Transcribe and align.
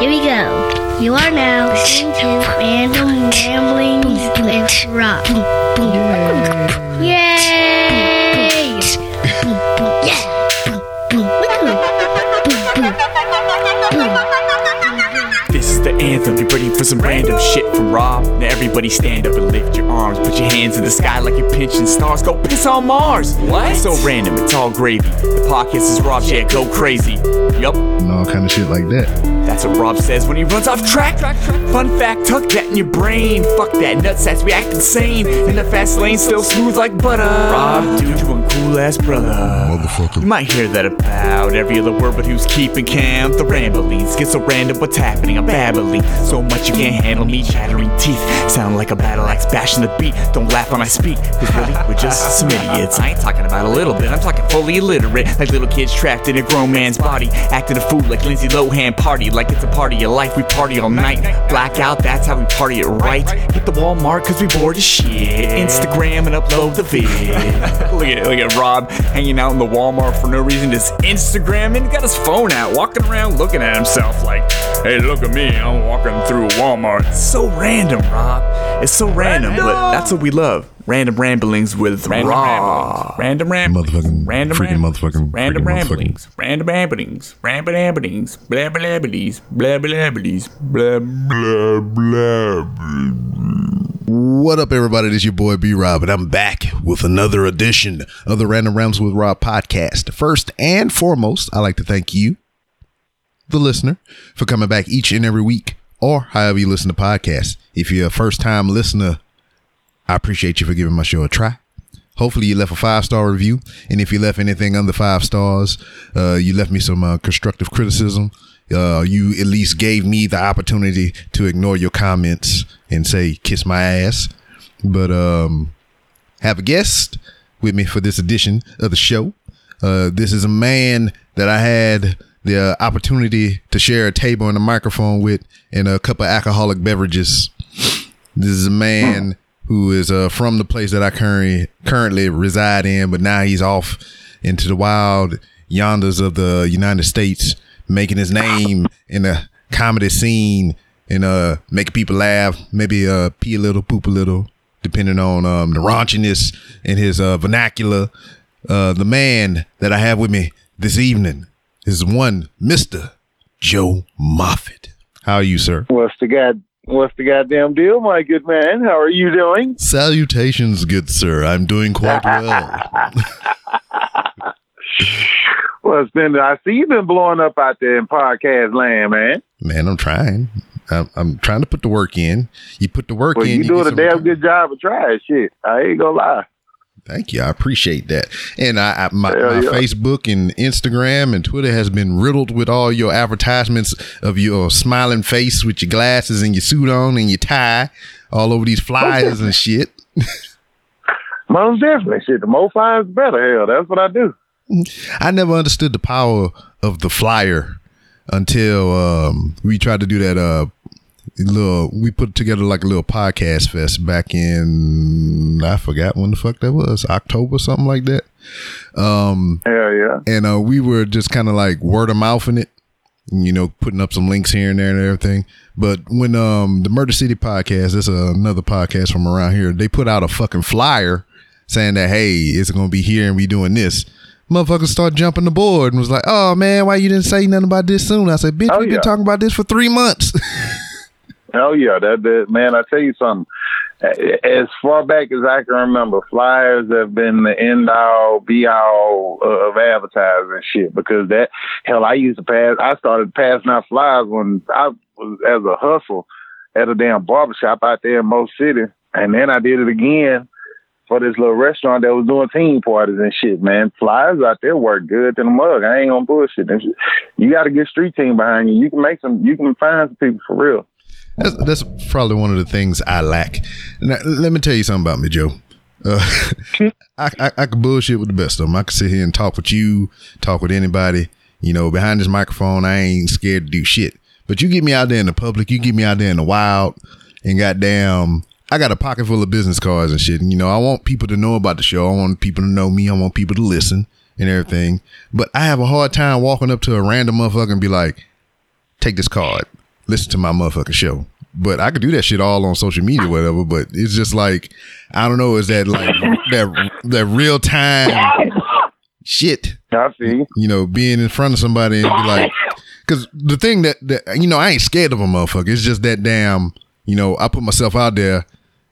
Here 0.00 0.08
we 0.08 0.20
go. 0.20 0.98
You 0.98 1.12
are 1.14 1.30
now 1.30 1.68
listening 1.68 2.14
to 2.14 2.26
Random 2.58 3.28
Ramblings 3.30 4.40
with 4.40 4.86
Rob. 4.88 5.26
Yay! 7.02 8.80
This 15.50 15.70
is 15.70 15.82
the 15.82 15.92
anthem. 16.00 16.36
Get 16.36 16.50
ready 16.52 16.70
for 16.70 16.84
some 16.84 17.00
random 17.00 17.38
shit 17.38 17.66
from 17.76 17.92
Rob. 17.92 18.24
Now 18.40 18.46
everybody 18.46 18.88
stand 18.88 19.26
up 19.26 19.34
and 19.34 19.52
lift 19.52 19.76
your 19.76 19.90
arms. 19.90 20.18
Put 20.18 20.38
your 20.38 20.48
hands 20.48 20.78
in 20.78 20.84
the 20.84 20.90
sky 20.90 21.18
like 21.18 21.36
you're 21.36 21.50
pinching 21.50 21.86
stars. 21.86 22.22
Go 22.22 22.40
piss 22.42 22.64
on 22.64 22.86
Mars. 22.86 23.36
What? 23.36 23.72
It's 23.72 23.82
so 23.82 23.94
random. 24.02 24.36
It's 24.38 24.54
all 24.54 24.70
gravy. 24.70 25.08
The 25.08 25.46
podcast 25.50 25.92
is 25.92 26.00
Rob's. 26.00 26.30
Yeah, 26.30 26.48
go 26.48 26.66
crazy. 26.72 27.14
Yup. 27.60 27.74
and 27.74 28.10
all 28.10 28.24
kind 28.24 28.46
of 28.46 28.50
shit 28.50 28.68
like 28.68 28.88
that. 28.88 29.39
That's 29.60 29.76
what 29.76 29.78
Rob 29.78 29.98
says 29.98 30.26
when 30.26 30.38
he 30.38 30.44
runs 30.44 30.66
off 30.66 30.82
track. 30.86 31.18
Fun 31.70 31.90
fact, 31.98 32.26
tuck 32.26 32.48
that 32.48 32.64
in 32.64 32.76
your 32.76 32.86
brain. 32.86 33.42
Fuck 33.58 33.72
that 33.72 33.98
nutsacks, 33.98 34.42
we 34.42 34.52
act 34.52 34.68
insane. 34.68 35.26
In 35.26 35.54
the 35.54 35.64
fast 35.64 35.98
lane, 35.98 36.16
still 36.16 36.42
smooth 36.42 36.78
like 36.78 36.96
butter. 36.96 37.24
Rob, 37.24 38.00
dude, 38.00 38.18
you 38.18 38.24
cool 38.70 38.78
ass 38.78 38.96
brother. 38.96 40.20
You 40.20 40.26
might 40.26 40.50
hear 40.50 40.68
that 40.68 40.86
about 40.86 41.54
every 41.54 41.78
other 41.78 41.92
word, 41.92 42.16
but 42.16 42.26
who's 42.26 42.46
keeping 42.46 42.84
count? 42.84 43.36
The 43.36 43.44
ramblings 43.44 44.16
get 44.16 44.28
so 44.28 44.40
random, 44.44 44.78
what's 44.78 44.96
happening? 44.96 45.38
I'm 45.38 45.46
babbling 45.46 46.02
so 46.24 46.42
much 46.42 46.68
you 46.68 46.74
can't 46.74 47.04
handle 47.04 47.24
me. 47.24 47.42
Chattering 47.42 47.90
teeth 47.98 48.20
sound 48.50 48.76
like 48.76 48.90
a 48.90 48.96
battle 48.96 49.26
axe 49.26 49.46
bashing 49.46 49.82
the 49.82 49.96
beat. 49.98 50.14
Don't 50.32 50.48
laugh 50.48 50.70
when 50.70 50.80
I 50.80 50.86
speak, 50.86 51.16
cause 51.16 51.54
really, 51.54 51.72
we're 51.88 51.94
just 51.94 52.38
some 52.38 52.48
idiots. 52.50 52.98
I 52.98 53.10
ain't 53.10 53.20
talking 53.20 53.44
about 53.44 53.66
a 53.66 53.68
little 53.68 53.94
bit, 53.94 54.08
I'm 54.10 54.20
talking 54.20 54.46
fully 54.48 54.76
illiterate. 54.76 55.26
Like 55.38 55.50
little 55.50 55.68
kids 55.68 55.92
trapped 55.94 56.28
in 56.28 56.36
a 56.36 56.42
grown 56.42 56.70
man's 56.70 56.98
body. 56.98 57.28
Acting 57.30 57.76
a 57.76 57.80
fool 57.80 58.02
like 58.02 58.24
Lindsay 58.24 58.48
Lohan 58.48 58.96
party, 58.96 59.30
like 59.30 59.50
it's 59.50 59.64
a 59.64 59.68
party 59.68 60.02
of 60.04 60.12
life. 60.12 60.36
We 60.36 60.42
party 60.44 60.78
all 60.78 60.90
night. 60.90 61.20
Blackout, 61.48 62.02
that's 62.02 62.26
how 62.26 62.38
we 62.38 62.44
party 62.46 62.80
it 62.80 62.86
right. 62.86 63.28
Hit 63.52 63.66
the 63.66 63.72
Walmart 63.72 64.24
cause 64.24 64.40
we 64.40 64.46
bored 64.46 64.76
as 64.76 64.84
shit. 64.84 65.08
Instagram 65.08 66.26
and 66.26 66.36
upload 66.36 66.76
the 66.76 66.82
vid. 66.82 67.04
look 67.92 68.06
at 68.06 68.22
look 68.26 68.38
at 68.38 68.56
Rob 68.60 68.90
hanging 68.90 69.38
out 69.38 69.52
in 69.52 69.58
the 69.58 69.64
Walmart 69.64 70.20
for 70.20 70.28
no 70.28 70.42
reason, 70.42 70.70
just 70.70 70.92
Instagramming. 70.98 71.90
Got 71.90 72.02
his 72.02 72.16
phone 72.16 72.52
out, 72.52 72.76
walking 72.76 73.04
around 73.06 73.38
looking 73.38 73.62
at 73.62 73.74
himself 73.74 74.22
like, 74.22 74.50
hey, 74.82 75.00
look 75.00 75.22
at 75.22 75.34
me, 75.34 75.56
I'm 75.56 75.86
walking 75.86 76.12
through 76.28 76.48
Walmart. 76.60 77.06
It's 77.06 77.24
so 77.24 77.48
random, 77.58 78.00
Rob. 78.12 78.82
It's 78.82 78.92
so 78.92 79.10
random, 79.10 79.56
but 79.56 79.92
that's 79.92 80.12
what 80.12 80.20
we 80.20 80.30
love. 80.30 80.70
Random 80.86 81.16
ramblings 81.16 81.76
with 81.76 82.06
Random 82.06 82.30
Rob. 82.30 83.18
Random 83.18 83.50
ramblings. 83.52 83.90
Motherfucking 83.90 84.26
Random 84.26 84.56
freaking 84.56 84.82
ramblings. 84.82 84.98
motherfucking 84.98 85.34
Random 85.34 85.62
freaking 85.62 85.66
ramblings. 85.66 86.28
Random 86.36 86.66
ramblings. 86.66 87.34
Random 87.42 87.74
ramblings. 87.74 88.36
Blah 88.36 88.68
blah 88.70 88.82
blabblies. 88.82 89.40
Blah 89.50 89.78
blah 89.78 90.10
blabblies. 90.10 90.48
Blah 90.60 90.98
blah 90.98 92.64
blah. 92.64 93.79
What 94.12 94.58
up, 94.58 94.72
everybody? 94.72 95.06
This 95.06 95.18
is 95.18 95.24
your 95.26 95.32
boy 95.32 95.56
B 95.56 95.72
Rob, 95.72 96.02
and 96.02 96.10
I'm 96.10 96.26
back 96.26 96.64
with 96.82 97.04
another 97.04 97.46
edition 97.46 98.02
of 98.26 98.40
the 98.40 98.46
Random 98.48 98.76
Rounds 98.76 99.00
with 99.00 99.14
Rob 99.14 99.38
podcast. 99.38 100.12
First 100.12 100.50
and 100.58 100.92
foremost, 100.92 101.48
I'd 101.52 101.60
like 101.60 101.76
to 101.76 101.84
thank 101.84 102.12
you, 102.12 102.36
the 103.48 103.60
listener, 103.60 103.98
for 104.34 104.46
coming 104.46 104.68
back 104.68 104.88
each 104.88 105.12
and 105.12 105.24
every 105.24 105.42
week, 105.42 105.76
or 106.00 106.22
however 106.22 106.58
you 106.58 106.68
listen 106.68 106.88
to 106.88 107.00
podcasts. 107.00 107.56
If 107.76 107.92
you're 107.92 108.08
a 108.08 108.10
first 108.10 108.40
time 108.40 108.68
listener, 108.68 109.20
I 110.08 110.16
appreciate 110.16 110.60
you 110.60 110.66
for 110.66 110.74
giving 110.74 110.94
my 110.94 111.04
show 111.04 111.22
a 111.22 111.28
try. 111.28 111.60
Hopefully, 112.16 112.48
you 112.48 112.56
left 112.56 112.72
a 112.72 112.76
five 112.76 113.04
star 113.04 113.30
review, 113.30 113.60
and 113.88 114.00
if 114.00 114.12
you 114.12 114.18
left 114.18 114.40
anything 114.40 114.74
under 114.74 114.92
five 114.92 115.22
stars, 115.22 115.78
uh, 116.16 116.34
you 116.34 116.52
left 116.52 116.72
me 116.72 116.80
some 116.80 117.04
uh, 117.04 117.18
constructive 117.18 117.70
criticism. 117.70 118.32
Uh, 118.72 119.02
you 119.02 119.32
at 119.40 119.46
least 119.46 119.78
gave 119.78 120.04
me 120.04 120.26
the 120.26 120.40
opportunity 120.40 121.12
to 121.32 121.46
ignore 121.46 121.76
your 121.76 121.90
comments 121.90 122.64
and 122.90 123.06
say 123.06 123.34
kiss 123.42 123.66
my 123.66 123.82
ass. 123.82 124.28
But 124.84 125.10
um, 125.10 125.74
have 126.40 126.58
a 126.58 126.62
guest 126.62 127.18
with 127.60 127.74
me 127.74 127.84
for 127.84 128.00
this 128.00 128.18
edition 128.18 128.62
of 128.78 128.90
the 128.90 128.96
show. 128.96 129.32
Uh, 129.82 130.10
this 130.12 130.32
is 130.32 130.44
a 130.44 130.48
man 130.48 131.12
that 131.34 131.48
I 131.48 131.58
had 131.58 132.16
the 132.44 132.76
opportunity 132.82 133.60
to 133.70 133.78
share 133.78 134.06
a 134.06 134.12
table 134.12 134.48
and 134.48 134.56
a 134.56 134.60
microphone 134.60 135.20
with, 135.20 135.42
and 135.72 135.86
a 135.86 135.98
cup 135.98 136.20
of 136.20 136.26
alcoholic 136.26 136.82
beverages. 136.82 137.50
This 138.36 138.50
is 138.50 138.66
a 138.66 138.70
man 138.70 139.36
who 139.66 139.92
is 139.92 140.10
uh, 140.10 140.28
from 140.28 140.58
the 140.58 140.64
place 140.64 140.90
that 140.90 141.02
I 141.02 141.10
currently 141.10 141.68
currently 141.84 142.28
reside 142.28 142.86
in, 142.86 143.10
but 143.10 143.20
now 143.20 143.42
he's 143.42 143.62
off 143.62 143.98
into 144.42 144.68
the 144.68 144.76
wild 144.76 145.38
yonders 145.70 146.20
of 146.20 146.34
the 146.34 146.68
United 146.70 147.04
States, 147.04 147.54
making 147.90 148.18
his 148.18 148.30
name 148.30 148.86
in 149.08 149.22
the 149.22 149.48
comedy 149.70 150.08
scene 150.08 150.76
and 151.08 151.24
uh 151.24 151.56
making 151.70 151.92
people 151.92 152.16
laugh, 152.16 152.58
maybe 152.72 153.08
uh 153.08 153.30
pee 153.40 153.56
a 153.56 153.58
little, 153.58 153.82
poop 153.82 154.06
a 154.06 154.10
little, 154.10 154.48
depending 154.82 155.18
on 155.18 155.44
um 155.44 155.72
the 155.72 155.80
raunchiness 155.80 156.56
in 156.84 156.96
his 156.96 157.20
uh 157.20 157.36
vernacular. 157.36 158.10
Uh 158.68 158.92
the 158.92 159.04
man 159.04 159.66
that 159.78 159.92
I 159.92 159.98
have 159.98 160.18
with 160.18 160.30
me 160.30 160.52
this 160.78 160.98
evening 160.98 161.46
is 161.86 162.04
one 162.04 162.48
Mr. 162.60 163.12
Joe 163.58 164.04
Moffett. 164.18 164.88
How 165.22 165.36
are 165.36 165.42
you, 165.42 165.58
sir? 165.58 165.86
What's 165.88 166.14
the 166.20 166.28
god? 166.28 166.62
What's 166.84 167.14
the 167.16 167.24
goddamn 167.24 167.74
deal, 167.74 168.00
my 168.00 168.22
good 168.22 168.46
man? 168.46 168.82
How 168.82 168.98
are 168.98 169.10
you 169.10 169.30
doing? 169.32 169.76
Salutations, 169.78 170.84
good 170.84 171.10
sir. 171.10 171.44
I'm 171.44 171.66
doing 171.66 171.92
quite 171.92 172.24
well. 172.24 173.12
Well, 175.82 176.02
it's 176.02 176.10
been. 176.12 176.36
I 176.36 176.56
see 176.64 176.72
you've 176.72 176.88
been 176.90 177.06
blowing 177.06 177.40
up 177.40 177.56
out 177.58 177.78
there 177.80 177.98
in 177.98 178.06
podcast 178.06 178.74
land, 178.74 179.10
man. 179.12 179.42
Man, 179.60 179.88
I'm 179.88 179.96
trying. 179.96 180.48
I'm, 180.90 181.08
I'm 181.16 181.38
trying 181.38 181.60
to 181.60 181.66
put 181.66 181.82
the 181.82 181.88
work 181.88 182.18
in. 182.18 182.48
You 182.78 182.88
put 182.88 183.08
the 183.08 183.14
work 183.14 183.36
Well, 183.36 183.46
in. 183.46 183.58
you 183.62 183.64
doing 183.64 183.84
get 183.84 183.92
a 183.92 183.96
damn 183.96 184.06
return. 184.18 184.24
good 184.24 184.42
job 184.42 184.72
of 184.72 184.80
trying 184.80 185.20
shit. 185.26 185.52
I 185.64 185.80
ain't 185.82 185.98
gonna 185.98 186.16
lie. 186.16 186.44
Thank 187.06 187.32
you. 187.32 187.40
I 187.42 187.48
appreciate 187.48 188.08
that. 188.08 188.26
And 188.58 188.78
I, 188.78 189.06
I 189.06 189.08
my, 189.12 189.34
my 189.34 189.60
yeah. 189.60 189.70
Facebook 189.70 190.30
and 190.30 190.54
Instagram 190.56 191.34
and 191.34 191.44
Twitter 191.44 191.72
has 191.72 191.88
been 191.90 192.20
riddled 192.20 192.50
with 192.50 192.68
all 192.68 192.92
your 192.92 193.12
advertisements 193.12 193.94
of 194.22 194.38
your 194.38 194.70
smiling 194.70 195.22
face 195.22 195.64
with 195.64 195.80
your 195.80 195.88
glasses 195.88 196.42
and 196.42 196.54
your 196.54 196.60
suit 196.62 196.88
on 196.90 197.16
and 197.16 197.30
your 197.30 197.38
tie 197.38 197.88
all 198.30 198.52
over 198.52 198.64
these 198.66 198.80
flyers 198.80 199.40
and 199.40 199.54
shit. 199.54 199.90
Most 201.48 201.80
definitely, 201.80 202.18
shit. 202.26 202.40
The 202.42 202.46
more 202.46 202.70
flyers, 202.70 203.06
the 203.06 203.12
better. 203.12 203.58
Hell, 203.58 203.66
that's 203.66 203.88
what 203.88 203.98
I 203.98 204.08
do. 204.08 204.34
I 205.18 205.30
never 205.30 205.54
understood 205.54 205.92
the 205.92 205.98
power 205.98 206.50
of 206.82 207.00
the 207.00 207.10
flyer 207.10 207.76
until 208.32 208.92
um, 208.92 209.56
we 209.64 209.78
tried 209.78 210.00
to 210.00 210.06
do 210.06 210.18
that 210.20 210.38
uh 210.38 210.66
little 211.38 211.90
we 211.92 212.10
put 212.10 212.34
together 212.34 212.62
like 212.62 212.84
a 212.84 212.86
little 212.86 213.02
podcast 213.02 213.70
fest 213.70 214.04
back 214.04 214.34
in 214.34 215.60
I 215.64 215.76
forgot 215.76 216.16
when 216.16 216.30
the 216.30 216.36
fuck 216.36 216.60
that 216.60 216.72
was 216.72 217.04
October 217.06 217.58
something 217.58 217.86
like 217.86 218.04
that. 218.04 218.24
Um 218.96 219.62
Hell 219.64 219.92
yeah. 219.92 220.20
and 220.26 220.46
uh 220.46 220.60
we 220.60 220.80
were 220.80 221.04
just 221.04 221.30
kind 221.30 221.48
of 221.48 221.54
like 221.54 221.80
word 221.80 222.10
of 222.10 222.16
mouth 222.16 222.46
in 222.48 222.58
it 222.58 222.68
you 223.32 223.52
know 223.52 223.68
putting 223.80 224.00
up 224.00 224.12
some 224.12 224.28
links 224.28 224.50
here 224.52 224.70
and 224.70 224.78
there 224.78 224.90
and 224.90 225.00
everything. 225.00 225.46
But 225.76 226.00
when 226.10 226.34
um 226.34 226.82
the 226.82 226.90
Murder 226.90 227.12
City 227.12 227.34
podcast 227.34 227.94
that's 227.94 228.08
another 228.08 228.62
podcast 228.62 229.12
from 229.12 229.26
around 229.26 229.54
here 229.54 229.72
they 229.72 229.88
put 229.88 230.08
out 230.08 230.22
a 230.22 230.28
fucking 230.28 230.62
flyer 230.62 231.24
saying 231.68 231.94
that 231.94 232.10
hey 232.10 232.34
it's 232.36 232.70
gonna 232.70 232.88
be 232.88 233.02
here 233.02 233.26
and 233.28 233.36
we 233.36 233.46
doing 233.46 233.74
this 233.74 234.04
motherfuckers 234.50 234.88
start 234.88 235.14
jumping 235.14 235.44
the 235.44 235.50
board 235.50 235.92
and 235.92 236.00
was 236.00 236.10
like 236.10 236.24
oh 236.26 236.54
man 236.54 236.86
why 236.86 236.96
you 236.96 237.08
didn't 237.08 237.24
say 237.24 237.46
nothing 237.46 237.64
about 237.64 237.86
this 237.86 238.06
soon 238.06 238.28
I 238.28 238.36
said 238.36 238.54
bitch 238.58 238.68
Oh, 238.70 238.80
we've 238.80 238.90
been 238.90 239.00
talking 239.00 239.22
about 239.22 239.40
this 239.40 239.54
for 239.54 239.62
three 239.62 239.88
months 239.88 240.32
Oh 241.54 241.72
yeah, 241.72 241.98
that, 241.98 242.22
that 242.22 242.46
man. 242.48 242.74
I 242.74 242.82
tell 242.88 243.00
you 243.00 243.14
something. 243.18 243.46
As 244.02 244.66
far 244.80 245.04
back 245.04 245.30
as 245.30 245.44
I 245.46 245.62
can 245.62 245.74
remember, 245.74 246.20
flyers 246.30 246.90
have 246.90 247.14
been 247.14 247.42
the 247.42 247.58
end 247.58 247.90
all, 247.90 248.40
be 248.40 248.66
all 248.66 249.38
of 249.42 249.76
advertising 249.76 250.62
shit. 250.72 250.94
Because 250.94 251.28
that 251.28 251.50
hell, 251.84 252.04
I 252.04 252.14
used 252.14 252.38
to 252.38 252.42
pass. 252.42 252.76
I 252.80 252.96
started 252.96 253.34
passing 253.34 253.70
out 253.70 253.86
flyers 253.88 254.26
when 254.26 254.62
I 254.74 254.90
was 255.16 255.38
as 255.46 255.64
a 255.64 255.76
hustle 255.76 256.26
at 256.74 256.88
a 256.88 256.94
damn 256.94 257.24
barbershop 257.24 257.80
out 257.82 258.00
there 258.02 258.20
in 258.20 258.26
most 258.26 258.52
City, 258.56 258.82
and 259.12 259.34
then 259.34 259.50
I 259.50 259.58
did 259.58 259.80
it 259.80 259.88
again 259.88 260.48
for 261.10 261.18
this 261.18 261.36
little 261.36 261.56
restaurant 261.56 262.04
that 262.04 262.14
was 262.14 262.24
doing 262.24 262.48
team 262.50 262.80
parties 262.80 263.18
and 263.18 263.34
shit. 263.34 263.60
Man, 263.60 263.90
flyers 263.98 264.38
out 264.46 264.58
there 264.62 264.76
work 264.76 265.08
good 265.08 265.34
to 265.34 265.42
the 265.42 265.50
mug. 265.50 265.82
I 265.82 266.02
ain't 266.02 266.10
on 266.12 266.24
bullshit. 266.24 266.68
You 267.36 267.50
got 267.50 267.64
to 267.64 267.70
get 267.70 267.88
street 267.88 268.14
team 268.14 268.36
behind 268.36 268.68
you. 268.68 268.80
You 268.80 268.90
can 268.90 269.02
make 269.02 269.20
some. 269.20 269.44
You 269.44 269.56
can 269.56 269.74
find 269.74 270.08
some 270.08 270.16
people 270.16 270.40
for 270.46 270.54
real. 270.54 270.86
That's, 271.36 271.56
that's 271.64 272.10
probably 272.12 272.36
one 272.36 272.52
of 272.52 272.58
the 272.58 272.64
things 272.64 273.02
I 273.08 273.22
lack. 273.22 273.58
Now, 274.00 274.18
let 274.24 274.52
me 274.52 274.60
tell 274.60 274.74
you 274.74 274.84
something 274.84 275.02
about 275.02 275.18
me, 275.18 275.28
Joe. 275.28 275.50
Uh, 276.04 276.20
I, 277.18 277.30
I 277.40 277.50
I 277.58 277.66
can 277.66 277.82
bullshit 277.82 278.20
with 278.20 278.28
the 278.28 278.34
best 278.34 278.60
of 278.60 278.66
them. 278.66 278.76
I 278.76 278.84
can 278.84 278.94
sit 278.94 279.10
here 279.10 279.24
and 279.24 279.34
talk 279.34 279.56
with 279.56 279.72
you, 279.72 280.10
talk 280.40 280.62
with 280.62 280.70
anybody. 280.70 281.28
You 281.60 281.72
know, 281.72 281.90
behind 281.90 282.20
this 282.20 282.28
microphone, 282.28 282.84
I 282.84 283.00
ain't 283.00 283.30
scared 283.30 283.66
to 283.66 283.70
do 283.70 283.84
shit. 283.84 284.16
But 284.46 284.62
you 284.62 284.68
get 284.68 284.84
me 284.84 284.92
out 284.92 285.08
there 285.08 285.18
in 285.18 285.26
the 285.26 285.32
public, 285.32 285.72
you 285.72 285.80
get 285.80 285.94
me 285.94 286.04
out 286.04 286.18
there 286.18 286.30
in 286.30 286.36
the 286.36 286.44
wild, 286.44 286.94
and 287.44 287.58
goddamn, 287.58 288.44
I 288.70 288.78
got 288.78 288.92
a 288.92 288.96
pocket 288.96 289.26
full 289.26 289.42
of 289.42 289.50
business 289.50 289.80
cards 289.80 290.12
and 290.12 290.20
shit. 290.20 290.40
And, 290.40 290.52
you 290.52 290.58
know, 290.58 290.68
I 290.68 290.78
want 290.78 291.04
people 291.04 291.26
to 291.28 291.36
know 291.36 291.54
about 291.56 291.76
the 291.76 291.82
show. 291.82 292.08
I 292.08 292.16
want 292.16 292.40
people 292.40 292.62
to 292.62 292.68
know 292.68 292.88
me. 292.88 293.08
I 293.08 293.12
want 293.12 293.34
people 293.34 293.56
to 293.56 293.62
listen 293.62 294.06
and 294.38 294.48
everything. 294.48 295.00
But 295.32 295.50
I 295.54 295.64
have 295.66 295.80
a 295.80 295.86
hard 295.86 296.12
time 296.12 296.40
walking 296.40 296.70
up 296.70 296.80
to 296.82 296.94
a 296.94 297.02
random 297.02 297.36
motherfucker 297.36 297.72
and 297.72 297.80
be 297.80 297.88
like, 297.88 298.26
take 299.00 299.16
this 299.16 299.28
card. 299.28 299.64
listen 300.06 300.30
to 300.32 300.38
my 300.38 300.52
motherfucking 300.52 300.92
show. 300.92 301.26
But 301.52 301.80
I 301.80 301.90
could 301.90 302.02
do 302.02 302.12
that 302.12 302.22
shit 302.22 302.40
all 302.40 302.64
on 302.64 302.74
social 302.76 303.04
media, 303.04 303.26
whatever. 303.28 303.64
But 303.64 303.88
it's 303.92 304.14
just 304.14 304.34
like 304.34 304.72
I 305.12 305.28
don't 305.28 305.38
know. 305.38 305.56
Is 305.56 305.66
that 305.66 305.88
like 305.88 306.14
that 306.52 306.90
that 307.04 307.26
real 307.26 307.58
time 307.58 308.52
shit? 309.24 309.74
I 309.90 310.12
see. 310.18 310.44
You 310.56 310.68
know, 310.68 310.86
being 310.86 311.18
in 311.18 311.28
front 311.28 311.54
of 311.54 311.60
somebody 311.60 312.02
and 312.02 312.04
be 312.04 312.28
like, 312.28 312.52
because 313.00 313.26
the 313.32 313.56
thing 313.56 313.82
that 313.82 313.96
that 314.02 314.36
you 314.36 314.46
know, 314.46 314.58
I 314.58 314.70
ain't 314.70 314.82
scared 314.82 315.12
of 315.12 315.20
a 315.20 315.26
motherfucker. 315.26 315.68
It's 315.68 315.82
just 315.82 316.02
that 316.02 316.22
damn. 316.22 316.72
You 317.04 317.16
know, 317.16 317.36
I 317.38 317.48
put 317.48 317.64
myself 317.64 317.96
out 317.96 318.14
there. 318.14 318.46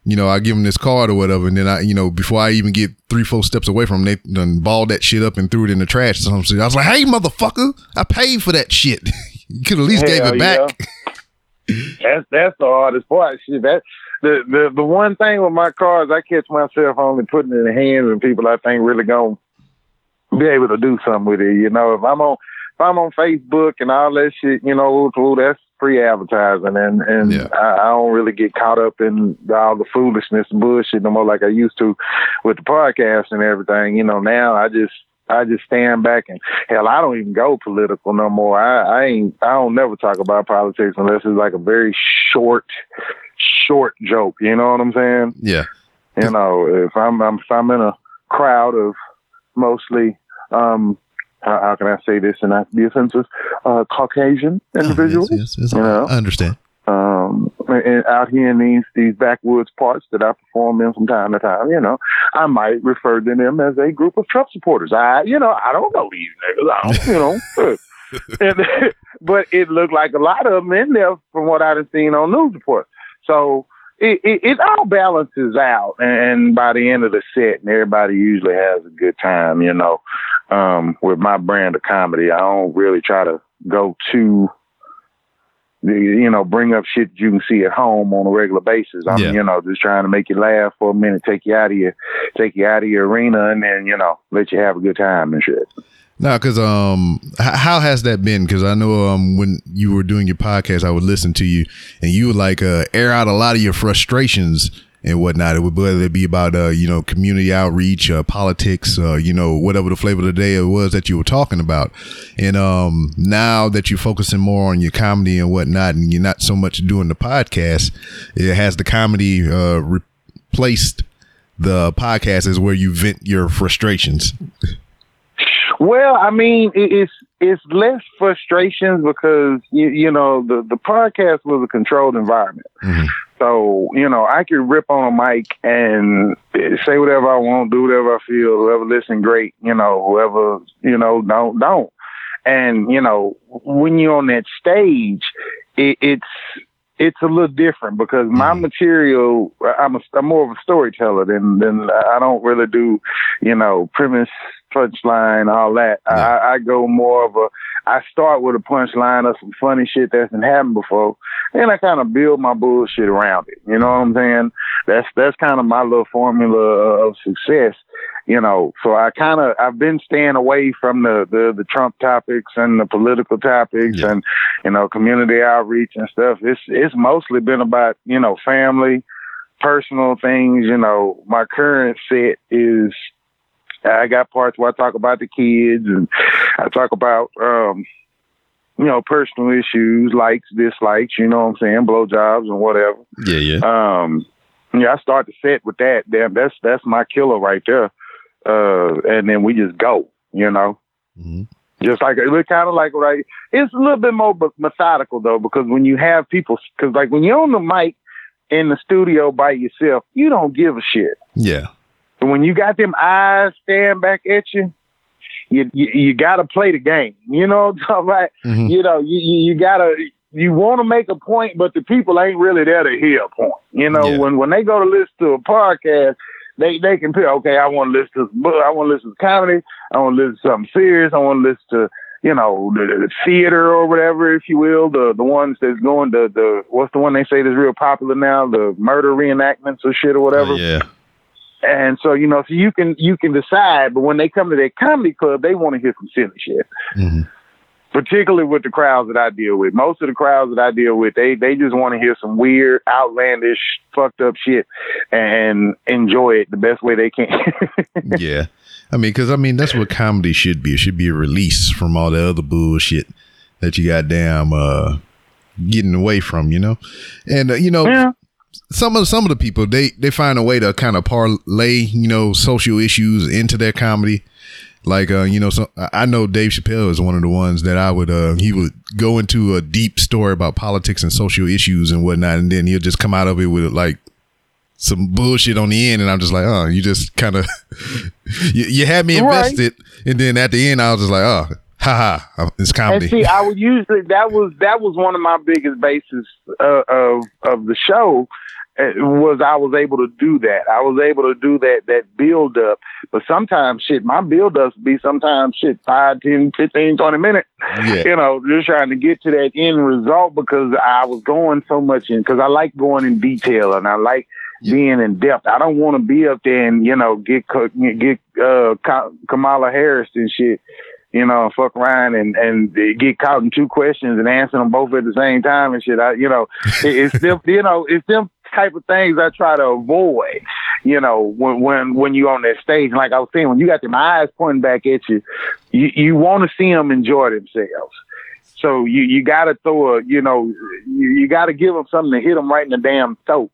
You 0.09 0.17
know, 0.17 0.27
I 0.27 0.39
give 0.39 0.57
them 0.57 0.65
this 0.65 0.79
card 0.79 1.11
or 1.11 1.15
whatever, 1.15 1.49
and 1.49 1.55
then 1.55 1.69
I, 1.69 1.81
you 1.81 1.93
know, 1.93 2.11
before 2.11 2.41
I 2.41 2.53
even 2.53 2.73
get 2.73 2.93
three, 3.11 3.25
four 3.25 3.45
steps 3.45 3.69
away 3.69 3.85
from 3.85 4.05
them, 4.05 4.17
they 4.25 4.33
done 4.33 4.61
balled 4.61 4.89
that 4.89 5.05
shit 5.05 5.23
up 5.23 5.37
and 5.37 5.51
threw 5.51 5.65
it 5.65 5.71
in 5.71 5.81
the 5.81 5.85
trash 5.85 6.21
or 6.21 6.23
something. 6.23 6.59
I 6.59 6.65
was 6.65 6.75
like, 6.75 6.87
"Hey, 6.87 7.05
motherfucker, 7.05 7.79
I 7.95 8.05
paid 8.05 8.43
for 8.43 8.53
that 8.53 8.73
shit. 8.73 9.07
you 9.49 9.63
could 9.67 9.79
at 9.79 9.85
least 9.85 10.07
gave 10.07 10.23
Hell 10.23 10.33
it 10.33 10.39
back." 10.39 10.79
That's 11.69 12.25
that's 12.31 12.57
the 12.59 12.65
hardest 12.65 13.07
part. 13.11 13.39
Shit, 13.45 13.61
that 13.61 13.83
the 14.23 14.45
the 14.49 14.71
the 14.77 14.83
one 14.83 15.15
thing 15.17 15.43
with 15.43 15.53
my 15.53 15.73
cars, 15.73 16.09
I 16.11 16.23
catch 16.23 16.47
myself 16.49 16.97
only 16.97 17.27
putting 17.27 17.53
it 17.53 17.57
in 17.57 17.65
the 17.65 17.75
hands 17.75 18.11
of 18.11 18.19
people 18.21 18.49
I 18.49 18.57
think 18.57 18.83
really 18.83 19.05
gonna 19.05 19.37
be 20.39 20.47
able 20.47 20.69
to 20.69 20.79
do 20.79 20.99
something 21.05 21.27
with 21.27 21.43
it. 21.43 21.55
You 21.55 21.69
know, 21.69 21.93
if 21.93 22.03
I'm 22.03 22.23
on 22.23 22.39
if 22.77 22.81
I'm 22.81 22.99
on 22.99 23.11
Facebook 23.11 23.75
and 23.81 23.91
all 23.91 24.15
that 24.15 24.33
shit, 24.41 24.63
you 24.65 24.75
know, 24.75 25.11
well, 25.15 25.35
that's 25.37 25.61
free 25.79 26.03
advertising, 26.03 26.77
and 26.77 27.03
and 27.03 27.33
Yeah. 27.33 27.49
I, 27.53 27.75
I 27.75 27.89
don't 27.91 28.13
really 28.13 28.33
get 28.33 28.55
caught 28.55 28.79
up 28.79 29.01
in 29.01 29.37
all 29.53 29.77
the 29.77 29.85
foolishness 29.93 30.47
and 30.51 30.61
bullshit 30.61 31.03
no 31.03 31.11
more 31.11 31.25
like 31.25 31.43
I 31.43 31.49
used 31.49 31.79
to 31.79 31.97
with 32.45 32.57
the 32.59 32.63
podcast 32.63 33.27
and 33.31 33.43
everything. 33.43 33.97
You 33.97 34.05
know, 34.05 34.21
now 34.21 34.55
I 34.55 34.69
just 34.69 34.93
I 35.29 35.45
just 35.45 35.65
stand 35.65 36.03
back 36.03 36.25
and 36.29 36.41
hell, 36.69 36.89
I 36.89 37.01
don't 37.01 37.19
even 37.19 37.33
go 37.33 37.59
political 37.63 38.13
no 38.15 38.31
more. 38.31 38.61
I, 38.61 39.03
I 39.03 39.05
ain't 39.07 39.35
I 39.43 39.53
don't 39.53 39.75
never 39.75 39.97
talk 39.97 40.19
about 40.19 40.47
politics 40.47 40.95
unless 40.97 41.23
it's 41.25 41.39
like 41.39 41.53
a 41.53 41.59
very 41.59 41.95
short 42.33 42.65
short 43.67 43.95
joke. 44.03 44.37
You 44.41 44.57
know 44.57 44.71
what 44.71 44.81
I'm 44.81 44.93
saying? 44.93 45.35
Yeah, 45.41 45.65
You 46.17 46.31
know, 46.31 46.67
if 46.87 46.97
I'm, 46.97 47.21
I'm 47.23 47.39
if 47.39 47.51
I'm 47.51 47.71
in 47.71 47.81
a 47.81 47.93
crowd 48.31 48.75
of 48.75 48.95
mostly 49.55 50.17
um 50.51 50.97
how, 51.41 51.61
how 51.61 51.77
can 51.77 51.87
I 51.87 51.97
say 52.05 52.19
this 52.19 52.37
and 52.43 52.51
not 52.51 52.75
be 52.75 52.85
offensive? 52.85 53.25
Uh, 53.65 53.85
Caucasian 53.91 54.61
individuals. 54.77 55.31
Oh, 55.33 55.37
yes, 55.37 55.57
yes, 55.59 55.59
yes. 55.59 55.73
You 55.73 55.81
know? 55.81 56.07
I 56.09 56.17
understand. 56.17 56.57
um, 56.87 57.53
and 57.69 58.05
out 58.07 58.31
here 58.31 58.51
in 58.51 58.59
these 58.59 58.85
these 58.95 59.15
backwoods 59.15 59.71
parts 59.79 60.07
that 60.11 60.23
I 60.23 60.33
perform 60.33 60.81
in 60.81 60.95
from 60.95 61.07
time 61.07 61.33
to 61.33 61.39
time, 61.39 61.71
you 61.71 61.81
know, 61.81 61.99
I 62.35 62.47
might 62.47 62.83
refer 62.83 63.21
to 63.21 63.35
them 63.35 63.61
as 63.61 63.77
a 63.77 63.93
group 63.93 64.17
of 64.17 64.27
Trump 64.29 64.49
supporters. 64.51 64.93
I, 64.93 65.23
you 65.25 65.39
know, 65.39 65.53
I 65.53 65.73
don't 65.73 65.95
know 65.95 66.09
these 66.11 66.29
niggas, 66.43 66.71
I 66.73 66.93
don't, 66.93 67.07
you 67.07 67.13
know, 67.13 67.77
and, 68.41 68.95
but 69.21 69.47
it 69.53 69.69
looked 69.69 69.93
like 69.93 70.15
a 70.15 70.19
lot 70.19 70.47
of 70.47 70.65
them 70.65 70.73
in 70.73 70.95
there 70.95 71.17
from 71.33 71.47
what 71.47 71.61
I've 71.63 71.87
seen 71.93 72.15
on 72.15 72.31
news 72.31 72.55
reports. 72.55 72.89
So 73.25 73.67
it, 73.99 74.21
it, 74.25 74.41
it 74.43 74.61
all 74.61 74.87
balances 74.87 75.57
out, 75.57 75.97
and 75.99 76.55
by 76.55 76.73
the 76.73 76.91
end 76.91 77.05
of 77.05 77.13
the 77.13 77.23
set, 77.35 77.61
and 77.61 77.69
everybody 77.69 78.15
usually 78.15 78.55
has 78.55 78.85
a 78.87 78.91
good 78.91 79.17
time, 79.21 79.61
you 79.61 79.75
know. 79.75 80.01
Um, 80.51 80.97
with 81.03 81.19
my 81.19 81.37
brand 81.37 81.75
of 81.77 81.83
comedy, 81.83 82.31
I 82.31 82.39
don't 82.39 82.75
really 82.75 83.01
try 83.03 83.25
to 83.25 83.41
go 83.67 83.97
too 84.11 84.49
the 85.83 85.93
you 85.93 86.29
know 86.31 86.45
bring 86.45 86.75
up 86.75 86.85
shit 86.85 87.11
you 87.15 87.31
can 87.31 87.41
see 87.49 87.65
at 87.65 87.71
home 87.71 88.13
on 88.13 88.27
a 88.27 88.31
regular 88.31 88.61
basis. 88.61 89.05
I'm 89.09 89.19
Yeah. 89.19 89.33
you 89.33 89.43
know 89.45 89.61
just 89.61 89.81
trying 89.81 90.05
to 90.05 90.09
make 90.09 90.29
you 90.29 90.39
laugh 90.41 90.73
for 90.79 90.91
a 90.91 90.95
minute, 90.95 91.23
take 91.25 91.47
you 91.47 91.55
out 91.55 91.71
of 91.71 91.77
your 91.77 91.95
take 92.37 92.57
you 92.57 92.67
out 92.67 92.83
of 92.83 92.89
your 92.89 93.07
arena, 93.07 93.51
and 93.51 93.63
then 93.63 93.87
you 93.87 93.97
know 93.97 94.19
let 94.31 94.51
you 94.51 94.59
have 94.59 94.77
a 94.77 94.81
good 94.81 94.97
time 94.97 95.33
and 95.35 95.43
shit. 95.43 95.69
No, 96.21 96.37
because 96.37 96.59
um, 96.59 97.21
h- 97.41 97.55
how 97.55 97.79
has 97.79 98.03
that 98.03 98.23
been? 98.23 98.45
Because 98.45 98.65
I 98.65 98.75
know 98.75 99.07
um, 99.07 99.37
when 99.37 99.61
you 99.73 99.95
were 99.95 100.03
doing 100.03 100.27
your 100.27 100.35
podcast, 100.35 100.83
I 100.83 100.91
would 100.91 101.05
listen 101.05 101.33
to 101.35 101.45
you, 101.45 101.65
and 102.03 102.11
you 102.11 102.27
would 102.27 102.35
like 102.37 102.61
uh, 102.61 102.87
air 102.93 103.13
out 103.13 103.29
a 103.29 103.33
lot 103.33 103.55
of 103.55 103.63
your 103.63 103.73
frustrations 103.73 104.85
and 105.05 105.21
whatnot. 105.21 105.57
It 105.57 105.61
would 105.61 105.77
whether 105.77 106.01
it 106.03 106.13
be 106.13 106.25
about 106.25 106.55
uh, 106.55 106.69
you 106.69 106.89
know 106.89 107.03
community 107.03 107.53
outreach, 107.53 108.11
uh, 108.11 108.23
politics, 108.23 108.99
uh, 108.99 109.15
you 109.15 109.33
know 109.33 109.57
whatever 109.57 109.89
the 109.89 109.97
flavor 109.97 110.21
of 110.21 110.27
the 110.27 110.33
day 110.33 110.57
it 110.57 110.63
was 110.63 110.93
that 110.93 111.09
you 111.09 111.17
were 111.17 111.25
talking 111.25 111.61
about. 111.61 111.93
And 112.39 112.57
um, 112.57 113.13
now 113.17 113.69
that 113.69 113.91
you're 113.91 113.99
focusing 113.99 114.41
more 114.41 114.71
on 114.71 114.81
your 114.81 114.91
comedy 114.91 115.39
and 115.39 115.51
whatnot, 115.51 115.95
and 115.95 116.13
you're 116.13 116.23
not 116.23 116.43
so 116.43 116.55
much 116.57 116.79
doing 116.87 117.09
the 117.09 117.15
podcast, 117.15 117.93
it 118.37 118.55
has 118.55 118.77
the 118.77 118.85
comedy 118.85 119.49
uh, 119.49 119.79
replaced 119.79 121.03
the 121.59 121.93
podcast 121.93 122.47
as 122.47 122.59
where 122.61 122.75
you 122.75 122.95
vent 122.95 123.19
your 123.27 123.49
frustrations. 123.49 124.33
Well, 125.81 126.17
I 126.17 126.31
mean, 126.31 126.73
it's 126.75 127.13
it's 127.41 127.63
less 127.71 128.01
frustrations 128.19 129.05
because 129.05 129.61
you 129.71 129.89
you 129.89 130.11
know 130.11 130.43
the 130.43 130.65
the 130.69 130.77
podcast 130.77 131.45
was 131.45 131.63
a 131.63 131.69
controlled 131.69 132.17
environment. 132.17 132.67
Mhm. 132.83 133.07
So, 133.39 133.89
you 133.93 134.09
know, 134.09 134.27
I 134.27 134.45
could 134.45 134.69
rip 134.69 134.87
on 134.89 135.13
a 135.13 135.17
mic 135.17 135.47
and 135.63 136.37
say 136.85 136.99
whatever 136.99 137.29
I 137.29 137.39
want, 137.39 137.71
do 137.71 137.83
whatever 137.83 138.17
I 138.17 138.19
feel, 138.27 138.57
whoever 138.57 138.85
listen 138.85 139.23
great, 139.23 139.55
you 139.63 139.75
know, 139.75 140.05
whoever, 140.07 140.59
you 140.83 140.99
know, 140.99 141.23
don't, 141.23 141.59
don't. 141.59 141.93
And, 142.45 142.91
you 142.91 143.01
know, 143.01 143.37
when 143.49 143.99
you're 143.99 144.17
on 144.17 144.27
that 144.27 144.45
stage, 144.59 145.23
it, 145.77 145.99
it's, 146.01 146.27
it's 146.99 147.23
a 147.23 147.27
little 147.27 147.47
different 147.47 147.99
because 147.99 148.27
my 148.29 148.51
mm-hmm. 148.51 148.63
material, 148.63 149.53
I'm 149.79 149.97
a, 149.97 150.01
I'm 150.15 150.27
more 150.27 150.51
of 150.51 150.57
a 150.57 150.61
storyteller 150.63 151.25
than, 151.25 151.59
than 151.59 151.91
I 151.91 152.19
don't 152.19 152.43
really 152.43 152.67
do, 152.67 153.01
you 153.41 153.55
know, 153.55 153.89
premise, 153.95 154.29
punchline, 154.75 155.53
all 155.53 155.75
that. 155.75 156.01
I, 156.07 156.55
I 156.55 156.59
go 156.59 156.87
more 156.87 157.25
of 157.25 157.37
a, 157.37 157.49
I 157.87 158.01
start 158.11 158.43
with 158.43 158.55
a 158.57 158.59
punchline 158.59 159.29
of 159.29 159.37
some 159.41 159.51
funny 159.61 159.87
shit 159.87 160.11
that's 160.13 160.31
been 160.31 160.43
happened 160.43 160.75
before, 160.75 161.17
and 161.55 161.71
I 161.71 161.79
kind 161.79 162.01
of 162.01 162.13
build 162.13 162.41
my 162.41 162.55
bullshit 162.55 163.09
around 163.09 163.47
it. 163.49 163.59
You 163.67 163.79
know 163.79 163.87
what 163.87 163.93
I'm 164.03 164.15
saying? 164.15 164.53
That's 164.87 165.07
that's 165.17 165.37
kind 165.37 165.59
of 165.61 165.67
my 165.67 165.83
little 165.83 166.07
formula 166.13 166.59
of 167.09 167.17
success. 167.25 167.75
You 168.27 168.39
know, 168.43 168.75
so 168.83 168.95
I 168.95 169.11
kind 169.11 169.41
of 169.41 169.57
I've 169.59 169.79
been 169.79 170.01
staying 170.05 170.37
away 170.37 170.75
from 170.79 171.03
the, 171.03 171.27
the 171.31 171.55
the 171.57 171.65
Trump 171.65 171.99
topics 171.99 172.53
and 172.57 172.79
the 172.79 172.85
political 172.85 173.39
topics 173.39 174.01
Yeah. 174.01 174.11
and 174.13 174.25
you 174.67 174.71
know 174.71 174.87
community 174.87 175.41
outreach 175.41 175.93
and 175.97 176.09
stuff. 176.11 176.39
It's 176.43 176.61
it's 176.67 176.95
mostly 176.95 177.41
been 177.41 177.63
about 177.63 177.97
you 178.05 178.21
know 178.21 178.37
family, 178.45 179.03
personal 179.61 180.17
things. 180.21 180.67
You 180.67 180.77
know, 180.77 181.23
my 181.27 181.47
current 181.47 181.97
set 182.11 182.37
is 182.51 182.93
I 183.85 184.07
got 184.07 184.31
parts 184.31 184.59
where 184.59 184.71
I 184.71 184.73
talk 184.73 184.95
about 184.95 185.21
the 185.21 185.29
kids 185.29 185.87
and 185.87 186.09
I 186.59 186.69
talk 186.69 186.93
about 186.93 187.31
um 187.41 187.85
you 188.79 188.85
know, 188.85 189.03
personal 189.03 189.51
issues, 189.51 190.13
likes, 190.15 190.49
dislikes, 190.55 191.19
you 191.19 191.27
know 191.27 191.47
what 191.47 191.49
I'm 191.51 191.57
saying, 191.57 191.87
blowjobs 191.87 192.49
and 192.49 192.61
whatever. 192.61 192.99
Yeah, 193.27 193.39
yeah. 193.39 194.03
Um 194.03 194.27
yeah, 194.75 194.95
I 194.95 194.99
start 194.99 195.27
the 195.27 195.33
set 195.43 195.65
with 195.65 195.79
that. 195.79 196.05
Damn, 196.11 196.35
that's 196.35 196.55
that's 196.63 196.85
my 196.85 197.05
killer 197.05 197.39
right 197.39 197.63
there. 197.67 197.91
Uh 198.47 199.01
and 199.09 199.29
then 199.29 199.43
we 199.43 199.55
just 199.55 199.77
go, 199.79 200.09
you 200.33 200.51
know. 200.51 200.79
Mhm. 201.19 201.49
Just 201.83 202.03
like 202.03 202.19
it 202.19 202.47
kind 202.49 202.69
of 202.69 202.75
like 202.75 202.93
right. 202.93 203.25
It's 203.53 203.73
a 203.73 203.79
little 203.79 203.97
bit 203.97 204.15
more 204.15 204.37
methodical 204.59 205.21
though, 205.21 205.39
because 205.39 205.67
when 205.67 205.85
you 205.85 205.97
have 205.97 206.29
people, 206.29 206.59
because 206.77 206.95
like 206.95 207.11
when 207.11 207.23
you're 207.23 207.41
on 207.41 207.53
the 207.53 207.61
mic 207.61 207.95
in 208.51 208.69
the 208.69 208.77
studio 208.83 209.31
by 209.31 209.53
yourself, 209.53 210.05
you 210.15 210.29
don't 210.29 210.55
give 210.55 210.77
a 210.77 210.81
shit. 210.83 211.19
Yeah. 211.35 211.67
And 212.21 212.31
when 212.31 212.43
you 212.43 212.55
got 212.55 212.77
them 212.77 212.95
eyes 213.01 213.53
staring 213.63 214.01
back 214.01 214.23
at 214.27 214.45
you, 214.53 214.73
you 215.51 215.71
you, 215.73 215.87
you 215.95 216.15
got 216.15 216.37
to 216.37 216.45
play 216.45 216.73
the 216.73 216.79
game. 216.79 217.15
You 217.29 217.47
know 217.47 217.67
what 217.67 217.75
I'm 217.75 217.79
talking 217.79 218.05
about? 218.11 218.31
Mhm. 218.45 218.71
You 218.71 218.83
know, 218.83 218.99
you 219.01 219.19
you, 219.19 219.53
you 219.53 219.55
got 219.59 219.79
to 219.79 219.95
you 220.33 220.53
want 220.53 220.79
to 220.81 220.85
make 220.85 221.09
a 221.09 221.15
point, 221.15 221.57
but 221.57 221.73
the 221.75 221.83
people 221.83 222.21
ain't 222.21 222.39
really 222.39 222.65
there 222.65 222.83
to 222.83 222.91
hear 222.99 223.23
a 223.25 223.29
point. 223.29 223.53
You 223.73 223.89
know, 223.91 224.07
Yeah. 224.09 224.19
when 224.19 224.37
when 224.37 224.51
they 224.51 224.63
go 224.63 224.79
to 224.79 224.85
listen 224.85 225.15
to 225.21 225.27
a 225.35 225.39
podcast, 225.39 226.17
they 226.59 226.79
they 226.79 226.97
can 226.99 227.13
pick. 227.13 227.25
Okay, 227.25 227.57
I 227.57 227.67
want 227.67 227.93
to 227.95 227.99
listen 228.01 228.13
to 228.29 228.31
book. 228.35 228.55
I 228.65 228.71
want 228.71 228.89
to 228.89 228.95
listen 228.95 229.11
to 229.11 229.17
comedy. 229.17 229.63
I 229.93 229.99
want 229.99 230.17
to 230.17 230.23
listen 230.25 230.39
to 230.43 230.49
something 230.49 230.71
serious. 230.73 231.13
I 231.15 231.19
want 231.19 231.45
to 231.45 231.51
listen 231.51 231.65
to 231.71 231.89
you 232.25 232.35
know 232.35 232.73
the, 232.75 232.85
the 233.07 233.11
theater 233.25 233.73
or 233.73 233.87
whatever, 233.87 234.35
if 234.35 234.49
you 234.49 234.59
will. 234.59 234.91
The 234.91 235.15
the 235.17 235.23
ones 235.25 235.57
that's 235.61 235.79
going 235.81 236.11
the 236.11 236.29
the 236.35 236.63
what's 236.69 236.93
the 236.93 236.99
one 236.99 237.15
they 237.15 237.25
say 237.25 237.43
that's 237.43 237.55
real 237.57 237.73
popular 237.73 238.15
now? 238.17 238.47
The 238.49 238.75
murder 238.77 239.13
reenactments 239.15 239.79
or 239.85 239.95
shit 239.95 240.17
or 240.17 240.21
whatever. 240.21 240.53
Oh, 240.53 240.57
yeah. 240.57 240.83
And 241.63 241.99
so, 242.03 242.13
you 242.13 242.27
know, 242.27 242.45
so 242.47 242.55
you 242.55 242.71
can 242.73 242.95
you 242.99 243.17
can 243.17 243.33
decide, 243.33 243.95
but 243.95 244.01
when 244.01 244.17
they 244.17 244.29
come 244.29 244.51
to 244.51 244.57
their 244.57 244.71
comedy 244.71 245.13
club, 245.13 245.43
they 245.43 245.55
want 245.55 245.75
to 245.75 245.81
hear 245.81 245.95
some 245.99 246.09
silly 246.15 246.39
shit. 246.39 246.67
Mhm. 246.97 247.29
Particularly 247.93 248.45
with 248.45 248.63
the 248.63 248.69
crowds 248.69 249.09
that 249.09 249.17
I 249.17 249.31
deal 249.31 249.57
with. 249.57 249.73
Most 249.75 250.03
of 250.03 250.09
the 250.09 250.15
crowds 250.15 250.55
that 250.55 250.61
I 250.63 250.71
deal 250.71 250.97
with, 250.97 251.15
they 251.15 251.35
they 251.35 251.55
just 251.57 251.75
want 251.75 251.95
to 251.95 251.99
hear 251.99 252.17
some 252.21 252.37
weird, 252.37 252.83
outlandish, 252.87 253.59
fucked 253.95 254.21
up 254.21 254.35
shit 254.37 254.67
and 255.11 255.75
enjoy 255.87 256.33
it 256.33 256.51
the 256.51 256.59
best 256.59 256.83
way 256.83 256.95
they 256.95 257.11
can. 257.11 257.27
yeah. 258.19 258.47
I 258.93 258.97
mean, 258.97 259.11
because 259.11 259.31
I 259.31 259.37
mean, 259.37 259.57
that's 259.57 259.75
what 259.75 259.89
comedy 259.89 260.33
should 260.33 260.63
be. 260.63 260.75
It 260.75 260.79
should 260.79 260.97
be 260.97 261.09
a 261.09 261.15
release 261.15 261.71
from 261.71 261.97
all 261.97 262.11
the 262.11 262.23
other 262.23 262.43
bullshit 262.43 263.07
that 263.61 263.77
you 263.77 263.89
got 263.89 264.09
damn 264.09 264.53
uh, 264.53 264.99
getting 265.69 265.95
away 265.95 266.21
from, 266.21 266.53
you 266.53 266.59
know. 266.59 266.79
And 267.27 267.51
uh, 267.51 267.55
you 267.55 267.71
know, 267.71 267.87
yeah. 267.87 268.13
Some 268.71 268.97
of 268.97 269.09
some 269.09 269.25
of 269.25 269.31
the 269.31 269.37
people 269.37 269.67
they 269.67 269.91
they 269.99 270.11
find 270.11 270.39
a 270.39 270.43
way 270.43 270.59
to 270.61 270.73
kind 270.75 270.97
of 270.97 271.05
parlay, 271.05 271.77
you 271.77 272.09
know, 272.09 272.33
social 272.33 272.79
issues 272.79 273.33
into 273.33 273.57
their 273.57 273.73
comedy. 273.73 274.23
Like 274.85 275.11
uh, 275.11 275.23
you 275.23 275.41
know, 275.41 275.51
so 275.51 275.71
I 275.93 276.07
know 276.07 276.27
Dave 276.27 276.51
Chappelle 276.53 276.91
is 276.91 277.01
one 277.01 277.15
of 277.15 277.21
the 277.21 277.29
ones 277.29 277.63
that 277.63 277.77
I 277.77 277.91
would 277.91 278.11
uh 278.11 278.37
he 278.37 278.53
would 278.53 278.73
go 278.97 279.19
into 279.19 279.57
a 279.57 279.61
deep 279.61 279.99
story 279.99 280.33
about 280.33 280.57
politics 280.57 281.03
and 281.03 281.13
social 281.13 281.49
issues 281.49 281.91
and 281.91 282.05
whatnot, 282.05 282.39
and 282.39 282.51
then 282.51 282.67
he'll 282.67 282.79
just 282.79 282.99
come 282.99 283.13
out 283.13 283.29
of 283.29 283.41
it 283.41 283.47
with 283.47 283.73
like 283.73 283.99
some 284.77 285.09
bullshit 285.09 285.59
on 285.59 285.71
the 285.71 285.91
end, 285.91 286.01
and 286.01 286.11
I'm 286.11 286.21
just 286.21 286.33
like, 286.33 286.45
oh, 286.47 286.67
you 286.67 286.81
just 286.81 287.15
kind 287.17 287.37
of 287.37 287.47
you, 288.55 288.65
you 288.65 288.87
had 288.87 289.05
me 289.05 289.19
invested, 289.19 289.75
right. 289.79 290.07
and 290.07 290.21
then 290.21 290.37
at 290.37 290.53
the 290.53 290.69
end, 290.69 290.81
I 290.81 290.93
was 290.93 291.03
just 291.03 291.13
like, 291.13 291.25
oh, 291.25 291.49
ha 291.95 292.31
ha, 292.37 292.51
it's 292.59 292.73
comedy. 292.73 293.07
And 293.07 293.11
see, 293.11 293.25
I 293.25 293.41
would 293.47 293.59
usually 293.59 294.03
that 294.03 294.33
was 294.33 294.53
that 294.61 294.81
was 294.81 294.97
one 294.97 295.15
of 295.15 295.21
my 295.21 295.39
biggest 295.45 295.81
bases 295.81 296.27
uh, 296.61 296.83
of 296.89 297.25
of 297.43 297.67
the 297.67 297.75
show 297.75 298.29
uh, 298.79 298.93
was 298.97 299.41
I 299.45 299.57
was 299.57 299.75
able 299.75 299.97
to 299.99 300.09
do 300.19 300.39
that. 300.41 300.63
I 300.71 300.81
was 300.81 301.01
able 301.03 301.25
to 301.25 301.35
do 301.35 301.59
that 301.59 301.83
that 301.87 302.17
build 302.17 302.57
up. 302.57 302.79
But 303.11 303.23
sometimes 303.27 303.83
shit, 303.83 304.05
my 304.05 304.21
build 304.21 304.57
ups 304.57 304.77
be 304.77 304.99
sometimes 304.99 305.57
shit 305.57 305.81
five, 305.85 306.21
ten, 306.21 306.53
fifteen, 306.57 306.97
twenty 306.97 307.19
minutes. 307.19 307.49
Yeah. 307.79 308.05
You 308.05 308.17
know, 308.17 308.41
just 308.49 308.67
trying 308.67 308.91
to 308.91 308.97
get 308.97 309.21
to 309.23 309.33
that 309.33 309.51
end 309.55 309.85
result 309.85 310.35
because 310.35 310.75
I 310.83 311.07
was 311.07 311.23
going 311.23 311.65
so 311.69 311.81
much 311.81 312.09
in 312.09 312.21
because 312.21 312.39
I 312.39 312.47
like 312.47 312.77
going 312.77 313.05
in 313.05 313.19
detail 313.19 313.75
and 313.75 313.89
I 313.89 313.97
like 313.97 314.29
being 314.63 315.01
in 315.01 315.19
depth. 315.19 315.47
I 315.47 315.59
don't 315.59 315.79
want 315.79 315.97
to 315.97 316.03
be 316.03 316.27
up 316.27 316.41
there 316.45 316.69
and 316.69 316.85
you 316.87 316.95
know 316.95 317.17
get 317.17 317.47
get 317.49 318.21
uh, 318.41 318.75
Kamala 319.29 319.71
Harris 319.71 320.11
and 320.15 320.31
shit. 320.31 320.61
You 321.13 321.25
know, 321.25 321.51
fuck 321.57 321.75
around 321.75 322.15
and 322.15 322.37
and 322.37 322.75
get 322.99 323.19
caught 323.19 323.43
in 323.43 323.51
two 323.51 323.67
questions 323.67 324.19
and 324.19 324.29
answer 324.29 324.59
them 324.59 324.71
both 324.71 324.93
at 324.93 325.05
the 325.05 325.15
same 325.17 325.43
time 325.43 325.73
and 325.73 325.83
shit. 325.83 325.99
I, 325.99 326.13
you 326.13 326.29
know, 326.29 326.49
it, 326.85 326.97
it's 326.97 327.19
them. 327.21 327.41
You 327.47 327.63
know, 327.63 327.87
it's 327.89 328.07
them 328.07 328.31
type 328.55 328.75
of 328.75 328.85
things 328.87 329.19
I 329.19 329.31
try 329.31 329.57
to 329.57 329.65
avoid. 329.65 330.43
You 330.85 331.01
know, 331.01 331.35
when 331.37 331.61
when 331.61 331.95
when 331.95 332.15
you 332.15 332.29
on 332.29 332.43
that 332.43 332.57
stage, 332.63 332.93
like 332.93 333.13
I 333.13 333.21
was 333.21 333.29
saying, 333.33 333.49
when 333.49 333.59
you 333.59 333.67
got 333.67 333.81
them 333.81 333.95
eyes 333.95 334.29
pointing 334.37 334.61
back 334.61 334.87
at 334.87 335.01
you, 335.09 335.23
you 335.71 335.91
you 335.95 336.15
want 336.15 336.45
to 336.45 336.55
see 336.57 336.73
them 336.73 336.91
enjoy 336.91 337.31
themselves. 337.31 337.95
So 338.61 338.85
you 338.85 339.03
you 339.03 339.25
got 339.25 339.45
to 339.45 339.55
throw 339.63 339.97
a, 339.97 340.03
you 340.05 340.21
know, 340.21 340.53
you, 340.87 341.09
you 341.09 341.29
got 341.29 341.47
to 341.47 341.53
give 341.53 341.75
them 341.75 341.87
something 341.91 342.13
to 342.13 342.21
hit 342.21 342.35
them 342.35 342.51
right 342.51 342.65
in 342.65 342.71
the 342.71 342.77
damn 342.77 343.17
throat. 343.27 343.51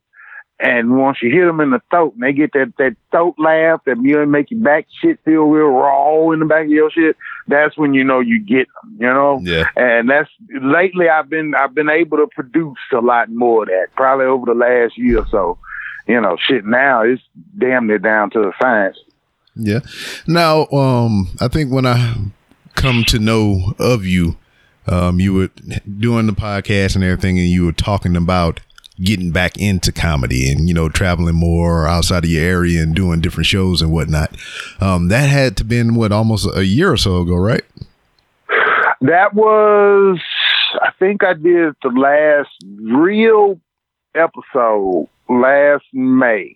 And 0.60 0.96
once 0.96 1.18
you 1.20 1.30
hit 1.30 1.44
them 1.44 1.60
in 1.60 1.70
the 1.70 1.82
throat 1.90 2.14
and 2.14 2.22
they 2.22 2.32
get 2.32 2.52
that, 2.52 2.72
that 2.78 2.96
throat 3.10 3.34
laugh 3.38 3.80
that 3.86 4.00
you 4.00 4.24
make 4.26 4.50
your 4.50 4.60
back 4.60 4.86
shit 5.02 5.18
feel 5.24 5.42
real 5.42 5.66
raw 5.66 6.30
in 6.30 6.38
the 6.38 6.46
back 6.46 6.66
of 6.66 6.70
your 6.70 6.90
shit, 6.90 7.16
that's 7.48 7.76
when 7.76 7.94
you 7.94 8.04
know 8.04 8.20
you 8.20 8.40
get 8.40 8.66
them, 8.82 8.96
you 9.00 9.06
know? 9.06 9.40
Yeah. 9.42 9.68
And 9.76 10.08
that's 10.08 10.30
lately 10.50 11.08
I've 11.08 11.28
been, 11.28 11.54
I've 11.54 11.74
been 11.74 11.90
able 11.90 12.18
to 12.18 12.26
produce 12.26 12.78
a 12.92 13.00
lot 13.00 13.30
more 13.30 13.62
of 13.64 13.68
that 13.68 13.88
probably 13.94 14.26
over 14.26 14.46
the 14.46 14.54
last 14.54 14.96
year 14.96 15.20
or 15.20 15.26
so. 15.30 15.58
You 16.06 16.20
know, 16.20 16.36
shit 16.46 16.64
now 16.66 17.02
it's 17.02 17.22
damn 17.58 17.86
near 17.86 17.98
down 17.98 18.30
to 18.30 18.38
the 18.40 18.52
science. 18.60 18.98
Yeah. 19.56 19.80
Now, 20.26 20.66
um, 20.66 21.28
I 21.40 21.48
think 21.48 21.72
when 21.72 21.86
I 21.86 22.16
come 22.74 23.04
to 23.04 23.18
know 23.18 23.74
of 23.78 24.04
you, 24.04 24.36
um, 24.86 25.18
you 25.18 25.32
were 25.32 25.50
doing 25.98 26.26
the 26.26 26.32
podcast 26.32 26.94
and 26.94 27.04
everything, 27.04 27.38
and 27.38 27.48
you 27.48 27.64
were 27.64 27.72
talking 27.72 28.16
about 28.16 28.60
getting 29.02 29.32
back 29.32 29.56
into 29.58 29.90
comedy 29.90 30.50
and 30.50 30.68
you 30.68 30.74
know 30.74 30.88
traveling 30.88 31.34
more 31.34 31.88
outside 31.88 32.24
of 32.24 32.30
your 32.30 32.44
area 32.44 32.82
and 32.82 32.94
doing 32.94 33.20
different 33.20 33.46
shows 33.46 33.82
and 33.82 33.92
whatnot. 33.92 34.34
Um, 34.80 35.08
that 35.08 35.28
had 35.28 35.56
to 35.58 35.64
been 35.64 35.94
what 35.94 36.12
almost 36.12 36.48
a 36.54 36.64
year 36.64 36.92
or 36.92 36.96
so 36.96 37.20
ago, 37.20 37.36
right? 37.36 37.64
That 39.00 39.34
was, 39.34 40.18
I 40.80 40.90
think 40.98 41.24
I 41.24 41.34
did 41.34 41.74
the 41.82 41.90
last 41.90 42.50
real 42.80 43.60
episode 44.14 45.08
last 45.28 45.84
May 45.92 46.54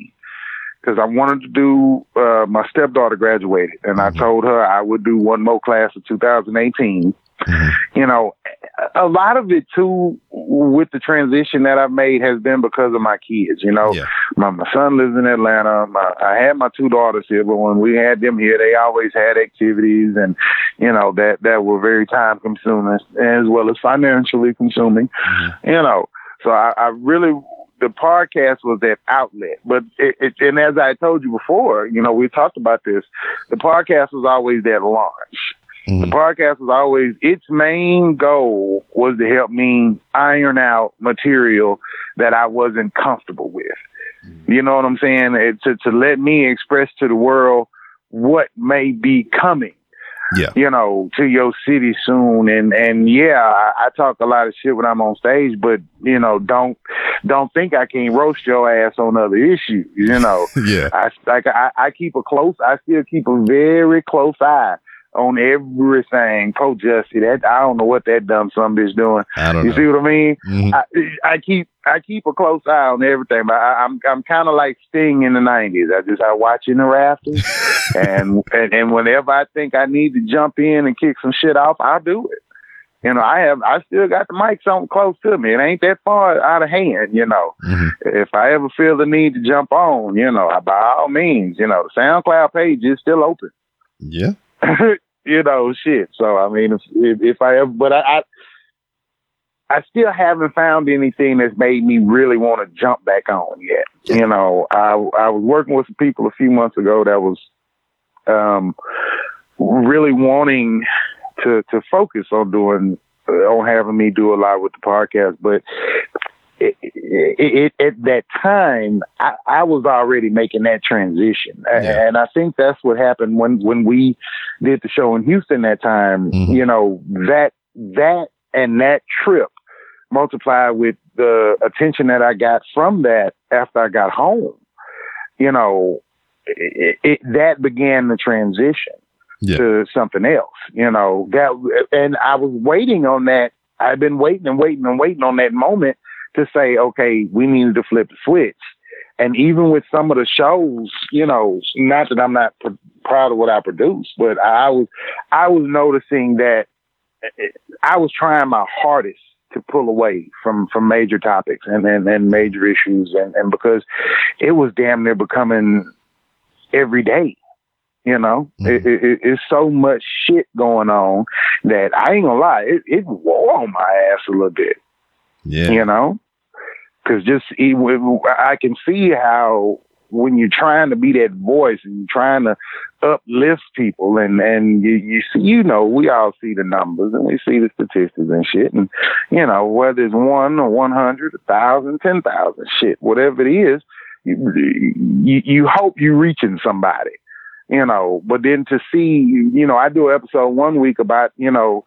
because 0.80 0.99
I 0.99 1.04
wanted 1.04 1.42
to 1.42 1.49
do. 1.49 2.07
Uh, 2.16 2.47
my 2.47 2.66
stepdaughter 2.71 3.16
graduated, 3.16 3.78
and 3.85 3.99
mm-hmm. 3.99 4.16
I 4.16 4.18
told 4.18 4.45
her 4.45 4.64
I 4.64 4.80
would 4.80 5.04
do 5.04 5.18
one 5.18 5.42
more 5.42 5.61
class 5.61 5.90
in 5.95 6.02
2018. 6.09 7.14
Mm-hmm. 7.47 7.99
You 7.99 8.07
know, 8.07 8.35
a 8.95 9.07
lot 9.07 9.37
of 9.37 9.50
it 9.50 9.66
too 9.75 10.21
with 10.30 10.88
the 10.92 10.99
transition 10.99 11.62
that 11.64 11.78
I've 11.78 11.92
made 11.92 12.21
has 12.23 12.40
been 12.40 12.61
because 12.61 12.95
of 12.95 13.00
my 13.00 13.16
kids. 13.18 13.62
You 13.62 13.73
know, 13.73 13.92
yeah. 13.92 14.07
my, 14.37 14.50
my 14.50 14.68
son 14.73 14.97
lives 14.97 15.16
in 15.16 15.26
Atlanta. 15.26 15.87
My, 15.87 16.12
I 16.21 16.37
had 16.37 16.57
my 16.57 16.68
two 16.76 16.88
daughters 16.88 17.26
here, 17.28 17.45
but 17.45 17.57
when 17.57 17.78
we 17.78 17.97
had 17.97 18.21
them 18.21 18.38
here, 18.38 18.59
they 18.59 18.75
always 18.75 19.12
had 19.14 19.37
activities 19.37 20.14
and, 20.16 20.37
you 20.78 20.92
know, 20.92 21.12
that, 21.16 21.38
that 21.42 21.64
were 21.64 21.80
very 21.80 22.07
time 22.07 22.40
consuming 22.40 22.99
as 23.21 23.47
well 23.47 23.71
as 23.71 23.76
financially 23.80 24.54
consuming, 24.54 25.09
mm-hmm. 25.09 25.68
you 25.68 25.83
know. 25.83 26.09
So 26.42 26.50
I, 26.50 26.73
I 26.76 26.88
really, 26.88 27.33
the 27.80 27.87
podcast 27.87 28.59
was 28.64 28.78
that 28.80 28.99
outlet. 29.09 29.59
But 29.64 29.85
it, 29.99 30.16
it, 30.21 30.35
and 30.40 30.59
as 30.59 30.76
I 30.78 30.95
told 30.95 31.23
you 31.23 31.33
before, 31.33 31.87
you 31.87 32.02
know, 32.02 32.12
we 32.12 32.28
talked 32.28 32.57
about 32.57 32.83
this. 32.85 33.04
The 33.50 33.57
podcast 33.57 34.12
was 34.12 34.25
always 34.28 34.62
that 34.64 34.83
launch. 34.83 35.38
Mm-hmm. 35.88 36.00
The 36.00 36.07
podcast 36.09 36.61
was 36.61 36.68
always 36.71 37.14
its 37.23 37.45
main 37.49 38.16
goal 38.16 38.85
was 38.92 39.16
to 39.18 39.26
help 39.26 39.50
me 39.50 39.99
iron 40.12 40.59
out 40.59 40.92
material 41.00 41.80
that 42.18 42.35
I 42.35 42.47
wasn't 42.47 42.95
comfortable 42.95 43.49
with. 43.49 43.66
Mm-hmm. 44.26 44.52
You 44.52 44.62
know 44.62 44.76
what 44.76 44.85
I'm 44.85 44.99
saying? 45.00 45.35
It, 45.35 45.62
to 45.62 45.76
to 45.85 45.97
let 45.97 46.18
me 46.18 46.50
express 46.50 46.90
to 46.99 47.09
the 47.09 47.14
world 47.14 47.68
what 48.11 48.49
may 48.57 48.92
be 48.92 49.25
coming. 49.25 49.75
Yeah. 50.37 50.50
You 50.54 50.71
know, 50.71 51.09
to 51.16 51.25
your 51.25 51.54
city 51.66 51.97
soon. 52.04 52.50
And 52.50 52.75
and 52.75 53.09
yeah, 53.09 53.40
I, 53.40 53.87
I 53.87 53.88
talk 53.97 54.21
a 54.21 54.26
lot 54.26 54.47
of 54.47 54.54
shit 54.62 54.76
when 54.76 54.85
I'm 54.85 55.00
on 55.00 55.16
stage, 55.16 55.59
but 55.59 55.80
you 56.02 56.18
know, 56.18 56.38
don't 56.38 56.76
don't 57.25 57.50
think 57.54 57.73
I 57.73 57.87
can 57.87 58.12
roast 58.12 58.47
your 58.47 58.71
ass 58.71 58.92
on 58.99 59.16
other 59.16 59.37
issues. 59.37 59.87
You 59.97 60.18
know. 60.18 60.47
yeah. 60.66 60.90
I 60.92 61.09
like 61.26 61.47
I, 61.47 61.71
I 61.78 61.90
keep 61.92 62.14
a 62.14 62.23
close 62.23 62.57
I 62.61 62.76
still 62.83 63.04
keep 63.04 63.26
a 63.26 63.42
very 63.47 64.02
close 64.02 64.35
eye 64.42 64.76
on 65.18 65.38
everything. 65.38 66.52
Pro 66.52 66.75
Jussie, 66.75 67.20
that 67.20 67.40
I 67.44 67.60
don't 67.60 67.76
know 67.76 67.84
what 67.84 68.04
that 68.04 68.26
dumb 68.26 68.50
son 68.54 68.76
bitch 68.76 68.96
doing. 68.96 69.25
I 69.37 69.52
don't 69.52 69.64
you 69.64 69.70
know. 69.70 69.76
see 69.76 69.87
what 69.87 70.00
I 70.00 70.02
mean? 70.02 70.37
Mm-hmm. 70.48 70.75
I, 70.75 71.32
I 71.34 71.38
keep 71.38 71.68
I 71.87 72.00
keep 72.00 72.26
a 72.26 72.32
close 72.32 72.62
eye 72.66 72.88
on 72.88 73.02
everything, 73.02 73.42
but 73.46 73.54
I, 73.54 73.84
am 73.84 74.00
I'm, 74.04 74.10
I'm 74.10 74.22
kind 74.22 74.48
of 74.48 74.54
like 74.54 74.78
Sting 74.88 75.22
in 75.22 75.34
the 75.34 75.40
'90s. 75.40 75.96
I 75.96 76.02
just 76.08 76.22
I 76.22 76.32
watch 76.32 76.64
in 76.68 76.78
the 76.78 76.84
rafters, 76.84 77.44
and, 77.94 78.42
and 78.52 78.72
and 78.72 78.92
whenever 78.92 79.30
I 79.32 79.44
think 79.52 79.75
I 79.75 79.87
need 79.87 80.14
to 80.14 80.20
jump 80.20 80.58
in 80.58 80.87
and 80.87 80.98
kick 80.98 81.16
some 81.20 81.32
shit 81.32 81.56
off, 81.56 81.76
I'll 81.80 82.00
do 82.00 82.28
it. 82.32 82.38
You 83.04 83.14
know, 83.14 83.20
I 83.20 83.40
have 83.40 83.62
I 83.62 83.80
still 83.87 84.08
got 84.08 84.26
the 84.28 84.34
mic 84.34 84.60
something 84.62 84.88
close 84.88 85.14
to 85.22 85.38
me. 85.38 85.54
It 85.54 85.60
ain't 85.60 85.80
that 85.82 85.98
far 86.04 86.40
out 86.42 86.62
of 86.62 86.68
hand. 86.68 87.14
You 87.14 87.26
know, 87.26 87.54
mm-hmm. 87.64 87.88
if 88.04 88.34
I 88.34 88.52
ever 88.52 88.68
feel 88.76 88.96
the 88.96 89.06
need 89.06 89.34
to 89.34 89.40
jump 89.40 89.72
on, 89.72 90.16
you 90.16 90.30
know, 90.30 90.50
by 90.64 90.94
all 90.98 91.08
means, 91.08 91.58
you 91.58 91.66
know, 91.66 91.84
the 91.84 92.00
SoundCloud 92.00 92.52
page 92.52 92.80
is 92.82 92.98
still 93.00 93.22
open. 93.25 93.50
Yeah. 94.00 94.32
you 95.28 95.42
know, 95.42 95.73
shit. 95.75 96.11
So 96.14 96.38
I 96.38 96.49
mean, 96.49 96.73
if 96.73 96.80
if, 96.94 97.23
if 97.23 97.42
I 97.42 97.58
ever, 97.58 97.66
but 97.66 97.92
I, 97.92 98.00
I, 98.00 98.23
I 99.70 99.82
still 99.82 100.11
haven't 100.12 100.54
found 100.54 100.88
anything 100.88 101.38
that's 101.38 101.56
made 101.56 101.85
me 101.85 101.99
really 101.99 102.37
want 102.37 102.66
to 102.66 102.80
jump 102.80 103.04
back 103.04 103.28
on 103.28 103.61
yet. 103.61 103.85
You 104.04 104.26
know, 104.26 104.66
I 104.70 104.92
I 105.18 105.28
was 105.28 105.42
working 105.42 105.75
with 105.75 105.87
some 105.87 105.97
people 105.99 106.26
a 106.26 106.32
few 106.32 106.50
months 106.50 106.76
ago 106.76 107.04
that 107.04 107.20
was, 107.20 107.38
um, 108.26 108.75
really 109.58 110.12
wanting 110.12 110.85
to 111.44 111.62
to 111.70 111.82
focus 111.90 112.26
on 112.32 112.50
doing 112.50 112.99
on 113.28 113.66
having 113.66 113.97
me 113.97 114.11
do 114.11 114.32
a 114.32 114.37
lot 114.37 114.62
with 114.62 114.73
the 114.73 114.78
podcast, 114.78 115.37
but 115.40 115.62
it, 116.61 116.77
it, 116.83 117.73
it, 117.79 117.87
at 117.87 118.03
that 118.03 118.25
time, 118.43 119.03
I, 119.21 119.35
I, 119.47 119.62
was 119.62 119.85
already 119.85 120.29
making 120.29 120.65
that 120.65 120.83
transition, 120.83 121.62
yeah. 121.67 122.07
and 122.07 122.17
I 122.17 122.27
think 122.35 122.57
that's 122.57 122.79
what 122.83 122.99
happened 122.99 123.37
when 123.38 123.61
when 123.61 123.85
we 123.85 124.17
did 124.62 124.81
the 124.83 124.88
show 124.88 125.15
in 125.15 125.25
Houston 125.25 125.62
that 125.62 125.83
time. 125.83 126.33
Mm-hmm. 126.33 126.53
You 126.53 126.67
know 126.67 127.03
that 127.11 127.53
that 127.75 128.29
and 128.53 128.81
that 128.81 129.03
trip 129.25 129.49
multiplied 130.11 130.77
with 130.77 130.97
the 131.17 131.57
attention 131.65 132.09
that 132.09 132.23
I 132.23 132.35
got 132.35 132.62
from 132.75 133.03
that 133.03 133.35
after 133.50 133.81
I 133.81 133.88
got 133.88 134.11
home. 134.11 134.55
You 135.38 135.53
know, 135.53 136.03
it, 136.47 137.21
that 137.23 137.62
began 137.62 138.09
the 138.09 138.17
transition 138.17 138.95
yeah. 139.41 139.57
to 139.59 139.87
something 139.95 140.25
else. 140.25 140.50
You 140.73 140.91
know 140.91 141.29
that, 141.33 141.87
and 141.93 142.17
I 142.17 142.35
was 142.35 142.50
waiting 142.53 143.07
on 143.07 143.27
that. 143.27 143.53
I've 143.81 144.00
been 144.00 144.19
waiting 144.19 144.49
and 144.49 144.59
waiting 144.59 144.85
and 144.87 144.99
waiting 144.99 145.23
on 145.23 145.37
that 145.37 145.53
moment 145.53 145.97
to 146.37 146.47
say, 146.54 146.76
okay, 146.76 147.26
we 147.32 147.47
needed 147.47 147.75
to 147.76 147.82
flip 147.82 148.08
the 148.08 148.16
switch. 148.25 148.56
And 149.18 149.37
even 149.37 149.70
with 149.70 149.85
some 149.90 150.11
of 150.11 150.16
the 150.16 150.26
shows, 150.26 150.92
you 151.11 151.26
know, 151.26 151.61
not 151.76 152.08
that 152.08 152.20
I'm 152.20 152.32
not 152.32 152.54
pr- 152.61 152.68
proud 153.04 153.32
of 153.32 153.38
what 153.38 153.50
I 153.50 153.61
produced, 153.61 154.11
but 154.16 154.38
I 154.38 154.70
was, 154.70 154.87
I 155.32 155.49
was 155.49 155.64
noticing 155.66 156.37
that 156.37 156.66
I 157.82 157.99
was 157.99 158.12
trying 158.16 158.49
my 158.49 158.64
hardest 158.70 159.18
to 159.54 159.62
pull 159.70 159.88
away 159.88 160.28
from, 160.42 160.68
from 160.73 160.87
major 160.87 161.18
topics 161.18 161.66
and, 161.66 161.85
and, 161.87 162.06
and 162.06 162.28
major 162.28 162.64
issues. 162.66 163.14
And, 163.18 163.35
and 163.35 163.50
because 163.50 163.82
it 164.38 164.52
was 164.52 164.73
damn 164.76 165.02
near 165.02 165.14
becoming 165.14 165.90
every 166.73 167.02
day. 167.02 167.37
You 168.04 168.18
know, 168.18 168.50
mm-hmm. 168.58 168.68
it, 168.68 168.87
it, 168.87 169.18
it's 169.23 169.42
so 169.50 169.68
much 169.68 170.02
shit 170.25 170.47
going 170.56 170.88
on 170.88 171.26
that 171.64 171.90
I 171.94 172.14
ain't 172.14 172.25
gonna 172.25 172.40
lie, 172.40 172.62
it, 172.62 172.82
it 172.87 173.04
wore 173.04 173.52
on 173.52 173.73
my 173.73 174.11
ass 174.12 174.20
a 174.28 174.30
little 174.30 174.49
bit. 174.49 174.78
Yeah. 175.49 175.71
You 175.71 175.85
know, 175.85 176.21
because 177.02 177.25
just 177.25 177.45
I 177.59 178.57
can 178.61 178.75
see 178.87 179.11
how 179.11 179.81
when 180.11 180.38
you're 180.38 180.49
trying 180.50 180.90
to 180.90 180.97
be 180.97 181.12
that 181.12 181.33
voice 181.33 181.81
and 181.85 181.99
you're 181.99 182.07
trying 182.09 182.45
to 182.45 182.57
uplift 183.02 183.62
people 183.76 184.19
and 184.19 184.40
and 184.40 184.83
you 184.83 184.93
you 184.93 185.23
see 185.33 185.40
you 185.40 185.62
know 185.62 185.85
we 185.85 186.09
all 186.09 186.33
see 186.40 186.55
the 186.55 186.64
numbers 186.64 187.12
and 187.12 187.25
we 187.25 187.38
see 187.45 187.59
the 187.59 187.71
statistics 187.75 188.12
and 188.17 188.47
shit 188.47 188.73
and 188.73 188.88
you 189.31 189.47
know 189.47 189.67
whether 189.67 190.05
it's 190.05 190.14
one 190.14 190.59
or 190.59 190.69
one 190.69 190.93
hundred, 190.93 191.35
a 191.35 191.38
thousand, 191.47 192.00
ten 192.00 192.23
thousand, 192.23 192.67
shit, 192.81 192.97
whatever 193.00 193.47
it 193.47 193.52
is, 193.52 193.83
you 194.25 194.52
you, 195.23 195.43
you 195.45 195.69
hope 195.69 195.95
you're 195.99 196.17
reaching 196.17 196.59
somebody, 196.62 197.12
you 197.69 197.85
know. 197.87 198.23
But 198.25 198.43
then 198.43 198.64
to 198.69 198.78
see, 198.93 199.25
you 199.52 199.67
know, 199.67 199.76
I 199.76 199.88
do 199.88 200.09
an 200.09 200.14
episode 200.14 200.49
one 200.49 200.81
week 200.81 200.99
about 200.99 201.33
you 201.37 201.50
know 201.50 201.85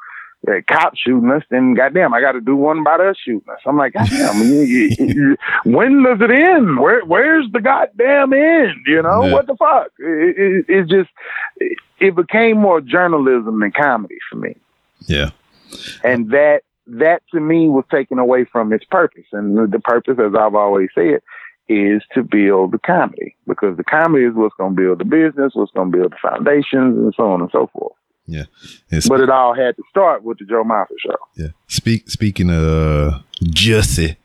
uh, 0.48 0.54
cops 0.68 1.00
shooting 1.00 1.30
us, 1.32 1.44
then 1.50 1.74
goddamn, 1.76 2.14
I 2.14 2.22
got 2.22 2.32
to 2.32 2.42
do 2.42 2.56
one 2.56 2.80
about 2.80 3.00
us 3.02 3.16
shooting 3.24 3.48
us. 3.52 3.60
I'm 3.66 3.78
like, 3.78 3.94
goddamn, 3.94 4.42
you, 4.42 4.62
you, 4.62 4.90
you, 5.00 5.38
when 5.66 6.04
does 6.04 6.20
it 6.22 6.32
end? 6.32 6.80
Where, 6.80 7.06
where's 7.06 7.46
the 7.52 7.62
goddamn 7.62 8.34
end? 8.34 8.78
You 8.88 9.04
know, 9.04 9.26
Yeah. 9.26 9.34
what 9.34 9.48
the 9.48 9.56
fuck? 9.56 9.88
It, 10.00 10.36
it, 10.38 10.66
it 10.68 10.82
just, 10.88 11.10
it, 11.58 11.78
it 12.00 12.16
became 12.16 12.58
more 12.58 12.82
journalism 12.82 13.60
than 13.60 13.72
comedy 13.72 14.18
for 14.30 14.38
me. 14.38 14.56
Yeah. 15.08 15.30
And 16.04 16.32
that, 16.32 16.62
that 16.88 17.22
to 17.34 17.40
me 17.40 17.70
was 17.70 17.86
taken 17.92 18.18
away 18.20 18.46
from 18.46 18.74
its 18.74 18.84
purpose. 18.86 19.26
And 19.32 19.56
the- 19.58 19.68
the 19.68 19.80
purpose, 19.80 20.18
as 20.20 20.34
I've 20.38 20.56
always 20.56 20.90
said, 20.96 21.22
is 21.70 22.02
to 22.16 22.24
build 22.24 22.72
the 22.74 22.80
comedy 22.80 23.36
because 23.48 23.78
the 23.78 23.84
comedy 23.84 24.26
is 24.26 24.34
what's 24.34 24.56
going 24.58 24.76
to 24.76 24.82
build 24.82 25.00
the 25.00 25.06
business, 25.06 25.52
what's 25.54 25.72
going 25.72 25.92
to 25.92 25.98
build 26.00 26.12
the 26.12 26.18
foundations, 26.22 26.98
and 26.98 27.14
so 27.16 27.32
on 27.32 27.40
and 27.42 27.50
so 27.52 27.68
forth. 27.72 27.94
Yeah. 28.28 28.44
And 28.92 29.04
But 29.08 29.22
it 29.22 29.30
all 29.30 29.54
had 29.54 29.76
to 29.78 29.84
start 29.90 30.24
with 30.24 30.38
the 30.40 30.46
Joe 30.46 30.64
Mafia 30.64 30.98
show. 31.06 31.16
Yeah. 31.36 31.48
Speak 31.68 32.10
speaking 32.10 32.50
of 32.50 33.24
Jussie, 33.44 34.16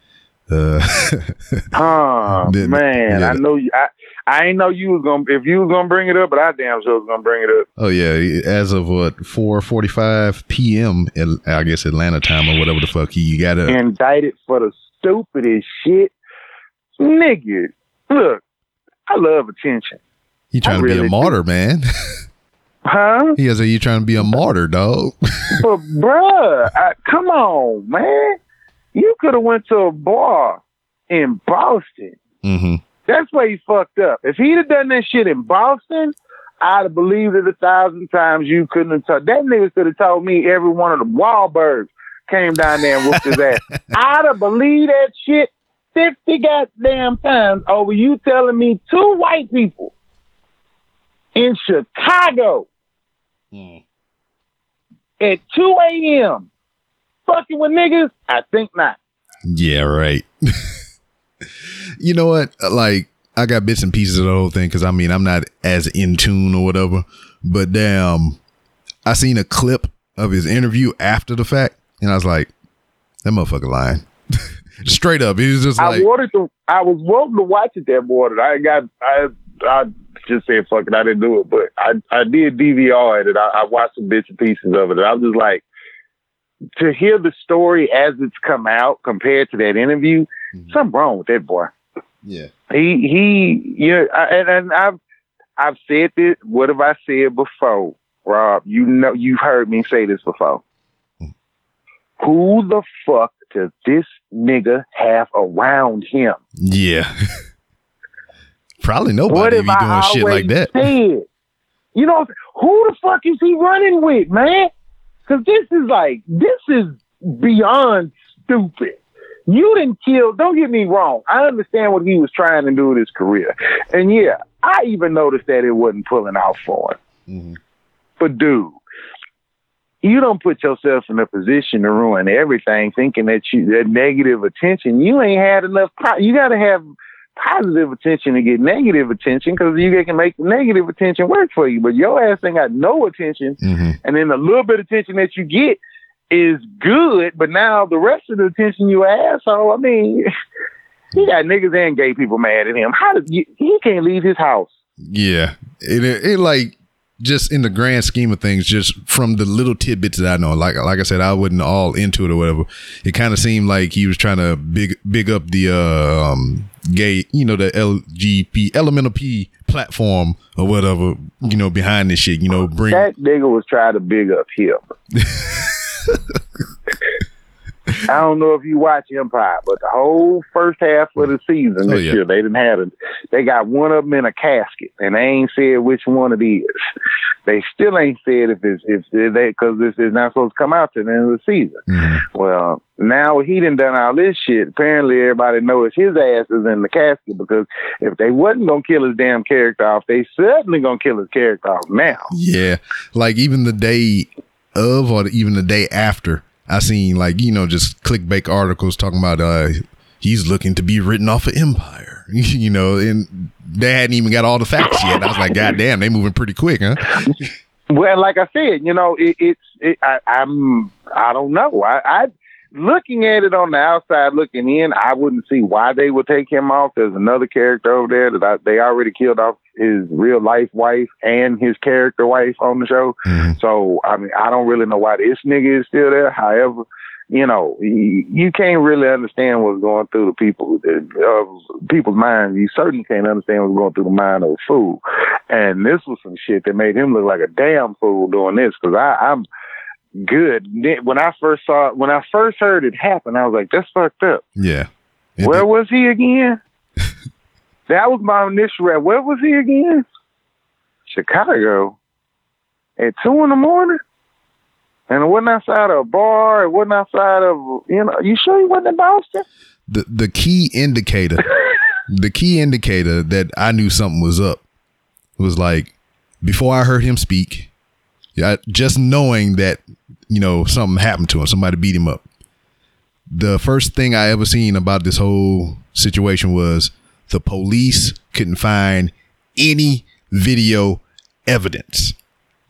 uh, 0.51 0.81
Oh 1.75 2.51
man, 2.53 3.21
yeah. 3.21 3.31
I 3.31 3.33
know 3.35 3.57
you. 3.57 3.71
I 3.75 3.87
I 4.29 4.47
ain't 4.47 4.59
know 4.59 4.69
you 4.71 4.91
was 4.91 5.03
gonna 5.05 5.25
if 5.29 5.45
you 5.45 5.61
was 5.61 5.71
gonna 5.71 5.89
bring 5.89 6.09
it 6.09 6.17
up, 6.17 6.31
but 6.31 6.39
I 6.39 6.53
damn 6.53 6.83
sure 6.83 6.99
was 7.01 7.07
gonna 7.09 7.23
bring 7.23 7.45
it 7.45 7.51
up. 7.61 7.69
oh 7.79 7.89
yeah, 7.89 8.41
as 8.49 8.73
of 8.73 8.89
what 8.89 9.25
four 9.25 9.61
forty 9.61 9.89
five 9.89 10.47
p.m. 10.49 11.07
I 11.47 11.63
guess 11.65 11.85
Atlanta 11.85 12.21
time 12.21 12.49
or 12.49 12.59
whatever 12.59 12.81
the 12.81 12.87
fuck 12.89 13.11
he 13.13 13.37
got 13.39 13.59
a 13.59 13.67
Indicted 13.69 14.35
for 14.47 14.61
the 14.61 14.73
stupidest 14.99 15.67
shit, 15.85 16.13
nigga. 17.01 17.67
Look, 18.11 18.43
I 19.09 19.15
love 19.17 19.49
attention, 19.49 19.99
he 20.51 20.61
trying 20.61 20.77
I 20.77 20.79
to 20.79 20.83
be 20.83 20.89
really 20.91 21.01
a 21.01 21.05
do. 21.05 21.09
martyr, 21.11 21.43
man. 21.45 21.83
huh? 22.87 23.35
he 23.37 23.47
has 23.47 23.61
Are 23.61 23.65
you 23.65 23.79
trying 23.79 24.01
to 24.01 24.07
be 24.07 24.17
a 24.17 24.25
martyr, 24.25 24.69
dog. 24.69 25.13
but 25.63 25.79
bruh, 25.79 26.71
I, 26.75 26.93
come 27.09 27.27
on, 27.27 27.89
man. 27.89 28.37
You 28.93 29.15
could 29.21 29.35
have 29.35 29.43
went 29.43 29.67
to 29.69 29.77
a 29.77 29.93
bar 29.93 30.63
in 31.09 31.41
Boston. 31.47 32.17
mm-hmm. 32.45 32.77
That's 33.07 33.33
where 33.33 33.49
he 33.49 33.61
fucked 33.67 33.99
up. 33.99 34.21
If 34.25 34.37
he'd 34.37 34.57
have 34.57 34.69
done 34.69 34.89
that 34.89 35.05
shit 35.05 35.29
in 35.29 35.43
Boston, 35.43 36.13
I'd 36.61 36.85
have 36.85 36.95
believed 36.95 37.37
it 37.37 37.47
a 37.47 37.53
thousand 37.53 38.09
times. 38.09 38.49
You 38.49 38.67
couldn't 38.67 38.93
have 38.93 39.07
told 39.07 39.27
that 39.27 39.43
nigga 39.43 39.73
could 39.75 39.87
have 39.87 39.99
told 39.99 40.25
me 40.25 40.51
every 40.51 40.71
one 40.71 40.93
of 40.93 40.99
the 40.99 41.05
Wahlbergs 41.05 41.89
came 42.29 42.55
down 42.55 42.81
there 42.81 42.99
and 42.99 43.07
whooped 43.07 43.25
his 43.25 43.39
ass. 43.39 43.61
I'd 43.95 44.25
have 44.25 44.39
believed 44.39 44.91
that 44.91 45.13
shit 45.25 45.51
fifty 45.95 46.39
goddamn 46.39 47.19
times 47.19 47.63
over 47.69 47.93
you 47.93 48.19
telling 48.19 48.59
me 48.59 48.81
two 48.91 49.15
white 49.17 49.53
people 49.53 49.93
in 51.35 51.55
Chicago 51.67 52.67
Mm. 53.53 53.85
at 55.21 55.39
two 55.55 55.77
a.m. 55.91 56.51
fucking 57.27 57.59
with 57.59 57.71
niggas. 57.71 58.11
I 58.29 58.43
think 58.51 58.71
not. 58.77 58.99
Yeah, 59.45 59.83
right. 59.83 60.25
you 61.99 62.15
know 62.15 62.27
what? 62.27 62.55
Uh, 62.63 62.71
like, 62.71 63.09
I 63.37 63.47
got 63.47 63.67
bits 63.67 63.83
and 63.83 63.93
pieces 63.93 64.19
of 64.19 64.25
the 64.25 64.33
whole 64.33 64.51
thing 64.51 64.69
because 64.69 64.83
I 64.83 64.91
mean, 64.91 65.11
I'm 65.11 65.25
not 65.25 65.45
as 65.63 65.87
in 65.89 66.17
tune 66.17 66.55
or 66.55 66.65
whatever. 66.65 67.05
But 67.45 67.73
damn, 67.73 68.39
I 69.05 69.13
seen 69.13 69.39
a 69.39 69.45
clip 69.45 69.87
of 70.17 70.33
his 70.33 70.47
interview 70.47 70.93
after 70.99 71.37
the 71.37 71.45
fact, 71.45 71.79
and 72.01 72.11
I 72.11 72.15
was 72.15 72.25
like, 72.25 72.49
that 73.25 73.31
motherfucker 73.31 73.71
lying. 73.71 74.07
Straight 74.85 75.23
up, 75.23 75.39
he 75.39 75.53
was 75.53 75.63
just 75.63 75.81
I 75.81 75.89
like, 75.89 76.05
wanted 76.05 76.33
to. 76.33 76.51
I 76.69 76.83
was 76.83 76.99
wanting 77.01 77.37
to 77.37 77.43
watch 77.43 77.71
it 77.77 77.87
that 77.87 78.03
morning. 78.03 78.39
I 78.41 78.59
got. 78.59 78.83
I. 79.01 79.27
I 79.63 79.85
just 80.27 80.47
said 80.47 80.67
fuck 80.69 80.87
it. 80.87 80.95
I 80.95 81.03
didn't 81.03 81.21
do 81.21 81.41
it, 81.41 81.49
but 81.51 81.71
I. 81.79 81.93
I 82.11 82.25
did 82.25 82.57
DVR 82.57 83.21
it. 83.23 83.29
And 83.29 83.39
I, 83.39 83.49
I 83.55 83.65
watched 83.65 83.95
some 83.97 84.09
bits 84.09 84.29
and 84.29 84.39
pieces 84.39 84.73
of 84.75 84.91
it. 84.91 84.99
And 84.99 85.05
I 85.07 85.15
was 85.15 85.23
just 85.23 85.37
like, 85.37 85.65
to 86.79 86.93
hear 86.93 87.19
the 87.19 87.33
story 87.43 87.91
as 87.93 88.15
it's 88.21 88.37
come 88.45 88.67
out 88.67 89.01
compared 89.03 89.51
to 89.51 89.57
that 89.59 89.77
interview, 89.77 90.27
Mhm. 90.55 90.71
something 90.73 90.93
wrong 90.99 91.19
with 91.19 91.27
that 91.27 91.45
boy. 91.47 91.67
yeah, 92.23 92.47
He. 92.73 93.09
He. 93.09 93.75
Yeah. 93.87 94.05
I, 94.15 94.25
and, 94.37 94.49
and 94.49 94.73
I've. 94.73 95.01
I've 95.59 95.77
said 95.89 96.13
this. 96.17 96.37
What 96.43 96.69
have 96.69 96.81
I 96.81 96.95
said 97.07 97.35
before, 97.35 97.95
Rob? 98.25 98.63
You 98.67 98.85
know. 98.87 99.13
You've 99.13 99.41
heard 99.41 99.69
me 99.71 99.83
say 99.89 100.05
this 100.07 100.23
before. 100.23 100.63
Who 102.25 102.67
the 102.67 102.83
fuck 103.05 103.33
does 103.55 103.71
this 103.85 104.05
nigga 104.35 104.85
have 104.95 105.29
around 105.35 106.05
him? 106.11 106.35
yeah. 106.55 107.13
Probably 108.87 109.13
What 109.15 109.29
nobody 109.35 109.57
if 109.59 109.65
be 109.65 109.71
I 109.71 110.01
doing 110.01 110.15
shit 110.15 110.25
like 110.25 110.47
that. 110.49 110.71
said? 110.73 111.25
You 111.95 112.07
know, 112.07 112.27
who 112.55 112.87
the 112.89 112.97
fuck 113.03 113.21
is 113.25 113.37
he 113.41 113.55
running 113.55 114.01
with, 114.03 114.31
man? 114.31 114.69
Because 115.21 115.45
this 115.45 115.65
is 115.73 115.89
like, 115.89 116.23
this 116.29 116.61
is 116.69 116.87
beyond 117.41 118.13
stupid. 118.45 118.95
You 119.47 119.75
didn't 119.77 119.99
kill, 120.05 120.33
don't 120.33 120.57
get 120.57 120.71
me 120.71 120.85
wrong. 120.85 121.23
I 121.29 121.45
understand 121.47 121.93
what 121.93 122.03
he 122.07 122.19
was 122.19 122.31
trying 122.33 122.65
to 122.67 122.73
do 122.73 122.89
with 122.89 122.99
his 122.99 123.11
career. 123.11 123.55
And 123.93 124.13
yeah, 124.15 124.39
I 124.63 124.83
even 124.87 125.15
noticed 125.15 125.47
that 125.47 125.65
it 125.65 125.73
wasn't 125.73 126.07
pulling 126.07 126.37
out 126.37 126.57
for 126.65 126.93
him. 127.27 127.41
Mhm. 127.41 127.57
But 128.21 128.39
dude, 128.39 128.73
you 130.03 130.21
don't 130.21 130.43
put 130.43 130.63
yourself 130.63 131.05
in 131.09 131.19
a 131.19 131.27
position 131.27 131.83
to 131.83 131.91
ruin 131.91 132.29
everything 132.29 132.93
thinking 132.93 133.27
that 133.27 133.43
you, 133.53 133.67
that 133.67 133.89
negative 133.89 134.45
attention, 134.45 135.01
you 135.01 135.21
ain't 135.21 135.41
had 135.41 135.65
enough, 135.65 135.91
po- 136.01 136.19
you 136.19 136.35
got 136.35 136.49
to 136.49 136.59
have 136.59 136.85
positive 137.43 137.93
attention 137.93 138.35
to 138.35 138.43
get 138.43 138.61
negative 138.61 139.11
attention 139.11 139.53
because 139.55 139.79
you 139.79 140.05
can 140.05 140.17
make 140.17 140.39
negative 140.39 140.89
attention 140.89 141.29
work 141.29 141.51
for 141.55 141.69
you. 141.69 141.81
But 141.81 141.95
your 141.95 142.23
ass 142.23 142.39
ain't 142.45 142.57
got 142.57 142.73
no 142.73 143.07
attention, 143.07 143.57
Mhm. 143.63 144.01
and 144.05 144.17
then 144.17 144.29
the 144.29 144.37
little 144.37 144.65
bit 144.65 144.81
of 144.81 144.87
attention 144.87 145.17
that 145.17 145.37
you 145.37 145.45
get 145.45 145.79
is 146.31 146.61
good. 146.81 147.33
But 147.37 147.51
now 147.51 147.87
the 147.87 147.99
rest 147.99 148.25
of 148.31 148.39
the 148.39 148.47
attention 148.47 148.89
you 148.89 149.05
asshole. 149.05 149.73
I 149.73 149.77
mean, 149.77 150.25
he 151.15 151.27
got 151.27 151.45
niggas 151.45 151.77
and 151.87 151.97
gay 151.97 152.15
people 152.15 152.39
mad 152.39 152.67
at 152.67 152.75
him. 152.77 152.93
How 152.99 153.13
did 153.13 153.29
you, 153.31 153.45
he 153.57 153.79
can't 153.83 154.05
leave 154.05 154.23
his 154.25 154.37
house? 154.37 154.71
Yeah, 154.97 155.55
it, 155.81 156.03
it, 156.05 156.25
it 156.25 156.39
like 156.39 156.77
just 157.23 157.51
in 157.53 157.63
the 157.63 157.71
grand 157.71 158.05
scheme 158.05 158.31
of 158.33 158.41
things, 158.41 158.67
just 158.67 158.95
from 159.09 159.37
the 159.37 159.45
little 159.45 159.75
tidbits 159.75 160.19
that 160.19 160.35
I 160.35 160.37
know, 160.37 160.53
like 160.55 160.77
like 160.77 160.99
I 160.99 161.03
said, 161.03 161.21
I 161.21 161.33
wasn't 161.33 161.63
all 161.63 161.95
into 161.95 162.25
it 162.25 162.31
or 162.31 162.37
whatever. 162.37 162.65
It 163.05 163.13
kind 163.13 163.33
of 163.33 163.39
seemed 163.39 163.69
like 163.69 163.93
he 163.93 164.07
was 164.07 164.17
trying 164.17 164.39
to 164.39 164.57
big 164.57 164.97
big 165.09 165.31
up 165.31 165.51
the 165.51 165.71
uh, 165.71 166.33
um, 166.33 166.69
gay, 166.87 167.25
you 167.33 167.45
know, 167.45 167.57
the 167.57 167.71
LGP 167.71 168.75
Elemental 168.75 169.11
P 169.11 169.51
platform 169.67 170.37
or 170.57 170.67
whatever, 170.67 171.15
you 171.41 171.57
know, 171.57 171.71
behind 171.71 172.11
this 172.11 172.19
shit. 172.19 172.41
You 172.41 172.49
know, 172.49 172.67
bring 172.69 172.93
That 172.93 173.17
nigga 173.17 173.51
was 173.51 173.65
trying 173.69 173.95
to 173.95 174.01
big 174.01 174.31
up 174.31 174.47
him. 174.57 174.79
I 178.09 178.21
don't 178.21 178.39
know 178.39 178.55
if 178.55 178.65
you 178.65 178.79
watch 178.79 179.07
Empire, 179.17 179.59
but 179.65 179.81
the 179.81 179.89
whole 179.93 180.43
first 180.53 180.79
half 180.81 181.09
of 181.17 181.29
the 181.29 181.39
season 181.47 181.77
Oh, 181.91 181.95
this 181.97 182.05
yeah. 182.05 182.13
year, 182.13 182.25
they 182.25 182.37
didn't 182.37 182.55
have 182.55 182.81
it. 182.81 182.93
They 183.31 183.43
got 183.45 183.67
one 183.67 183.93
of 183.93 184.05
them 184.05 184.15
in 184.15 184.25
a 184.25 184.33
casket, 184.33 184.93
and 185.01 185.15
they 185.15 185.21
ain't 185.21 185.51
said 185.55 185.79
which 185.79 186.03
one 186.07 186.33
it 186.33 186.45
is. 186.45 186.65
They 187.47 187.63
still 187.73 187.97
ain't 187.97 188.19
said 188.25 188.51
if 188.51 188.59
it's 188.65 188.83
if 188.87 189.05
they 189.13 189.51
because 189.51 189.79
this 189.79 189.95
is 189.99 190.13
not 190.13 190.33
supposed 190.33 190.53
to 190.53 190.57
come 190.63 190.73
out 190.73 190.93
to 190.95 191.05
the 191.05 191.11
end 191.13 191.33
of 191.33 191.39
the 191.39 191.41
season. 191.47 191.81
Mhm. 191.89 192.19
Well, 192.35 192.83
now 192.99 193.39
he 193.39 193.61
done 193.61 193.77
done 193.77 193.95
all 193.95 194.15
this 194.17 194.37
shit. 194.37 194.67
Apparently, 194.69 195.21
everybody 195.21 195.61
knows 195.61 195.93
his 195.95 196.17
ass 196.17 196.47
is 196.51 196.67
in 196.67 196.83
the 196.83 196.89
casket 196.89 197.39
because 197.39 197.67
if 198.01 198.17
they 198.17 198.33
wasn't 198.33 198.67
gonna 198.67 198.83
kill 198.83 199.05
his 199.07 199.17
damn 199.17 199.45
character 199.45 199.87
off, 199.87 200.03
they 200.09 200.27
certainly 200.35 200.81
gonna 200.81 200.99
kill 200.99 201.19
his 201.19 201.29
character 201.29 201.69
off 201.69 201.89
now. 201.89 202.19
Yeah, 202.35 202.79
like 203.15 203.37
even 203.37 203.63
the 203.63 203.73
day 203.73 204.27
of, 204.75 205.13
or 205.13 205.29
even 205.29 205.55
the 205.55 205.63
day 205.63 205.87
after, 205.93 206.43
I 206.69 206.81
seen 206.81 207.17
like 207.17 207.41
you 207.41 207.53
know 207.53 207.67
just 207.67 208.03
clickbait 208.03 208.49
articles 208.49 208.97
talking 208.97 209.19
about 209.19 209.41
uh 209.41 209.69
he's 210.19 210.47
looking 210.47 210.75
to 210.75 210.83
be 210.83 211.01
written 211.01 211.29
off 211.29 211.47
of 211.47 211.57
Empire, 211.57 212.25
you 212.33 212.71
know, 212.71 212.99
and 212.99 213.51
they 213.67 213.93
hadn't 213.93 214.15
even 214.15 214.33
got 214.33 214.45
all 214.45 214.59
the 214.59 214.65
facts 214.65 215.03
yet. 215.05 215.23
I 215.23 215.27
was 215.27 215.39
like, 215.39 215.55
God 215.55 215.77
damn, 215.77 216.01
they 216.01 216.09
moving 216.09 216.33
pretty 216.33 216.55
quick, 216.55 216.81
huh? 216.83 216.97
Well, 217.89 218.21
like 218.21 218.37
I 218.37 218.49
said, 218.53 218.85
you 218.85 218.93
know, 218.93 219.15
it, 219.17 219.37
it's 219.39 219.61
it, 219.81 219.99
I, 220.03 220.19
I'm 220.27 220.91
I 221.15 221.33
don't 221.33 221.53
know. 221.53 221.85
I, 221.85 222.01
I 222.05 222.27
looking 222.77 223.25
at 223.25 223.45
it 223.45 223.55
on 223.55 223.71
the 223.71 223.79
outside, 223.79 224.35
looking 224.35 224.69
in, 224.69 224.93
I 224.93 225.15
wouldn't 225.15 225.47
see 225.49 225.63
why 225.63 225.93
they 225.93 226.11
would 226.11 226.27
take 226.27 226.51
him 226.51 226.71
off. 226.71 226.93
There's 226.95 227.15
another 227.15 227.47
character 227.47 227.95
over 227.95 228.09
there 228.09 228.31
that 228.31 228.43
I, 228.43 228.57
they 228.65 228.79
already 228.79 229.11
killed 229.11 229.39
off 229.39 229.57
his 229.77 230.07
real 230.11 230.41
life 230.43 230.71
wife 230.73 231.09
and 231.23 231.61
his 231.61 231.77
character 231.79 232.27
wife 232.27 232.57
on 232.61 232.81
the 232.81 232.87
show. 232.87 233.15
Mhm. 233.27 233.61
So 233.61 234.01
I 234.05 234.17
mean, 234.17 234.31
I 234.39 234.51
don't 234.51 234.67
really 234.67 234.87
know 234.87 234.99
why 234.99 235.17
this 235.17 235.39
nigga 235.45 235.81
is 235.81 235.87
still 235.87 236.11
there. 236.11 236.31
However, 236.31 236.85
you 237.29 237.47
know, 237.47 237.77
you, 237.81 238.53
can't 238.53 238.83
really 238.83 239.09
understand 239.09 239.65
what's 239.65 239.81
going 239.81 240.07
through 240.09 240.27
the 240.27 240.33
people, 240.35 240.81
uh, 240.87 241.87
people's 241.89 242.15
minds. 242.15 242.57
You 242.57 242.69
certainly 242.75 243.05
can't 243.05 243.27
understand 243.27 243.65
what's 243.65 243.77
going 243.77 243.93
through 243.95 244.05
the 244.05 244.11
mind 244.11 244.45
of 244.45 244.51
a 244.51 244.57
fool. 244.67 245.03
And 245.49 245.85
this 245.85 246.01
was 246.07 246.19
some 246.23 246.37
shit 246.37 246.65
that 246.65 246.77
made 246.77 246.97
him 246.97 247.15
look 247.15 247.25
like 247.25 247.41
a 247.41 247.49
damn 247.49 247.97
fool 247.97 248.29
doing 248.29 248.57
this. 248.57 248.75
Cause 248.83 248.95
I, 248.95 249.17
I'm 249.21 249.45
good. 250.25 250.69
When 251.05 251.19
I 251.19 251.33
first 251.41 251.67
saw 251.67 251.89
it, 251.89 251.97
when 251.97 252.11
I 252.11 252.23
first 252.33 252.59
heard 252.59 252.85
it 252.85 252.95
happen, 252.95 253.37
I 253.37 253.47
was 253.47 253.55
like, 253.55 253.71
that's 253.71 253.89
fucked 253.93 254.23
up. 254.23 254.45
Yeah. 254.55 254.87
It 255.37 255.47
Where 255.47 255.61
did- 255.61 255.67
was 255.69 255.89
he 255.91 256.07
again? 256.07 256.61
that 257.89 258.11
was 258.11 258.21
my 258.23 258.47
initial 258.47 258.87
reaction. 258.87 259.05
Where 259.05 259.23
was 259.23 259.39
he 259.43 259.53
again? 259.53 260.05
Chicago. 261.07 261.99
At 262.99 263.15
two 263.23 263.45
in 263.45 263.51
the 263.51 263.57
morning? 263.57 263.99
And 265.09 265.23
it 265.23 265.27
wasn't 265.27 265.51
outside 265.51 265.91
of 265.91 265.99
a 265.99 266.05
bar. 266.05 266.65
It 266.65 266.71
wasn't 266.71 266.95
outside 266.95 267.43
of, 267.43 267.57
you 267.89 268.03
know, 268.05 268.19
you 268.23 268.37
sure 268.43 268.59
he 268.59 268.65
wasn't 268.67 268.89
in 268.89 268.97
Boston? 268.97 269.43
the 269.89 270.05
the 270.09 270.27
key 270.27 270.69
indicator 270.75 271.37
the 272.09 272.29
key 272.29 272.61
indicator 272.61 273.23
that 273.23 273.49
I 273.57 273.71
knew 273.71 273.89
something 273.89 274.21
was 274.21 274.41
up 274.41 274.59
was 275.39 275.59
like 275.61 275.95
before 276.43 276.75
I 276.75 276.83
heard 276.83 277.05
him 277.05 277.17
speak, 277.17 277.71
yeah, 278.37 278.57
just 278.69 278.99
knowing 278.99 279.57
that 279.57 279.81
you 280.29 280.41
know 280.41 280.65
something 280.65 281.03
happened 281.03 281.31
to 281.31 281.41
him, 281.41 281.47
somebody 281.47 281.77
beat 281.77 281.97
him 281.97 282.07
up. 282.07 282.23
The 283.31 283.59
first 283.59 283.95
thing 283.95 284.15
I 284.15 284.29
ever 284.29 284.45
seen 284.45 284.77
about 284.77 285.03
this 285.03 285.17
whole 285.17 285.79
situation 285.95 286.53
was 286.53 286.91
the 287.31 287.41
police 287.41 288.13
couldn't 288.35 288.57
find 288.57 289.11
any 289.59 290.05
video 290.31 291.01
evidence. 291.47 292.13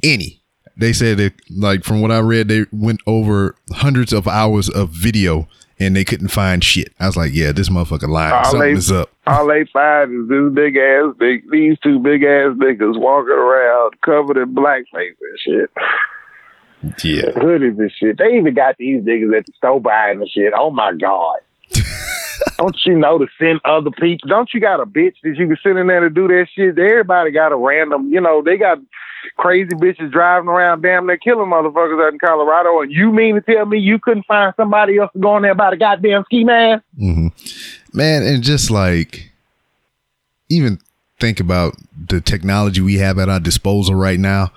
Any. 0.02 0.40
They 0.78 0.92
said 0.92 1.18
that 1.18 1.34
like 1.50 1.84
from 1.84 2.00
what 2.00 2.12
I 2.12 2.20
read, 2.20 2.48
they 2.48 2.66
went 2.70 3.00
over 3.06 3.56
hundreds 3.72 4.12
of 4.12 4.28
hours 4.28 4.68
of 4.68 4.90
video 4.90 5.48
and 5.78 5.94
they 5.96 6.04
couldn't 6.04 6.28
find 6.28 6.62
shit. 6.64 6.92
I 7.00 7.06
was 7.06 7.16
like, 7.16 7.32
yeah, 7.34 7.52
this 7.52 7.68
motherfucker 7.68 8.08
lying. 8.08 8.32
All 8.34 8.44
Something 8.44 8.60
they- 8.72 8.78
is 8.78 8.90
up. 8.92 9.10
All 9.26 9.46
they 9.48 9.64
find 9.72 10.12
is 10.22 10.28
this 10.28 10.52
big 10.54 10.76
ass, 10.76 11.14
big, 11.18 11.50
these 11.50 11.76
two 11.82 11.98
big 11.98 12.22
ass 12.22 12.52
niggas 12.56 12.98
walking 12.98 13.32
around 13.32 14.00
covered 14.02 14.36
in 14.36 14.54
blackface 14.54 15.14
and 15.20 15.38
shit. 15.44 15.70
Yeah. 17.04 17.32
hoodies 17.32 17.78
and 17.78 17.90
shit. 17.98 18.18
They 18.18 18.36
even 18.36 18.54
got 18.54 18.76
these 18.78 19.02
niggas 19.02 19.36
at 19.36 19.46
the 19.46 19.52
store 19.56 19.80
buying 19.80 20.20
and 20.20 20.30
shit. 20.30 20.52
Oh 20.56 20.70
my 20.70 20.92
god. 20.92 21.38
Don't 22.58 22.76
you 22.84 22.96
know 22.96 23.18
to 23.18 23.26
send 23.38 23.60
other 23.64 23.90
people? 23.90 24.28
Don't 24.28 24.50
you 24.54 24.60
got 24.60 24.80
a 24.80 24.86
bitch 24.86 25.14
that 25.24 25.36
you 25.36 25.46
can 25.48 25.56
send 25.62 25.78
in 25.78 25.88
there 25.88 26.00
to 26.00 26.10
do 26.10 26.28
that 26.28 26.46
shit? 26.54 26.78
Everybody 26.78 27.30
got 27.32 27.50
a 27.52 27.56
random, 27.56 28.12
you 28.12 28.20
know, 28.20 28.42
they 28.42 28.56
got 28.56 28.78
crazy 29.36 29.70
bitches 29.74 30.10
driving 30.12 30.48
around 30.48 30.82
damn 30.82 31.06
near 31.06 31.16
killing 31.16 31.50
motherfuckers 31.50 32.04
out 32.06 32.12
in 32.12 32.18
Colorado. 32.18 32.80
And 32.80 32.92
you 32.92 33.12
mean 33.12 33.34
to 33.34 33.40
tell 33.40 33.66
me 33.66 33.78
you 33.78 33.98
couldn't 33.98 34.26
find 34.26 34.52
somebody 34.56 34.98
else 34.98 35.12
to 35.12 35.18
go 35.18 35.36
in 35.36 35.42
there 35.42 35.54
by 35.54 35.70
the 35.70 35.76
goddamn 35.76 36.24
ski 36.24 36.44
man? 36.44 36.82
hmm 36.98 37.28
Man, 37.92 38.22
and 38.22 38.42
just 38.42 38.70
like 38.70 39.30
even 40.48 40.78
think 41.18 41.40
about 41.40 41.74
the 42.08 42.20
technology 42.20 42.80
we 42.80 42.96
have 42.96 43.18
at 43.18 43.28
our 43.28 43.40
disposal 43.40 43.94
right 43.94 44.20
now. 44.20 44.52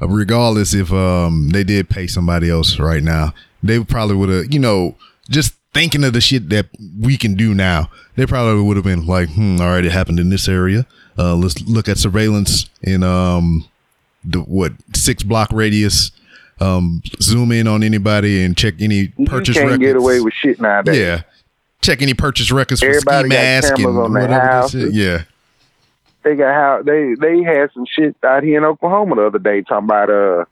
uh, 0.00 0.08
Regardless 0.08 0.74
if 0.74 0.92
um 0.92 1.48
they 1.50 1.64
did 1.64 1.88
pay 1.90 2.06
somebody 2.06 2.48
else 2.50 2.78
right 2.78 3.02
now, 3.02 3.34
they 3.62 3.82
probably 3.82 4.16
would 4.16 4.28
have, 4.28 4.52
you 4.52 4.60
know, 4.60 4.96
just 5.30 5.54
thinking 5.72 6.04
of 6.04 6.12
the 6.12 6.20
shit 6.20 6.48
that 6.50 6.66
we 7.00 7.16
can 7.16 7.34
do 7.34 7.52
now. 7.52 7.90
They 8.14 8.26
probably 8.26 8.62
would 8.62 8.76
have 8.76 8.84
been 8.84 9.06
like, 9.06 9.28
hmm, 9.30 9.60
all 9.60 9.66
right, 9.68 9.84
it 9.84 9.90
happened 9.90 10.20
in 10.20 10.30
this 10.30 10.48
area. 10.48 10.86
Uh, 11.18 11.34
let's 11.34 11.60
look 11.62 11.88
at 11.88 11.98
surveillance 11.98 12.68
in 12.82 13.02
um 13.02 13.64
the 14.24 14.40
what 14.40 14.72
six 14.94 15.22
block 15.22 15.50
radius. 15.52 16.10
Um, 16.60 17.02
zoom 17.20 17.50
in 17.50 17.66
on 17.66 17.82
anybody 17.82 18.44
and 18.44 18.56
check 18.56 18.74
any 18.80 19.08
purchase 19.26 19.56
you 19.56 19.62
can't 19.62 19.72
records. 19.72 19.84
get 19.88 19.96
away 19.96 20.20
with 20.20 20.32
shit 20.34 20.60
nowadays. 20.60 20.96
Yeah. 20.96 21.22
Check 21.82 22.00
any 22.00 22.14
purchase 22.14 22.52
records 22.52 22.80
for 22.80 22.86
Everybody 22.90 23.28
ski 23.28 23.36
mask 23.36 23.68
and 23.70 23.78
cameras 23.78 23.96
on 23.96 24.12
their 24.12 24.22
whatever 24.22 24.40
they 24.46 24.52
houses. 24.52 24.82
said. 24.84 24.94
Yeah. 24.94 25.22
they 26.22 26.36
got 26.36 26.54
how 26.54 26.82
they 26.84 27.14
they 27.20 27.42
had 27.42 27.70
some 27.74 27.84
shit 27.92 28.14
out 28.22 28.44
here 28.44 28.56
in 28.58 28.64
Oklahoma 28.64 29.16
the 29.16 29.26
other 29.26 29.38
day 29.40 29.62
talking 29.62 29.84
about 29.86 30.10
uh 30.10 30.44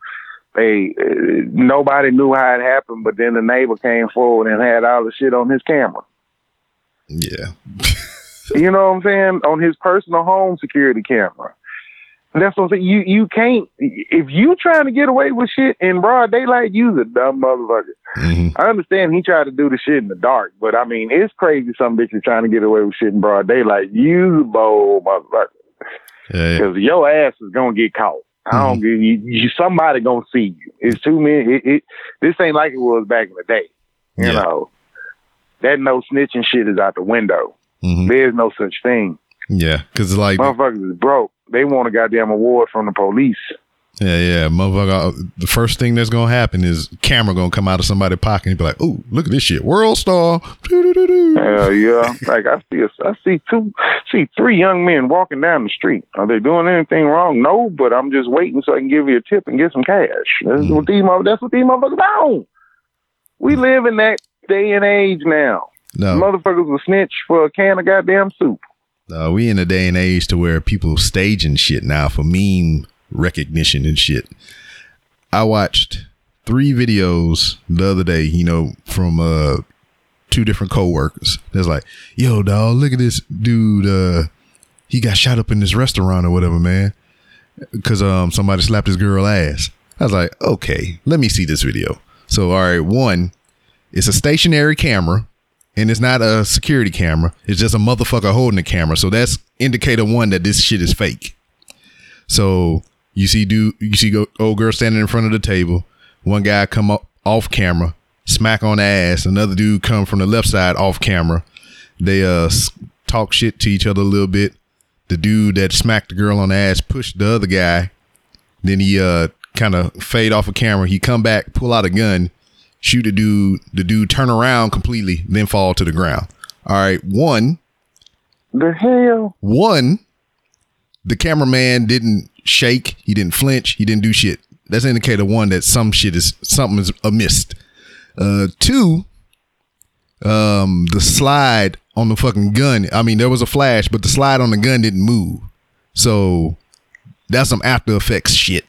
they 0.56 0.92
uh, 1.00 1.04
nobody 1.52 2.10
knew 2.10 2.34
how 2.34 2.56
it 2.56 2.60
happened, 2.60 3.04
but 3.04 3.16
then 3.16 3.34
the 3.34 3.40
neighbor 3.40 3.76
came 3.76 4.08
forward 4.08 4.52
and 4.52 4.60
had 4.60 4.82
all 4.84 5.04
the 5.04 5.12
shit 5.12 5.32
on 5.32 5.48
his 5.48 5.62
camera. 5.62 6.02
Yeah. 7.08 7.52
You 8.56 8.70
know 8.72 8.90
what 8.90 8.96
I'm 8.96 9.02
saying? 9.02 9.40
On 9.46 9.60
his 9.62 9.76
personal 9.76 10.24
home 10.24 10.58
security 10.58 11.00
camera. 11.00 11.54
That's 12.34 12.56
what 12.56 12.64
I'm 12.64 12.70
saying. 12.70 12.82
You 12.82 13.02
you 13.06 13.26
can't 13.28 13.68
if 13.78 14.26
you 14.30 14.56
trying 14.60 14.86
to 14.86 14.90
get 14.92 15.08
away 15.08 15.32
with 15.32 15.50
shit 15.50 15.76
in 15.80 16.00
broad 16.00 16.30
daylight, 16.30 16.72
you's 16.72 16.98
a 16.98 17.04
dumb 17.04 17.42
motherfucker. 17.42 17.92
hmm 18.16 18.48
I 18.56 18.68
understand 18.70 19.14
he 19.14 19.22
tried 19.22 19.44
to 19.44 19.50
do 19.50 19.68
the 19.68 19.78
shit 19.78 19.96
in 19.98 20.08
the 20.08 20.14
dark, 20.14 20.52
but 20.60 20.74
I 20.74 20.84
mean 20.84 21.10
it's 21.12 21.32
crazy 21.36 21.72
some 21.76 21.96
bitches 21.96 22.22
trying 22.24 22.42
to 22.44 22.48
get 22.48 22.62
away 22.62 22.80
with 22.82 22.94
shit 22.94 23.12
in 23.12 23.20
broad 23.20 23.48
daylight. 23.48 23.92
You 23.92 24.40
a 24.40 24.44
bold 24.44 25.04
motherfucker. 25.04 25.46
Yeah. 26.32 26.40
yeah. 26.52 26.58
because 26.58 26.76
your 26.76 27.10
ass 27.10 27.34
is 27.40 27.50
gonna 27.52 27.74
get 27.74 27.92
caught. 27.94 28.22
I 28.46 28.58
don't 28.58 28.80
get 28.80 28.88
you, 28.88 29.20
you. 29.24 29.48
Somebody 29.56 30.00
gonna 30.00 30.24
see 30.32 30.56
you. 30.58 30.72
It's 30.80 31.00
too 31.02 31.20
many. 31.20 31.56
It, 31.56 31.62
it, 31.64 31.84
this 32.20 32.34
ain't 32.40 32.56
like 32.56 32.72
it 32.72 32.78
was 32.78 33.06
back 33.06 33.28
in 33.28 33.34
the 33.34 33.44
day. 33.46 33.68
You 34.16 34.26
Yeah. 34.32 34.42
know, 34.42 34.70
that 35.60 35.78
no 35.78 36.02
snitching 36.12 36.44
shit 36.44 36.66
is 36.68 36.78
out 36.78 36.94
the 36.96 37.02
window. 37.02 37.56
hmm 37.82 38.08
There's 38.08 38.34
no 38.34 38.50
such 38.58 38.76
thing. 38.82 39.18
Yeah. 39.48 39.82
Cause 39.94 40.16
like, 40.16 40.38
Motherfuckers 40.38 40.90
is 40.92 40.96
broke. 40.96 41.30
They 41.52 41.64
want 41.64 41.88
a 41.88 41.90
goddamn 41.90 42.30
award 42.30 42.68
from 42.72 42.86
the 42.86 42.92
police. 42.92 43.36
yeah, 44.00 44.18
yeah. 44.18 44.48
Motherfucker, 44.48 45.12
uh, 45.12 45.22
the 45.36 45.46
first 45.46 45.78
thing 45.78 45.94
that's 45.94 46.10
going 46.10 46.28
to 46.28 46.34
happen 46.34 46.64
is 46.64 46.88
camera 47.02 47.34
going 47.34 47.50
to 47.50 47.54
come 47.54 47.68
out 47.68 47.78
of 47.78 47.86
somebody's 47.86 48.18
pocket 48.18 48.48
and 48.48 48.58
be 48.58 48.64
like, 48.64 48.76
oh, 48.80 48.98
look 49.10 49.26
at 49.26 49.30
this 49.30 49.42
shit. 49.42 49.64
World 49.64 49.98
star. 49.98 50.40
Doo-doo-doo-doo. 50.64 51.34
Yeah! 51.34 52.14
like 52.26 52.46
I 52.46 52.62
see, 52.72 52.80
a, 52.80 52.88
I 53.06 53.14
see 53.22 53.40
two, 53.48 53.72
see 54.10 54.28
three 54.36 54.58
young 54.58 54.84
men 54.84 55.08
walking 55.08 55.40
down 55.40 55.64
the 55.64 55.70
street. 55.70 56.04
Are 56.16 56.26
they 56.26 56.38
doing 56.40 56.66
anything 56.68 57.04
wrong? 57.04 57.42
No, 57.42 57.70
but 57.70 57.92
I'm 57.92 58.10
just 58.10 58.30
waiting 58.30 58.62
so 58.64 58.74
I 58.74 58.78
can 58.78 58.88
give 58.88 59.08
you 59.08 59.18
a 59.18 59.22
tip 59.22 59.46
and 59.46 59.58
get 59.58 59.72
some 59.72 59.84
cash. 59.84 60.08
That's 60.44 60.68
what 60.68 60.86
these 60.86 61.04
mother. 61.04 61.24
That's 61.24 61.42
what 61.42 61.52
these 61.52 61.64
motherfuckers 61.64 61.98
on. 61.98 62.46
We 63.38 63.56
live 63.56 63.86
in 63.86 63.96
that 63.98 64.20
day 64.48 64.72
and 64.72 64.84
age 64.84 65.20
now. 65.24 65.68
No, 65.96 66.18
Motherfuckers 66.18 66.66
will 66.66 66.80
snitch 66.84 67.12
for 67.28 67.44
a 67.44 67.50
can 67.50 67.78
of 67.78 67.84
goddamn 67.84 68.30
soup. 68.38 68.60
Uh, 69.10 69.30
we 69.32 69.48
in 69.48 69.58
a 69.58 69.64
day 69.64 69.88
and 69.88 69.96
age 69.96 70.26
to 70.28 70.38
where 70.38 70.60
people 70.60 70.96
staging 70.96 71.56
shit 71.56 71.82
now 71.82 72.08
for 72.08 72.22
meme 72.22 72.86
recognition 73.10 73.84
and 73.84 73.98
shit. 73.98 74.28
I 75.32 75.44
watched 75.44 76.06
three 76.44 76.72
videos 76.72 77.56
the 77.68 77.90
other 77.90 78.04
day, 78.04 78.22
you 78.22 78.44
know, 78.44 78.72
from 78.84 79.20
uh 79.20 79.58
two 80.30 80.44
different 80.44 80.72
coworkers. 80.72 81.38
There's 81.52 81.68
like, 81.68 81.84
yo, 82.16 82.42
dog, 82.42 82.76
look 82.76 82.92
at 82.92 82.98
this 82.98 83.20
dude. 83.20 83.86
Uh, 83.86 84.28
he 84.88 85.00
got 85.00 85.16
shot 85.16 85.38
up 85.38 85.50
in 85.50 85.60
this 85.60 85.74
restaurant 85.74 86.26
or 86.26 86.30
whatever, 86.30 86.58
man, 86.58 86.94
because 87.70 88.02
um 88.02 88.30
somebody 88.30 88.62
slapped 88.62 88.86
his 88.86 88.96
girl 88.96 89.26
ass. 89.26 89.70
I 90.00 90.04
was 90.04 90.12
like, 90.12 90.40
okay, 90.42 91.00
let 91.04 91.20
me 91.20 91.28
see 91.28 91.44
this 91.44 91.62
video. 91.62 92.00
So, 92.26 92.50
all 92.50 92.62
right, 92.62 92.80
one, 92.80 93.32
it's 93.92 94.08
a 94.08 94.12
stationary 94.12 94.74
camera 94.74 95.28
and 95.76 95.90
it's 95.90 96.00
not 96.00 96.20
a 96.20 96.44
security 96.44 96.90
camera. 96.90 97.32
It's 97.46 97.60
just 97.60 97.74
a 97.74 97.78
motherfucker 97.78 98.32
holding 98.32 98.56
the 98.56 98.62
camera. 98.62 98.96
So 98.96 99.10
that's 99.10 99.38
indicator 99.58 100.04
one 100.04 100.30
that 100.30 100.44
this 100.44 100.60
shit 100.60 100.82
is 100.82 100.92
fake. 100.92 101.36
So 102.26 102.82
you 103.14 103.26
see, 103.26 103.44
dude, 103.44 103.74
you 103.78 103.94
see, 103.94 104.24
old 104.38 104.58
girl 104.58 104.72
standing 104.72 105.00
in 105.00 105.06
front 105.06 105.26
of 105.26 105.32
the 105.32 105.38
table. 105.38 105.84
One 106.24 106.42
guy 106.42 106.66
come 106.66 106.90
up 106.90 107.06
off 107.24 107.50
camera, 107.50 107.94
smack 108.24 108.62
on 108.62 108.78
the 108.78 108.84
ass. 108.84 109.26
Another 109.26 109.54
dude 109.54 109.82
come 109.82 110.06
from 110.06 110.18
the 110.18 110.26
left 110.26 110.48
side 110.48 110.76
off 110.76 111.00
camera. 111.00 111.44
They 112.00 112.24
uh 112.24 112.50
talk 113.06 113.32
shit 113.32 113.58
to 113.60 113.70
each 113.70 113.86
other 113.86 114.02
a 114.02 114.04
little 114.04 114.26
bit. 114.26 114.54
The 115.08 115.16
dude 115.16 115.56
that 115.56 115.72
smacked 115.72 116.10
the 116.10 116.14
girl 116.14 116.38
on 116.38 116.50
the 116.50 116.54
ass 116.54 116.80
pushed 116.80 117.18
the 117.18 117.26
other 117.26 117.46
guy. 117.46 117.90
Then 118.62 118.80
he 118.80 119.00
uh 119.00 119.28
kind 119.54 119.74
of 119.74 119.92
fade 120.02 120.32
off 120.32 120.48
of 120.48 120.54
camera. 120.54 120.88
He 120.88 120.98
come 120.98 121.22
back, 121.22 121.52
pull 121.52 121.72
out 121.72 121.84
a 121.84 121.90
gun, 121.90 122.30
shoot 122.82 123.06
a 123.06 123.12
dude. 123.12 123.60
The 123.72 123.82
dude 123.84 124.10
turn 124.10 124.28
around 124.28 124.70
completely, 124.72 125.24
then 125.26 125.46
fall 125.46 125.72
to 125.72 125.84
the 125.84 125.92
ground. 125.92 126.26
All 126.66 126.76
right, 126.76 127.02
one, 127.02 127.58
The 128.52 128.72
hell? 128.72 129.34
one, 129.40 129.98
the 131.04 131.16
cameraman 131.16 131.86
didn't 131.86 132.28
shake, 132.44 132.96
he 133.04 133.14
didn't 133.14 133.32
flinch, 133.34 133.72
he 133.76 133.86
didn't 133.86 134.02
do 134.02 134.12
shit. 134.12 134.38
That's 134.68 134.84
indicator 134.84 135.24
one 135.24 135.48
that 135.48 135.64
some 135.64 135.90
shit 135.92 136.14
is 136.14 136.34
something 136.42 136.78
is 136.78 136.92
amiss. 137.02 137.46
Uh, 138.18 138.48
two, 138.60 139.04
um, 140.24 140.86
the 140.92 141.00
slide 141.00 141.78
on 141.96 142.08
the 142.08 142.16
fucking 142.16 142.52
gun. 142.52 142.86
I 142.92 143.02
mean, 143.02 143.18
there 143.18 143.28
was 143.28 143.42
a 143.42 143.46
flash, 143.46 143.88
but 143.88 144.02
the 144.02 144.08
slide 144.08 144.40
on 144.40 144.50
the 144.50 144.56
gun 144.56 144.80
didn't 144.82 145.02
move. 145.02 145.40
So 145.94 146.56
that's 147.28 147.50
some 147.50 147.60
after 147.64 147.96
effects 147.96 148.32
shit. 148.32 148.64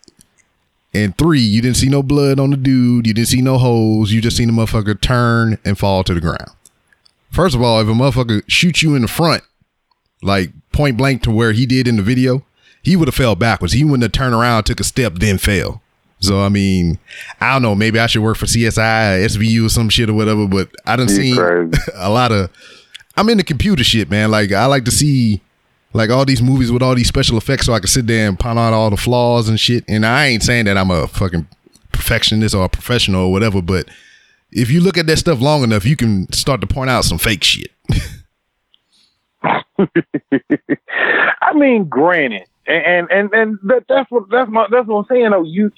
And 0.94 1.18
three, 1.18 1.40
you 1.40 1.62
didn't 1.62 1.78
see 1.78 1.90
no 1.90 2.04
blood 2.04 2.40
on 2.40 2.52
the 2.52 2.58
dude. 2.58 3.08
You 3.08 3.14
didn't 3.14 3.30
see 3.30 3.42
no 3.42 3.58
holes. 3.58 4.12
You 4.12 4.22
just 4.22 4.38
seen 4.38 4.48
the 4.48 4.54
motherfucker 4.54 5.00
turn 5.00 5.58
and 5.66 5.78
fall 5.78 6.04
to 6.04 6.14
the 6.14 6.22
ground. 6.22 6.52
First 7.32 7.56
of 7.56 7.64
all, 7.64 7.80
if 7.82 7.88
a 7.88 7.92
motherfucker 7.92 8.44
shoots 8.48 8.84
you 8.84 8.94
in 8.94 9.02
the 9.02 9.08
front, 9.08 9.44
like 10.22 10.52
point 10.72 10.98
blank 10.98 11.24
to 11.24 11.32
where 11.32 11.52
he 11.52 11.66
did 11.66 11.88
in 11.88 11.96
the 11.96 12.04
video, 12.04 12.46
he 12.84 12.96
would 12.96 13.08
have 13.08 13.16
fell 13.16 13.36
backwards. 13.36 13.74
He 13.74 13.84
wouldn't 13.84 14.04
have 14.04 14.12
turned 14.12 14.36
around, 14.36 14.66
took 14.66 14.80
a 14.80 14.84
step, 14.84 15.16
then 15.16 15.40
fell. 15.40 15.82
So 16.20 16.42
I 16.42 16.50
mean, 16.50 17.00
I 17.42 17.54
don't 17.54 17.64
know. 17.64 17.76
Maybe 17.76 18.00
I 18.00 18.06
should 18.08 18.22
work 18.22 18.38
for 18.38 18.46
CSI, 18.46 19.26
SVU, 19.26 19.66
or 19.66 19.70
some 19.70 19.90
shit 19.90 20.10
or 20.10 20.14
whatever. 20.14 20.48
But 20.48 20.70
I 20.86 20.96
You 20.96 21.10
seen 21.10 21.36
a 21.96 22.10
lot 22.10 22.32
of. 22.32 22.50
I'm 23.18 23.30
into 23.30 23.44
computer 23.44 23.84
shit, 23.84 24.10
man. 24.10 24.32
Like 24.32 24.52
I 24.52 24.66
like 24.68 24.86
to 24.86 24.92
see 24.92 25.42
like 25.94 26.10
all 26.10 26.26
these 26.26 26.42
movies 26.42 26.72
with 26.72 26.82
all 26.82 26.96
these 26.96 27.08
special 27.08 27.38
effects, 27.38 27.66
so 27.68 27.74
I 27.74 27.80
can 27.80 27.88
sit 27.88 28.08
there 28.08 28.28
and 28.28 28.40
point 28.40 28.60
out 28.60 28.74
all 28.74 28.90
the 28.90 28.98
flaws 28.98 29.50
and 29.50 29.60
shit. 29.60 29.84
And 29.88 30.06
I 30.06 30.28
ain't 30.28 30.44
saying 30.44 30.66
that 30.66 30.78
I'm 30.78 30.92
a 30.92 31.08
fucking 31.08 31.48
perfectionist 31.92 32.56
or 32.56 32.66
a 32.66 32.70
professional 32.70 33.26
or 33.26 33.32
whatever, 33.32 33.62
but 33.62 33.88
if 34.52 34.70
you 34.70 34.82
look 34.82 34.98
at 34.98 35.08
that 35.08 35.18
stuff 35.18 35.42
long 35.42 35.64
enough, 35.64 35.86
you 35.86 35.96
can 35.96 36.32
start 36.32 36.62
to 36.62 36.68
point 36.68 36.90
out 36.90 37.06
some 37.06 37.18
fake 37.18 37.44
shit. 37.44 37.72
I 39.78 41.54
mean, 41.54 41.86
granted, 41.86 42.48
and 42.68 43.10
and 43.12 43.34
and 43.34 43.60
that, 43.64 43.86
that's 43.90 44.10
what 44.10 44.30
that's 44.30 44.50
my 44.50 44.68
that's 44.72 44.88
what 44.88 45.00
I'm 45.00 45.06
saying. 45.10 45.32
Though 45.32 45.44
you 45.44 45.72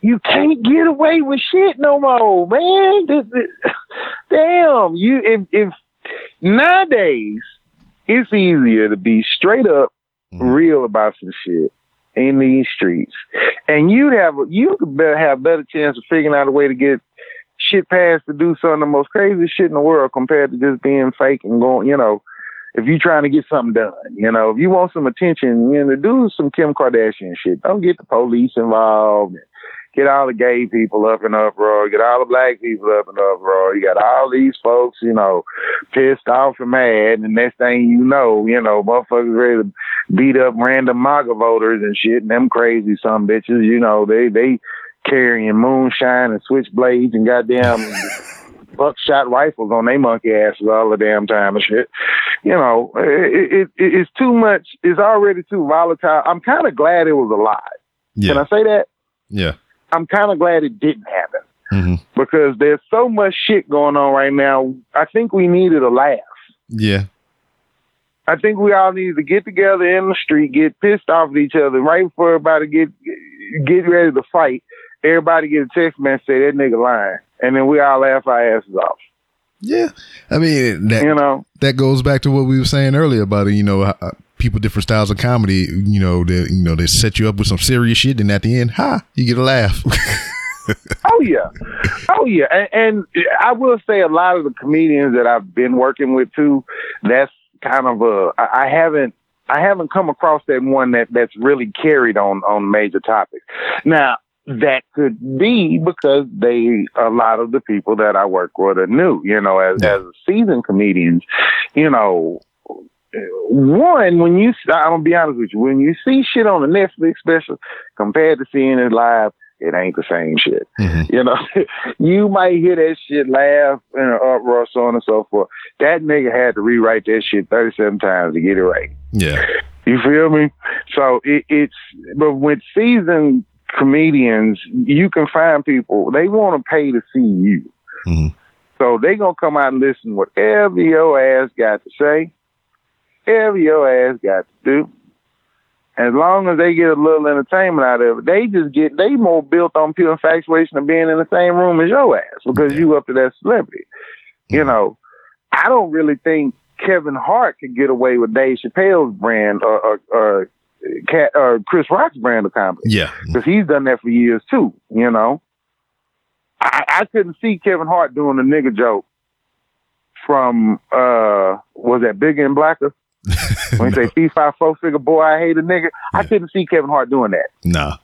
you 0.00 0.18
can't 0.20 0.62
get 0.62 0.86
away 0.86 1.20
with 1.22 1.40
shit 1.40 1.78
no 1.78 1.98
more, 1.98 2.46
man. 2.46 3.06
This, 3.06 3.24
this, 3.32 3.72
damn, 4.30 4.94
you 4.94 5.20
if 5.24 5.40
if 5.52 5.72
nowadays 6.40 7.40
it's 8.08 8.32
easier 8.32 8.88
to 8.88 8.96
be 8.96 9.22
straight 9.22 9.66
up 9.66 9.92
mm-hmm. 10.32 10.48
real 10.48 10.84
about 10.84 11.14
some 11.20 11.30
shit 11.44 11.72
in 12.14 12.38
these 12.40 12.66
streets, 12.74 13.12
and 13.68 13.90
you 13.90 14.10
have 14.10 14.34
you 14.48 14.76
could 14.78 14.96
better 14.96 15.16
have 15.16 15.42
better 15.42 15.64
chance 15.64 15.96
of 15.96 16.02
figuring 16.08 16.34
out 16.34 16.48
a 16.48 16.50
way 16.50 16.66
to 16.66 16.74
get 16.74 17.00
shit 17.58 17.88
passed 17.88 18.24
to 18.26 18.32
do 18.32 18.56
some 18.60 18.70
of 18.70 18.80
the 18.80 18.86
most 18.86 19.10
crazy 19.10 19.46
shit 19.46 19.66
in 19.66 19.74
the 19.74 19.80
world 19.80 20.10
compared 20.12 20.50
to 20.50 20.58
just 20.58 20.82
being 20.82 21.12
fake 21.16 21.42
and 21.44 21.60
going, 21.60 21.86
you 21.86 21.96
know 21.96 22.22
if 22.74 22.84
you're 22.86 22.98
trying 22.98 23.24
to 23.24 23.28
get 23.28 23.44
something 23.48 23.72
done, 23.72 23.92
you 24.14 24.30
know, 24.30 24.50
if 24.50 24.58
you 24.58 24.70
want 24.70 24.92
some 24.92 25.06
attention, 25.06 25.72
you 25.72 25.84
know, 25.84 25.96
do 25.96 26.30
some 26.36 26.50
Kim 26.50 26.74
Kardashian 26.74 27.34
shit. 27.36 27.60
Don't 27.62 27.80
get 27.80 27.96
the 27.96 28.04
police 28.04 28.52
involved. 28.56 29.36
Get 29.98 30.06
all 30.06 30.28
the 30.28 30.32
gay 30.32 30.64
people 30.66 31.06
up 31.06 31.24
in 31.24 31.34
uproar. 31.34 31.88
Get 31.90 32.00
all 32.00 32.20
the 32.20 32.24
black 32.24 32.60
people 32.60 32.88
up 32.96 33.08
in 33.08 33.18
uproar. 33.18 33.74
You 33.74 33.82
got 33.82 34.00
all 34.00 34.30
these 34.30 34.54
folks, 34.62 34.98
you 35.02 35.12
know, 35.12 35.42
pissed 35.92 36.28
off 36.28 36.54
and 36.60 36.70
mad. 36.70 37.18
And 37.18 37.34
next 37.34 37.58
thing 37.58 37.88
you 37.88 38.04
know, 38.04 38.46
you 38.46 38.60
know, 38.60 38.84
motherfuckers 38.84 39.36
ready 39.36 39.68
to 39.68 40.14
beat 40.14 40.36
up 40.36 40.54
random 40.56 41.02
MAGA 41.02 41.34
voters 41.34 41.82
and 41.82 41.96
shit. 41.96 42.22
And 42.22 42.30
them 42.30 42.48
crazy 42.48 42.96
some 43.02 43.26
bitches, 43.26 43.66
you 43.66 43.80
know, 43.80 44.06
they 44.06 44.28
they 44.28 44.60
carrying 45.04 45.56
moonshine 45.56 46.30
and 46.30 46.42
switchblades 46.48 47.14
and 47.14 47.26
goddamn 47.26 47.84
buckshot 48.76 49.28
rifles 49.28 49.72
on 49.72 49.86
their 49.86 49.98
monkey 49.98 50.30
asses 50.32 50.68
all 50.70 50.90
the 50.90 50.96
damn 50.96 51.26
time 51.26 51.56
and 51.56 51.64
shit. 51.64 51.90
You 52.44 52.52
know, 52.52 52.92
it, 52.94 53.52
it, 53.52 53.68
it 53.76 53.94
it's 53.94 54.10
too 54.16 54.32
much. 54.32 54.68
It's 54.84 55.00
already 55.00 55.42
too 55.42 55.66
volatile. 55.66 56.22
I'm 56.24 56.38
kind 56.40 56.68
of 56.68 56.76
glad 56.76 57.08
it 57.08 57.14
was 57.14 57.32
a 57.36 57.42
lie. 57.42 57.58
Yeah, 58.14 58.34
Can 58.34 58.42
I 58.42 58.44
say 58.44 58.62
that? 58.62 58.86
yeah, 59.28 59.54
I'm 59.92 60.06
kind 60.06 60.30
of 60.30 60.38
glad 60.38 60.64
it 60.64 60.78
didn't 60.78 61.06
happen 61.06 61.40
hmm 61.70 61.94
because 62.16 62.56
there's 62.58 62.80
so 62.90 63.08
much 63.08 63.34
shit 63.46 63.68
going 63.68 63.96
on 63.96 64.12
right 64.12 64.32
now. 64.32 64.74
I 64.94 65.04
think 65.04 65.32
we 65.32 65.46
needed 65.46 65.82
a 65.82 65.88
laugh. 65.88 66.18
yeah, 66.68 67.04
I 68.26 68.36
think 68.36 68.58
we 68.58 68.72
all 68.72 68.92
needed 68.92 69.16
to 69.16 69.22
get 69.22 69.44
together 69.44 69.84
in 69.84 70.08
the 70.08 70.16
street, 70.22 70.52
get 70.52 70.78
pissed 70.80 71.08
off 71.08 71.30
at 71.30 71.36
each 71.36 71.54
other 71.54 71.80
right 71.80 72.04
before 72.04 72.34
everybody 72.34 72.66
get 72.66 72.88
get 73.66 73.88
ready 73.88 74.12
to 74.12 74.22
fight. 74.32 74.62
Everybody 75.04 75.48
get 75.48 75.62
a 75.62 75.68
text 75.74 75.98
message 76.00 76.26
say 76.26 76.38
that 76.40 76.52
nigga 76.54 76.82
lying, 76.82 77.18
and 77.40 77.54
then 77.54 77.66
we 77.68 77.80
all 77.80 78.00
laugh 78.00 78.26
our 78.26 78.56
asses 78.58 78.74
off. 78.74 78.98
yeah. 79.60 79.88
I 80.30 80.38
mean, 80.38 80.88
that 80.88 81.04
You 81.04 81.14
know, 81.14 81.44
that 81.60 81.74
goes 81.76 82.02
back 82.02 82.22
to 82.22 82.30
what 82.30 82.42
we 82.42 82.58
were 82.58 82.64
saying 82.64 82.94
earlier 82.96 83.22
about 83.22 83.46
it. 83.46 83.54
You 83.54 83.62
know, 83.62 83.94
people 84.38 84.60
different 84.60 84.84
styles 84.84 85.10
of 85.10 85.18
comedy. 85.18 85.66
You 85.70 86.00
know, 86.00 86.24
they 86.24 86.42
you 86.50 86.62
know 86.62 86.74
they 86.74 86.86
set 86.86 87.18
you 87.18 87.28
up 87.28 87.36
with 87.36 87.48
some 87.48 87.58
serious 87.58 87.98
shit, 87.98 88.20
and 88.20 88.30
at 88.30 88.42
the 88.42 88.58
end, 88.58 88.72
ha, 88.72 89.02
you 89.14 89.26
get 89.26 89.38
a 89.38 89.42
laugh. 89.42 89.82
Oh 91.04 91.20
yeah, 91.22 91.48
oh 92.10 92.26
yeah, 92.26 92.46
and, 92.50 92.68
and 92.72 93.06
I 93.40 93.52
will 93.52 93.78
say 93.86 94.00
a 94.00 94.08
lot 94.08 94.36
of 94.36 94.44
the 94.44 94.50
comedians 94.50 95.14
that 95.16 95.26
I've 95.26 95.54
been 95.54 95.76
working 95.76 96.14
with 96.14 96.30
too. 96.32 96.64
That's 97.02 97.32
kind 97.62 97.86
of 97.86 98.02
a 98.02 98.32
I 98.38 98.68
haven't 98.68 99.14
I 99.48 99.60
haven't 99.60 99.90
come 99.90 100.08
across 100.08 100.42
that 100.46 100.62
one 100.62 100.92
that 100.92 101.08
that's 101.10 101.34
really 101.36 101.72
carried 101.72 102.16
on 102.16 102.42
on 102.44 102.70
major 102.70 103.00
topics. 103.00 103.44
Now 103.84 104.18
that 104.46 104.82
could 104.94 105.38
be 105.38 105.78
because 105.78 106.26
they 106.32 106.86
a 106.96 107.10
lot 107.10 107.40
of 107.40 107.50
the 107.50 107.60
people 107.60 107.96
that 107.96 108.16
I 108.16 108.26
work 108.26 108.56
with 108.58 108.78
are 108.78 108.86
new. 108.86 109.22
You 109.24 109.40
know, 109.40 109.58
as 109.58 109.82
as 109.82 110.02
seasoned 110.26 110.64
comedians, 110.64 111.22
you 111.74 111.88
know. 111.90 112.40
One, 113.50 114.18
when 114.18 114.38
you, 114.38 114.52
I'm 114.72 114.90
gonna 114.90 115.02
be 115.02 115.14
honest 115.14 115.38
with 115.38 115.50
you, 115.52 115.58
when 115.60 115.80
you 115.80 115.94
see 116.04 116.22
shit 116.22 116.46
on 116.46 116.62
a 116.62 116.66
Netflix 116.66 117.14
special 117.18 117.58
compared 117.96 118.38
to 118.38 118.44
seeing 118.52 118.78
it 118.78 118.92
live, 118.92 119.32
it 119.60 119.74
ain't 119.74 119.96
the 119.96 120.04
same 120.08 120.36
shit. 120.38 120.68
Mhm. 120.78 121.10
You 121.10 121.24
know, 121.24 121.36
you 121.98 122.28
might 122.28 122.58
hear 122.58 122.76
that 122.76 122.96
shit 123.08 123.28
laugh 123.28 123.80
in 123.94 124.02
an 124.02 124.14
uproar, 124.14 124.66
so 124.70 124.84
on 124.86 124.94
and 124.94 125.02
so 125.04 125.26
forth. 125.30 125.48
That 125.80 126.02
nigga 126.02 126.32
had 126.32 126.54
to 126.56 126.60
rewrite 126.60 127.06
that 127.06 127.24
shit 127.28 127.48
37 127.48 127.98
times 127.98 128.34
to 128.34 128.40
get 128.40 128.56
it 128.58 128.62
right. 128.62 128.90
Yeah, 129.12 129.42
You 129.86 129.98
feel 130.02 130.28
me? 130.30 130.50
So 130.94 131.20
it, 131.24 131.44
it's, 131.48 131.74
but 132.16 132.34
with 132.34 132.60
seasoned 132.74 133.44
comedians, 133.76 134.60
you 134.72 135.08
can 135.10 135.26
find 135.26 135.64
people, 135.64 136.10
they 136.10 136.28
want 136.28 136.62
to 136.62 136.70
pay 136.70 136.92
to 136.92 137.00
see 137.12 137.20
you. 137.20 137.72
Mhm. 138.06 138.34
So 138.78 138.96
they 139.02 139.16
going 139.16 139.34
to 139.34 139.40
come 139.40 139.56
out 139.56 139.72
and 139.72 139.80
listen 139.80 140.14
whatever 140.14 140.80
your 140.80 141.18
ass 141.20 141.50
got 141.58 141.82
to 141.82 141.90
say, 141.98 142.30
whatever 143.28 143.58
your 143.58 144.10
ass 144.10 144.18
got 144.22 144.46
to 144.46 144.64
do. 144.64 144.92
As 145.96 146.14
long 146.14 146.48
as 146.48 146.58
they 146.58 146.74
get 146.74 146.90
a 146.90 146.94
little 146.94 147.26
entertainment 147.26 147.84
out 147.84 148.00
of 148.00 148.18
it, 148.18 148.24
they 148.24 148.46
just 148.46 148.72
get, 148.72 148.96
they 148.96 149.10
more 149.10 149.42
built 149.42 149.74
on 149.74 149.94
pure 149.94 150.12
infatuation 150.12 150.78
of 150.78 150.86
being 150.86 151.08
in 151.08 151.18
the 151.18 151.26
same 151.32 151.56
room 151.56 151.80
as 151.80 151.88
your 151.88 152.16
ass 152.16 152.40
because 152.46 152.74
you 152.74 152.96
up 152.96 153.06
to 153.06 153.12
that 153.14 153.32
celebrity. 153.42 153.84
You 154.48 154.62
know, 154.64 154.96
I 155.50 155.68
don't 155.68 155.90
really 155.90 156.14
think 156.14 156.54
Kevin 156.78 157.16
Hart 157.16 157.58
could 157.58 157.74
get 157.76 157.90
away 157.90 158.16
with 158.16 158.32
Dave 158.32 158.58
Chappelle's 158.64 159.14
brand 159.16 159.64
or, 159.64 159.80
or, 159.80 160.00
or, 160.12 160.50
Katt, 161.08 161.32
or 161.34 161.58
Chris 161.66 161.86
Rock's 161.90 162.16
brand 162.16 162.46
of 162.46 162.54
comedy 162.54 162.82
yeah, 162.84 163.10
because 163.26 163.44
he's 163.44 163.66
done 163.66 163.82
that 163.84 164.00
for 164.00 164.10
years 164.10 164.42
too. 164.48 164.72
You 164.94 165.10
know, 165.10 165.42
I, 166.60 166.84
I 166.88 167.04
couldn't 167.06 167.36
see 167.40 167.58
Kevin 167.58 167.88
Hart 167.88 168.14
doing 168.14 168.38
a 168.38 168.42
nigga 168.42 168.74
joke 168.74 169.04
from 170.24 170.78
uh 170.92 171.58
was 171.74 172.02
that 172.02 172.20
Bigger 172.20 172.46
and 172.46 172.54
Blacker 172.54 172.94
when 173.78 173.90
he 173.90 173.94
say 173.94 174.08
fee 174.14 174.28
five 174.28 174.54
four 174.58 174.76
figure 174.76 174.98
boy 174.98 175.22
I 175.22 175.38
hate 175.38 175.58
a 175.58 175.62
nigga. 175.62 175.88
I 176.14 176.24
couldn't 176.24 176.50
see 176.52 176.66
Kevin 176.66 176.90
Hart 176.90 177.10
doing 177.10 177.32
that. 177.32 177.48
nah. 177.64 177.96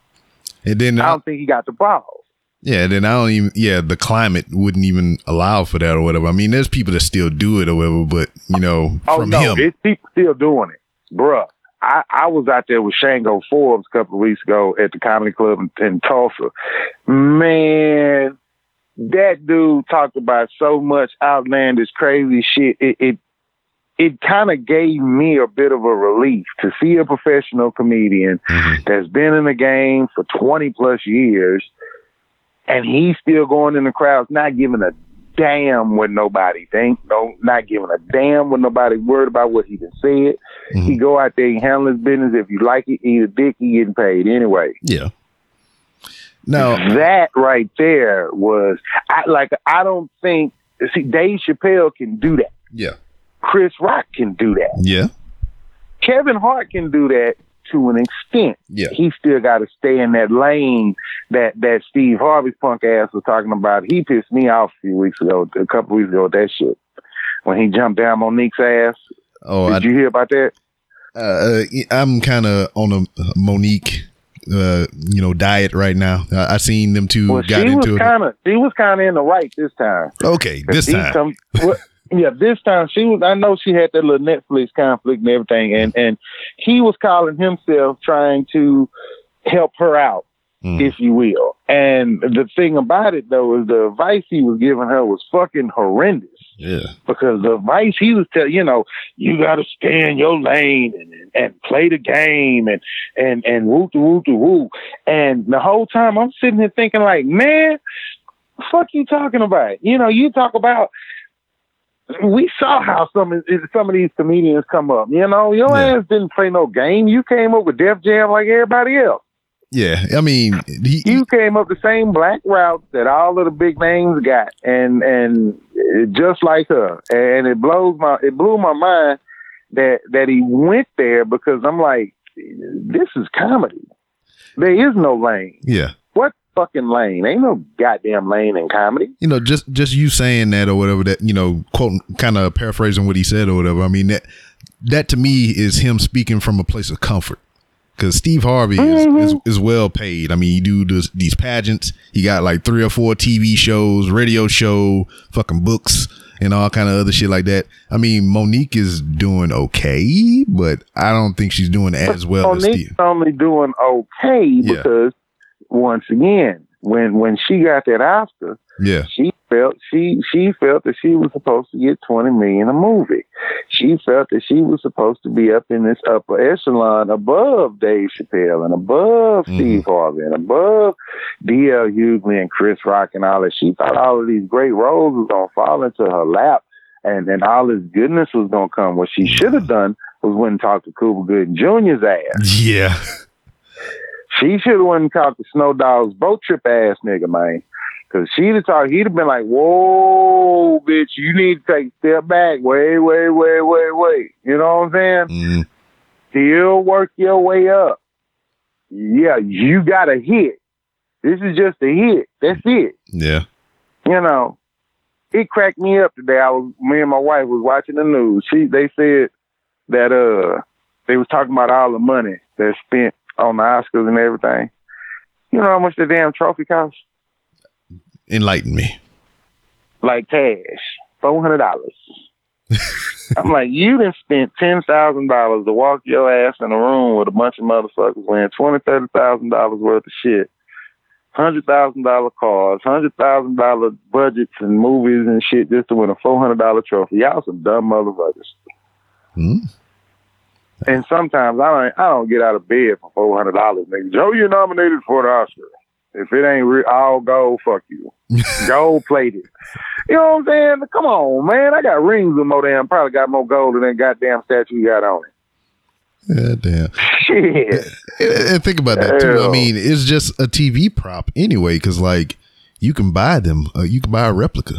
And 0.63 0.79
then 0.81 0.99
I 0.99 1.07
don't 1.09 1.23
think 1.23 1.39
he 1.39 1.45
got 1.45 1.65
the 1.65 1.71
balls. 1.71 2.23
Yeah, 2.61 2.87
then 2.87 3.05
I 3.05 3.11
don't 3.11 3.29
even. 3.29 3.51
Yeah, 3.53 3.81
the 3.81 3.95
climate 3.95 4.45
wouldn't 4.51 4.83
even 4.85 5.19
allow 5.27 5.65
for 5.65 5.77
that 5.77 5.95
or 5.95 6.01
whatever. 6.01 6.25
I 6.25 6.31
mean, 6.31 6.49
there's 6.49 6.67
people 6.67 6.93
that 6.93 7.01
still 7.01 7.29
do 7.29 7.61
it 7.61 7.69
or 7.69 7.75
whatever, 7.75 8.05
but 8.05 8.29
you 8.47 8.59
know, 8.59 8.99
Oh 9.07 9.19
from 9.19 9.29
no, 9.29 9.39
him, 9.53 9.59
it's 9.59 9.77
people 9.83 10.09
still 10.11 10.33
doing 10.33 10.71
it, 10.71 11.15
bruh. 11.15 11.45
I, 11.83 12.01
I 12.09 12.27
was 12.27 12.47
out 12.47 12.65
there 12.67 12.81
with 12.81 12.95
Shango 12.95 13.41
Forbes 13.47 13.85
a 13.93 13.97
couple 13.97 14.15
of 14.15 14.21
weeks 14.21 14.41
ago 14.41 14.75
at 14.83 14.91
the 14.91 14.99
comedy 14.99 15.31
club 15.31 15.59
in, 15.59 15.85
in 15.85 15.99
Tulsa. 15.99 16.49
Man, 17.05 18.35
that 18.97 19.45
dude 19.45 19.85
talked 19.87 20.17
about 20.17 20.49
so 20.57 20.81
much 20.81 21.11
outlandish, 21.21 21.89
crazy 21.95 22.41
shit. 22.55 22.77
It 22.79 22.95
it, 22.99 23.17
it 23.97 24.19
kind 24.21 24.51
of 24.51 24.65
gave 24.65 24.99
me 25.01 25.37
a 25.37 25.47
bit 25.47 25.71
of 25.71 25.83
a 25.85 25.95
relief 25.95 26.45
to 26.61 26.71
see 26.81 26.97
a 26.97 27.05
professional 27.05 27.71
comedian 27.71 28.39
Mhm. 28.49 28.83
that's 28.85 29.07
been 29.07 29.33
in 29.33 29.45
the 29.45 29.53
game 29.53 30.07
for 30.13 30.25
twenty 30.37 30.69
plus 30.71 31.05
years, 31.05 31.63
and 32.67 32.85
he's 32.85 33.15
still 33.21 33.45
going 33.45 33.75
in 33.75 33.83
the 33.85 33.91
crowds, 33.91 34.29
not 34.29 34.57
giving 34.57 34.81
a 34.81 34.91
damn 35.37 35.97
what 35.97 36.09
nobody 36.09 36.65
think, 36.71 36.97
no, 37.09 37.33
not 37.43 37.67
giving 37.67 37.89
a 37.93 37.97
damn 38.11 38.49
what 38.49 38.59
nobody 38.61 38.95
worried 38.95 39.27
about 39.27 39.51
what 39.51 39.65
he 39.65 39.75
done 39.75 39.91
said. 40.01 40.35
He 40.73 40.95
Mhm. 40.95 40.99
go 40.99 41.19
out 41.19 41.33
there 41.35 41.47
and 41.47 41.61
handle 41.61 41.87
his 41.87 41.97
business. 41.97 42.33
If 42.33 42.49
you 42.49 42.59
like 42.59 42.87
it, 42.87 43.01
eat 43.03 43.21
a 43.21 43.27
dick, 43.27 43.55
he 43.59 43.73
getting 43.73 43.93
paid 43.93 44.27
anyway. 44.27 44.73
yeah. 44.81 45.09
Now, 46.47 46.75
That 46.95 47.31
right 47.35 47.69
there 47.77 48.29
was 48.31 48.77
I 49.09 49.23
like 49.27 49.49
I 49.65 49.83
don't 49.83 50.11
think 50.21 50.53
see 50.93 51.01
Dave 51.01 51.39
Chappelle 51.39 51.93
can 51.95 52.17
do 52.17 52.35
that. 52.37 52.51
yeah, 52.71 52.93
Chris 53.51 53.73
Rock 53.79 54.05
can 54.13 54.33
do 54.33 54.55
that. 54.55 54.71
yeah, 54.81 55.07
Kevin 56.01 56.35
Hart 56.35 56.69
can 56.71 56.91
do 56.91 57.07
that 57.09 57.35
to 57.71 57.89
an 57.89 57.97
extent. 57.97 58.57
yeah, 58.69 58.89
He 58.91 59.11
still 59.17 59.39
got 59.39 59.57
to 59.59 59.67
stay 59.77 59.99
in 59.99 60.11
that 60.11 60.29
lane 60.31 60.93
that 61.31 61.59
that 61.61 61.81
Steve 61.89 62.19
Harvey's 62.19 62.53
punk 62.61 62.83
ass 62.83 63.09
was 63.13 63.23
talking 63.25 63.51
about. 63.51 63.83
He 63.89 64.03
pissed 64.03 64.31
me 64.31 64.49
off 64.49 64.71
a 64.77 64.81
few 64.81 64.95
weeks 64.97 65.19
ago, 65.21 65.49
a 65.59 65.65
couple 65.65 65.95
weeks 65.97 66.09
ago 66.09 66.23
with 66.23 66.33
that 66.33 66.49
shit 66.55 66.77
when 67.43 67.59
he 67.59 67.67
jumped 67.67 67.97
down 67.99 68.19
Mo'Nique's 68.19 68.59
ass. 68.59 68.95
Oh, 69.43 69.67
I, 69.67 69.79
Did 69.79 69.83
you 69.89 69.95
hear 69.97 70.07
about 70.07 70.29
that? 70.29 70.51
uh, 71.15 71.63
I'm 71.91 72.19
kind 72.21 72.45
of 72.45 72.69
on 72.75 72.91
a 72.91 73.01
Mo'Nique, 73.37 74.01
uh, 74.53 74.85
you 75.07 75.21
know, 75.21 75.33
diet 75.33 75.73
right 75.73 75.95
now. 75.95 76.25
I, 76.31 76.55
I 76.55 76.57
seen 76.57 76.93
them 76.93 77.07
two 77.07 77.31
Well, 77.31 77.41
got 77.43 77.61
she 77.67 77.75
was 77.75 77.85
into 77.85 77.95
it. 77.95 77.99
kind 77.99 78.23
of 78.23 78.35
she 78.45 78.55
was 78.57 78.73
kind 78.77 78.99
of 79.01 79.07
in 79.07 79.13
the 79.15 79.21
right 79.21 79.51
this 79.57 79.71
time. 79.77 80.11
Okay, 80.23 80.63
this 80.67 80.85
time. 80.91 81.13
come- 81.13 81.35
well, 81.63 81.77
yeah, 82.11 82.29
this 82.37 82.61
time 82.61 82.87
she 82.91 83.05
was. 83.05 83.21
I 83.23 83.33
know 83.33 83.55
she 83.55 83.71
had 83.71 83.89
that 83.93 84.03
little 84.03 84.25
Netflix 84.25 84.69
conflict 84.75 85.19
and 85.19 85.29
everything, 85.29 85.75
and 85.75 85.95
and 85.95 86.17
he 86.57 86.81
was 86.81 86.95
calling 87.01 87.37
himself 87.37 87.97
trying 88.03 88.45
to 88.53 88.89
help 89.45 89.71
her 89.77 89.95
out 89.95 90.25
mm. 90.65 90.81
if 90.81 90.99
you 90.99 91.13
will. 91.13 91.55
And 91.67 92.21
the 92.21 92.47
thing 92.55 92.77
about 92.77 93.13
it 93.13 93.29
though 93.29 93.59
is 93.59 93.67
the 93.67 93.87
advice 93.87 94.23
he 94.29 94.41
was 94.41 94.59
giving 94.59 94.87
her 94.87 95.05
was 95.05 95.23
fucking 95.31 95.69
horrendous 95.69 96.29
Yeah. 96.57 96.85
because 97.07 97.41
the 97.41 97.55
advice 97.55 97.95
he 97.99 98.13
was 98.13 98.27
telling, 98.33 98.53
you 98.53 98.63
know, 98.63 98.83
you 99.15 99.37
got 99.37 99.55
to 99.55 99.63
stay 99.63 100.09
in 100.09 100.17
your 100.17 100.39
lane 100.39 100.93
and, 100.95 101.31
and 101.33 101.61
play 101.63 101.89
the 101.89 101.97
game 101.97 102.67
and 102.67 102.81
and 103.17 103.43
and 103.45 103.67
woo 103.67 103.89
to 103.93 103.99
woo 103.99 104.23
to 104.25 104.33
woo. 104.35 104.69
And 105.07 105.45
the 105.47 105.59
whole 105.59 105.87
time 105.87 106.17
I'm 106.17 106.31
sitting 106.39 106.59
here 106.59 106.71
thinking, 106.75 107.01
like, 107.01 107.25
man, 107.25 107.79
fuck 108.71 108.87
you 108.93 109.05
talking 109.05 109.41
about? 109.41 109.83
You 109.83 109.97
know, 109.97 110.07
you 110.09 110.31
talk 110.31 110.53
about. 110.53 110.89
We 112.23 112.51
saw 112.59 112.81
how 112.83 113.09
some 113.13 113.31
of 113.33 113.43
some 113.73 113.89
of 113.89 113.93
these 113.95 114.11
comedians 114.15 114.63
come 114.71 114.91
up. 114.91 115.07
You 115.09 115.27
know, 115.27 115.51
your 115.53 115.75
Yeah. 115.75 115.97
ass 115.97 116.05
didn't 116.09 116.31
play 116.33 116.49
no 116.49 116.67
game. 116.67 117.07
You 117.07 117.23
came 117.23 117.53
up 117.55 117.65
with 117.65 117.77
Def 117.77 118.01
Jam 118.03 118.29
like 118.31 118.47
everybody 118.47 118.97
else. 118.97 119.23
Yeah. 119.71 120.05
I 120.15 120.21
mean, 120.21 120.61
he, 120.83 121.01
You 121.05 121.25
came 121.25 121.57
up 121.57 121.67
the 121.67 121.75
same 121.81 122.11
black 122.11 122.41
route 122.45 122.83
that 122.91 123.07
all 123.07 123.39
of 123.39 123.45
the 123.45 123.51
big 123.51 123.79
names 123.79 124.21
got, 124.23 124.49
and 124.63 125.01
and 125.03 125.59
just 126.15 126.43
like 126.43 126.67
her. 126.69 127.01
And 127.11 127.47
it 127.47 127.59
blows 127.59 127.97
my 127.99 128.17
it 128.21 128.37
blew 128.37 128.57
my 128.59 128.73
mind 128.73 129.19
that 129.71 130.01
that 130.11 130.29
he 130.29 130.41
went 130.43 130.87
there 130.97 131.25
because 131.25 131.61
I'm 131.65 131.79
like, 131.81 132.13
this 132.37 133.09
is 133.15 133.27
comedy. 133.35 133.87
There 134.57 134.89
is 134.89 134.95
no 134.95 135.15
lane. 135.15 135.57
yeah. 135.63 135.91
Fucking 136.55 136.87
lane? 136.87 137.25
Ain't 137.25 137.41
no 137.41 137.63
goddamn 137.77 138.29
lane 138.29 138.57
in 138.57 138.69
comedy. 138.69 139.09
you 139.19 139.27
know, 139.27 139.39
just 139.39 139.71
just 139.71 139.93
you 139.93 140.09
saying 140.09 140.51
that 140.51 140.69
or 140.69 140.75
whatever 140.75 141.03
that 141.03 141.21
you 141.21 141.33
know, 141.33 141.63
quote, 141.73 142.01
kind 142.17 142.37
of 142.37 142.53
paraphrasing 142.55 143.05
what 143.05 143.15
he 143.15 143.23
said 143.23 143.49
or 143.49 143.55
whatever. 143.55 143.81
I 143.81 143.87
mean 143.87 144.07
that 144.07 144.23
that 144.83 145.07
to 145.09 145.17
me 145.17 145.49
is 145.49 145.79
him 145.79 145.99
speaking 145.99 146.39
from 146.39 146.59
a 146.59 146.63
place 146.63 146.89
of 146.89 146.99
comfort. 146.99 147.39
Because 147.95 148.15
Steve 148.15 148.43
Harvey 148.43 148.75
is, 148.75 149.05
mm-hmm. 149.05 149.17
is 149.17 149.35
is 149.45 149.59
well 149.59 149.89
paid. 149.89 150.29
I 150.31 150.35
mean, 150.35 150.51
he 150.51 150.59
do 150.59 150.83
this, 150.83 151.09
these 151.11 151.33
pageants. 151.33 151.93
He 152.11 152.23
got 152.23 152.43
like 152.43 152.65
three 152.65 152.83
or 152.83 152.89
four 152.89 153.15
TV 153.15 153.55
shows, 153.57 154.09
radio 154.09 154.47
show, 154.47 155.07
fucking 155.31 155.61
books, 155.61 156.09
and 156.41 156.53
all 156.53 156.69
kind 156.69 156.89
of 156.89 156.95
other 156.95 157.13
shit 157.13 157.29
like 157.29 157.45
that. 157.45 157.67
I 157.89 157.95
mean, 157.95 158.23
Mo'Nique 158.23 158.75
is 158.75 159.01
doing 159.01 159.53
okay, 159.53 160.43
but 160.45 160.83
I 160.95 161.11
don't 161.11 161.35
think 161.35 161.53
she's 161.53 161.69
doing 161.69 161.95
as 161.95 162.25
well 162.25 162.53
as 162.53 162.63
Mo'Nique's 162.63 162.75
Steve. 162.75 162.95
only 162.99 163.31
doing 163.31 163.71
okay 163.81 164.45
Yeah. 164.45 165.09
Once 165.75 166.05
again, 166.09 166.65
when 166.81 167.15
when 167.15 167.37
she 167.37 167.59
got 167.63 167.85
that 167.85 168.01
Oscar, 168.01 168.57
Yeah, 168.79 169.03
she 169.09 169.31
felt 169.49 169.75
she 169.91 170.21
she 170.31 170.51
felt 170.59 170.83
that 170.83 170.95
she 171.01 171.09
was 171.15 171.31
supposed 171.33 171.71
to 171.71 171.79
get 171.79 171.99
twenty 172.07 172.31
million 172.31 172.69
a 172.69 172.73
movie. 172.73 173.25
She 173.69 173.97
felt 174.05 174.27
that 174.31 174.43
she 174.45 174.61
was 174.61 174.81
supposed 174.81 175.21
to 175.23 175.29
be 175.29 175.51
up 175.51 175.65
in 175.69 175.83
this 175.83 175.97
upper 176.09 176.39
echelon 176.39 177.09
above 177.09 177.79
Dave 177.79 178.09
Chappelle 178.17 178.63
and 178.65 178.73
above 178.73 179.45
Mhm. 179.45 179.55
Steve 179.55 179.85
Harvey 179.85 180.21
and 180.21 180.33
above 180.35 180.95
D.L. 181.43 181.87
Hughley 181.89 182.39
and 182.39 182.49
Chris 182.51 182.79
Rock 182.85 183.09
and 183.13 183.25
all 183.25 183.41
that. 183.41 183.53
She 183.53 183.73
thought 183.73 183.97
all 183.97 184.21
of 184.21 184.27
these 184.27 184.45
great 184.47 184.71
roles 184.71 185.13
was 185.15 185.27
gonna 185.29 185.47
fall 185.55 185.83
into 185.83 186.03
her 186.03 186.25
lap 186.25 186.63
and, 187.03 187.27
and 187.27 187.43
all 187.43 187.67
this 187.67 187.81
goodness 187.93 188.29
was 188.33 188.49
gonna 188.51 188.69
come. 188.69 188.95
What 188.95 189.09
she 189.11 189.27
should 189.27 189.53
have 189.53 189.67
done 189.67 189.95
was 190.21 190.35
went 190.35 190.53
and 190.53 190.61
talked 190.61 190.85
to 190.85 190.93
Cuba 190.97 191.23
Gooding 191.27 191.55
Jr.'s 191.55 192.03
ass. 192.03 192.61
yeah, 192.63 192.95
She 194.39 194.57
should 194.59 194.73
have 194.73 194.85
went 194.85 195.03
and 195.03 195.13
talked 195.13 195.37
to 195.37 195.43
Snow 195.51 195.73
Dogs 195.73 196.13
boat 196.13 196.41
trip 196.43 196.65
ass 196.65 196.97
nigga, 197.05 197.27
man. 197.27 197.63
Cause 198.11 198.27
she'd 198.35 198.55
have 198.55 198.65
talked, 198.65 198.91
he'd 198.91 199.07
have 199.07 199.15
been 199.15 199.27
like, 199.27 199.43
whoa, 199.45 200.79
bitch, 200.87 201.09
you 201.17 201.35
need 201.35 201.65
to 201.65 201.73
take 201.73 201.87
a 201.87 201.91
step 201.99 202.27
back. 202.27 202.59
Wait, 202.61 202.99
wait, 202.99 203.29
wait, 203.29 203.61
wait, 203.61 203.91
wait. 203.95 204.31
You 204.43 204.57
know 204.57 204.87
what 204.89 204.95
I'm 204.95 205.27
saying? 205.29 205.43
mm, 205.43 205.65
Still 206.29 206.81
work 206.83 207.11
your 207.17 207.39
way 207.39 207.69
up. 207.69 207.99
Yeah, 208.89 209.37
you 209.37 209.83
got 209.83 210.09
a 210.09 210.19
hit. 210.19 210.59
This 211.23 211.39
is 211.41 211.57
just 211.57 211.81
a 211.81 211.87
hit. 211.93 212.29
That's 212.41 212.61
it. 212.65 212.95
yeah, 213.07 213.45
You 214.05 214.21
know, 214.21 214.57
it 215.33 215.49
cracked 215.49 215.79
me 215.79 215.99
up 215.99 216.13
today. 216.15 216.39
I 216.39 216.51
was, 216.51 216.71
me 216.79 217.01
and 217.01 217.09
my 217.09 217.17
wife 217.17 217.47
was 217.47 217.61
watching 217.63 217.95
the 217.95 218.03
news. 218.03 218.45
She, 218.49 218.65
they 218.65 218.89
said 218.95 219.29
that, 219.89 220.11
uh, 220.13 220.61
they 221.07 221.17
was 221.17 221.27
talking 221.29 221.51
about 221.53 221.71
all 221.71 221.91
the 221.91 221.99
money 221.99 222.35
that's 222.57 222.77
spent 222.85 223.13
on 223.37 223.57
the 223.57 223.63
Oscars 223.63 224.07
and 224.07 224.17
everything. 224.17 224.69
You 225.51 225.59
know 225.59 225.65
how 225.65 225.79
much 225.79 225.95
the 225.95 226.05
damn 226.05 226.33
trophy 226.33 226.65
costs? 226.65 226.97
enlighten 228.29 228.73
me. 228.73 228.99
like 230.01 230.27
cash, 230.29 230.81
four 231.21 231.41
hundred 231.41 231.59
dollars. 231.59 231.93
I'm 233.37 233.51
like, 233.51 233.69
you 233.71 233.97
done 233.97 234.13
spent 234.19 234.51
ten 234.59 234.81
thousand 234.81 235.27
dollars 235.27 235.65
to 235.65 235.73
walk 235.73 236.01
your 236.05 236.31
ass 236.31 236.55
in 236.59 236.71
a 236.71 236.77
room 236.77 237.17
with 237.17 237.27
a 237.27 237.31
bunch 237.31 237.59
of 237.59 237.65
motherfuckers 237.65 238.25
wearing 238.25 238.49
twenty, 238.57 238.79
thirty 238.79 239.07
thousand 239.13 239.49
dollars 239.49 239.79
worth 239.79 240.05
of 240.05 240.13
shit, 240.23 240.49
hundred 241.31 241.65
thousand 241.65 242.03
dollar 242.03 242.31
cars, 242.31 242.81
hundred 242.83 243.15
thousand 243.15 243.55
dollar 243.55 243.91
budgets 244.11 244.53
and 244.59 244.79
movies 244.79 245.27
and 245.27 245.43
shit 245.43 245.69
just 245.69 245.87
to 245.89 245.95
win 245.95 246.09
a 246.09 246.15
four 246.21 246.39
hundred 246.39 246.57
dollar 246.57 246.81
trophy. 246.81 247.17
Y'all 247.17 247.43
some 247.45 247.61
dumb 247.61 247.89
motherfuckers. 247.89 248.49
Hmm? 249.35 249.57
And 250.87 251.05
sometimes 251.07 251.59
I 251.59 251.91
don't, 251.91 251.99
I 251.99 252.09
don't 252.09 252.29
get 252.29 252.41
out 252.41 252.55
of 252.55 252.67
bed 252.67 252.97
for 252.99 253.11
four 253.13 253.37
hundred 253.37 253.53
dollars. 253.53 253.87
Nigga, 253.87 254.13
Joe, 254.13 254.33
you're 254.33 254.49
nominated 254.49 254.99
for 255.07 255.25
an 255.25 255.47
Oscar. 255.47 255.61
If 256.13 256.31
it 256.31 256.45
ain't 256.45 256.65
re- 256.65 256.83
all 256.89 257.19
gold, 257.19 257.61
fuck 257.63 257.83
you. 257.89 258.11
gold 258.67 259.05
plated. 259.05 259.45
You 260.07 260.15
know 260.15 260.39
what 260.39 260.39
I'm 260.39 260.45
saying? 260.45 260.87
Come 260.91 261.05
on, 261.05 261.45
man. 261.45 261.73
I 261.73 261.81
got 261.81 262.03
rings 262.03 262.35
with 262.35 262.47
more 262.47 262.61
damn. 262.61 262.87
Probably 262.87 263.11
got 263.11 263.29
more 263.29 263.45
gold 263.45 263.75
than 263.75 263.81
that 263.81 263.97
goddamn 263.97 264.41
statue 264.45 264.77
you 264.77 264.87
got 264.87 265.03
on 265.03 265.23
it. 265.25 265.31
Yeah, 266.27 266.55
damn. 266.59 266.91
Shit. 267.19 267.85
And, 268.19 268.31
and 268.31 268.63
think 268.63 268.79
about 268.79 268.99
that 268.99 269.19
too. 269.19 269.41
I 269.41 269.49
mean, 269.49 269.75
it's 269.77 270.05
just 270.05 270.31
a 270.39 270.47
TV 270.47 270.93
prop 270.93 271.31
anyway, 271.35 271.75
because 271.75 271.99
like 271.99 272.37
you 272.79 272.93
can 272.93 273.11
buy 273.11 273.39
them. 273.39 273.67
Uh, 273.75 273.83
you 273.83 274.01
can 274.01 274.11
buy 274.11 274.27
a 274.27 274.33
replica. 274.33 274.75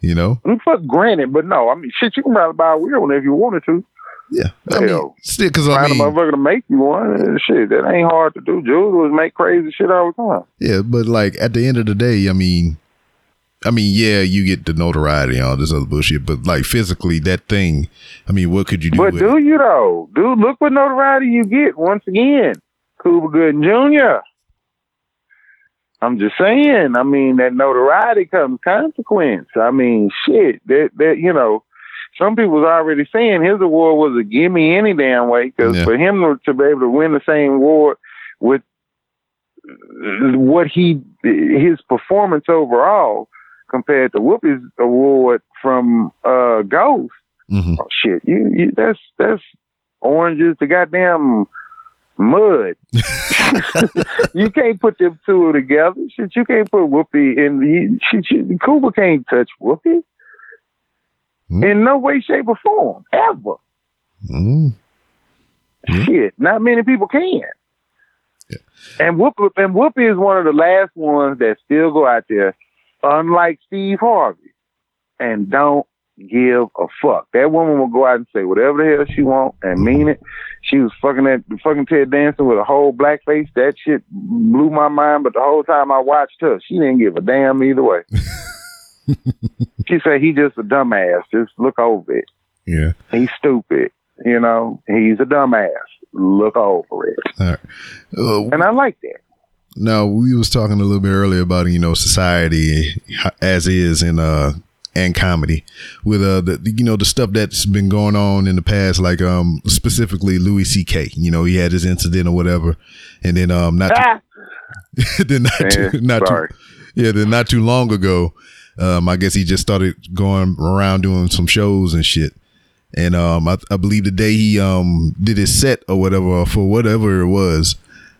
You 0.00 0.14
know? 0.14 0.40
Fuck 0.64 0.84
granted, 0.86 1.32
but 1.32 1.46
no. 1.46 1.70
I 1.70 1.74
mean, 1.76 1.90
shit. 1.98 2.16
You 2.16 2.22
can 2.22 2.34
probably 2.34 2.56
buy 2.56 2.72
a 2.72 2.78
real 2.78 3.00
one 3.00 3.12
if 3.12 3.24
you 3.24 3.32
wanted 3.32 3.64
to. 3.64 3.84
Yeah. 4.30 4.50
I 4.72 4.80
mean, 4.80 4.88
Hell. 4.88 5.14
still, 5.22 5.48
because 5.48 5.68
I 5.68 5.76
Find 5.76 5.92
a 5.92 5.94
mean, 5.94 6.02
motherfucker 6.02 6.30
to 6.32 6.36
make 6.36 6.64
you 6.68 6.78
one. 6.78 7.38
Shit, 7.46 7.68
that 7.68 7.88
ain't 7.88 8.10
hard 8.10 8.34
to 8.34 8.40
do. 8.40 8.62
Jules 8.62 8.94
was 8.94 9.12
make 9.14 9.34
crazy 9.34 9.70
shit 9.70 9.90
all 9.90 10.12
the 10.12 10.22
time. 10.22 10.44
yeah, 10.58 10.80
but 10.82 11.06
like 11.06 11.34
at 11.40 11.52
the 11.52 11.66
end 11.66 11.76
of 11.76 11.86
the 11.86 11.94
day, 11.94 12.28
I 12.28 12.32
mean, 12.32 12.78
I 13.66 13.70
mean, 13.70 13.92
yeah, 13.94 14.20
you 14.20 14.44
get 14.44 14.66
the 14.66 14.72
notoriety 14.74 15.36
and 15.38 15.46
all 15.46 15.56
this 15.56 15.72
other 15.72 15.86
bullshit, 15.86 16.26
but 16.26 16.44
like 16.46 16.64
physically, 16.64 17.18
that 17.20 17.48
thing. 17.48 17.88
I 18.28 18.32
mean, 18.32 18.50
what 18.50 18.66
could 18.66 18.82
you 18.84 18.90
do? 18.90 18.98
But 18.98 19.14
do 19.14 19.36
it? 19.36 19.44
you 19.44 19.56
though? 19.58 20.08
Dude, 20.14 20.38
look 20.38 20.60
what 20.60 20.72
notoriety 20.72 21.26
you 21.26 21.44
get 21.44 21.76
once 21.78 22.02
again. 22.06 22.54
Cuba 23.02 23.28
Gooding 23.28 23.62
Jr. 23.62 24.20
I'm 26.02 26.18
just 26.18 26.34
saying. 26.38 26.94
I 26.96 27.02
mean, 27.02 27.36
that 27.36 27.54
notoriety 27.54 28.26
comes 28.26 28.58
consequence. 28.62 29.48
I 29.56 29.70
mean, 29.70 30.10
shit. 30.26 30.60
That 30.66 30.90
that 30.96 31.14
you 31.18 31.32
know, 31.32 31.64
some 32.18 32.36
people 32.36 32.52
was 32.52 32.64
already 32.66 33.06
saying 33.12 33.42
his 33.42 33.60
award 33.60 33.96
was 33.96 34.18
a 34.20 34.24
gimme 34.24 34.76
any 34.76 34.94
damn 34.94 35.28
way 35.28 35.46
because 35.46 35.76
Yeah. 35.76 35.84
for 35.84 35.96
him 35.96 36.38
to, 36.44 36.54
be 36.54 36.64
able 36.64 36.80
to 36.80 36.88
win 36.90 37.12
the 37.12 37.20
same 37.26 37.52
award 37.54 37.96
with 38.40 38.62
what 40.36 40.66
he 40.66 41.00
his 41.22 41.80
performance 41.88 42.44
overall 42.48 43.28
compared 43.70 44.12
to 44.12 44.18
Whoopi's 44.18 44.62
award 44.78 45.42
from 45.62 46.12
uh 46.24 46.62
Ghost 46.62 47.12
Mhm. 47.50 47.76
oh, 47.78 47.86
shit, 47.90 48.22
you, 48.26 48.50
you 48.54 48.72
that's 48.74 48.98
that's 49.18 49.42
oranges 50.00 50.56
to 50.58 50.66
goddamn 50.66 51.46
mud. 52.16 52.74
you 54.34 54.50
can't 54.50 54.80
put 54.80 54.96
them 54.98 55.18
two 55.26 55.52
together. 55.52 56.00
Shit, 56.14 56.34
you 56.36 56.44
can't 56.46 56.70
put 56.70 56.84
Whoopi 56.88 57.36
in 57.36 57.60
the 57.60 57.98
shit. 58.10 58.30
You, 58.30 58.58
Cuba 58.64 58.92
can't 58.92 59.26
touch 59.28 59.50
Whoopi 59.60 60.02
Hmm. 61.54 61.64
in 61.64 61.84
no 61.84 61.98
way, 61.98 62.20
shape, 62.20 62.48
or 62.48 62.56
form 62.56 63.04
ever. 63.12 63.54
Mm. 64.28 64.72
Yeah. 65.88 66.04
Shit, 66.04 66.34
not 66.38 66.62
many 66.62 66.82
people 66.82 67.06
can. 67.06 67.42
Yeah. 68.50 68.56
And 68.98 69.18
Whoopi 69.18 69.50
and 69.56 69.74
Whoopi 69.74 70.10
is 70.10 70.16
one 70.18 70.38
of 70.38 70.44
the 70.44 70.52
last 70.52 70.90
ones 70.96 71.38
that 71.38 71.58
still 71.64 71.92
go 71.92 72.06
out 72.06 72.24
there, 72.28 72.56
unlike 73.02 73.60
Steve 73.66 74.00
Harvey, 74.00 74.52
and 75.20 75.48
don't 75.48 75.86
give 76.18 76.68
a 76.78 76.86
fuck. 77.00 77.28
That 77.32 77.52
woman 77.52 77.78
will 77.78 77.88
go 77.88 78.06
out 78.06 78.16
and 78.16 78.26
say 78.34 78.44
whatever 78.44 78.78
the 78.78 78.96
hell 78.96 79.14
she 79.14 79.22
want 79.22 79.54
and 79.62 79.82
mean 79.82 80.08
it. 80.08 80.20
She 80.62 80.78
was 80.78 80.92
fucking 81.00 81.24
that 81.24 81.44
fucking 81.62 81.86
Ted 81.86 82.10
Danson 82.10 82.46
with 82.46 82.58
a 82.58 82.64
whole 82.64 82.92
black 82.92 83.24
face. 83.24 83.48
That 83.54 83.74
shit 83.78 84.02
blew 84.10 84.70
my 84.70 84.88
mind. 84.88 85.24
But 85.24 85.34
the 85.34 85.40
whole 85.40 85.62
time 85.62 85.92
I 85.92 85.98
watched 86.00 86.40
her, 86.40 86.60
she 86.64 86.74
didn't 86.74 86.98
give 86.98 87.16
a 87.16 87.20
damn 87.20 87.62
either 87.62 87.82
way. 87.82 88.00
she 89.86 89.98
said 90.02 90.20
he 90.20 90.32
just 90.32 90.56
a 90.58 90.62
dumbass. 90.62 91.22
Just 91.32 91.52
look 91.58 91.78
over 91.78 92.16
it. 92.16 92.24
Yeah. 92.66 92.92
He's 93.10 93.28
stupid. 93.38 93.90
You 94.24 94.40
know, 94.40 94.82
he's 94.86 95.20
a 95.20 95.24
dumbass. 95.24 95.68
Look 96.12 96.56
over 96.56 97.08
it. 97.08 97.18
All 97.40 97.46
right. 97.46 97.58
Uh, 98.16 98.48
And 98.52 98.62
I 98.62 98.70
like 98.70 98.96
that. 99.02 99.18
Now 99.76 100.06
we 100.06 100.34
was 100.34 100.48
talking 100.48 100.80
a 100.80 100.84
little 100.84 101.00
bit 101.00 101.08
earlier 101.10 101.40
about 101.42 101.66
you 101.66 101.80
know 101.80 101.94
society 101.94 103.02
as 103.42 103.66
is 103.66 104.02
and 104.02 104.20
uh 104.20 104.52
and 104.94 105.16
comedy 105.16 105.64
with 106.04 106.22
uh 106.22 106.40
the 106.42 106.72
you 106.76 106.84
know 106.84 106.94
the 106.96 107.04
stuff 107.04 107.30
that's 107.32 107.66
been 107.66 107.88
going 107.88 108.14
on 108.14 108.46
in 108.46 108.54
the 108.54 108.62
past 108.62 109.00
like 109.00 109.20
um 109.20 109.60
specifically 109.66 110.38
Louis 110.38 110.62
C.K. 110.64 111.08
You 111.14 111.32
know 111.32 111.42
he 111.42 111.56
had 111.56 111.72
his 111.72 111.84
incident 111.84 112.28
or 112.28 112.32
whatever, 112.36 112.76
and 113.24 113.36
then 113.36 113.50
um 113.50 113.76
not 113.76 113.90
Ah, 113.96 114.20
then 115.26 115.42
not 115.42 115.60
Man, 115.60 115.70
too, 115.70 116.00
not 116.00 116.28
sorry. 116.28 116.48
too, 116.50 116.54
yeah, 116.94 117.10
then 117.10 117.28
not 117.30 117.48
too 117.48 117.60
long 117.64 117.92
ago, 117.92 118.32
um, 118.78 119.08
I 119.08 119.16
guess 119.16 119.34
he 119.34 119.44
just 119.44 119.62
started 119.62 119.94
going 120.14 120.56
around 120.58 121.02
doing 121.02 121.28
some 121.28 121.46
shows 121.46 121.94
and 121.94 122.04
shit. 122.04 122.34
And 122.96 123.14
um, 123.14 123.48
I, 123.48 123.56
I 123.70 123.76
believe 123.76 124.04
the 124.04 124.10
day 124.10 124.32
he 124.34 124.60
um 124.60 125.14
did 125.20 125.36
his 125.36 125.58
set 125.58 125.82
or 125.88 126.00
whatever 126.00 126.46
for 126.46 126.68
whatever 126.68 127.20
it 127.20 127.28
was, 127.28 127.76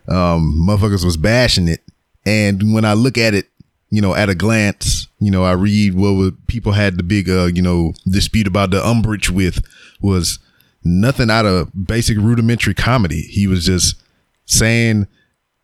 um, 0.07 0.65
motherfuckers 0.67 1.05
was 1.05 1.17
bashing 1.17 1.67
it. 1.67 1.81
And 2.25 2.73
when 2.73 2.85
I 2.85 2.93
look 2.93 3.17
at 3.17 3.33
it, 3.33 3.47
you 3.89 4.01
know, 4.01 4.15
at 4.15 4.29
a 4.29 4.35
glance, 4.35 5.07
you 5.19 5.31
know, 5.31 5.43
I 5.43 5.53
read 5.53 5.93
what 5.93 6.11
was, 6.11 6.31
people 6.47 6.73
had 6.73 6.97
the 6.97 7.03
big, 7.03 7.29
uh, 7.29 7.45
you 7.45 7.61
know, 7.61 7.93
dispute 8.05 8.47
about 8.47 8.71
the 8.71 8.85
umbrage 8.85 9.29
with 9.29 9.63
was 10.01 10.39
nothing 10.83 11.29
out 11.29 11.45
of 11.45 11.71
basic 11.85 12.17
rudimentary 12.17 12.73
comedy. 12.73 13.21
He 13.21 13.47
was 13.47 13.65
just 13.65 13.95
saying, 14.45 15.07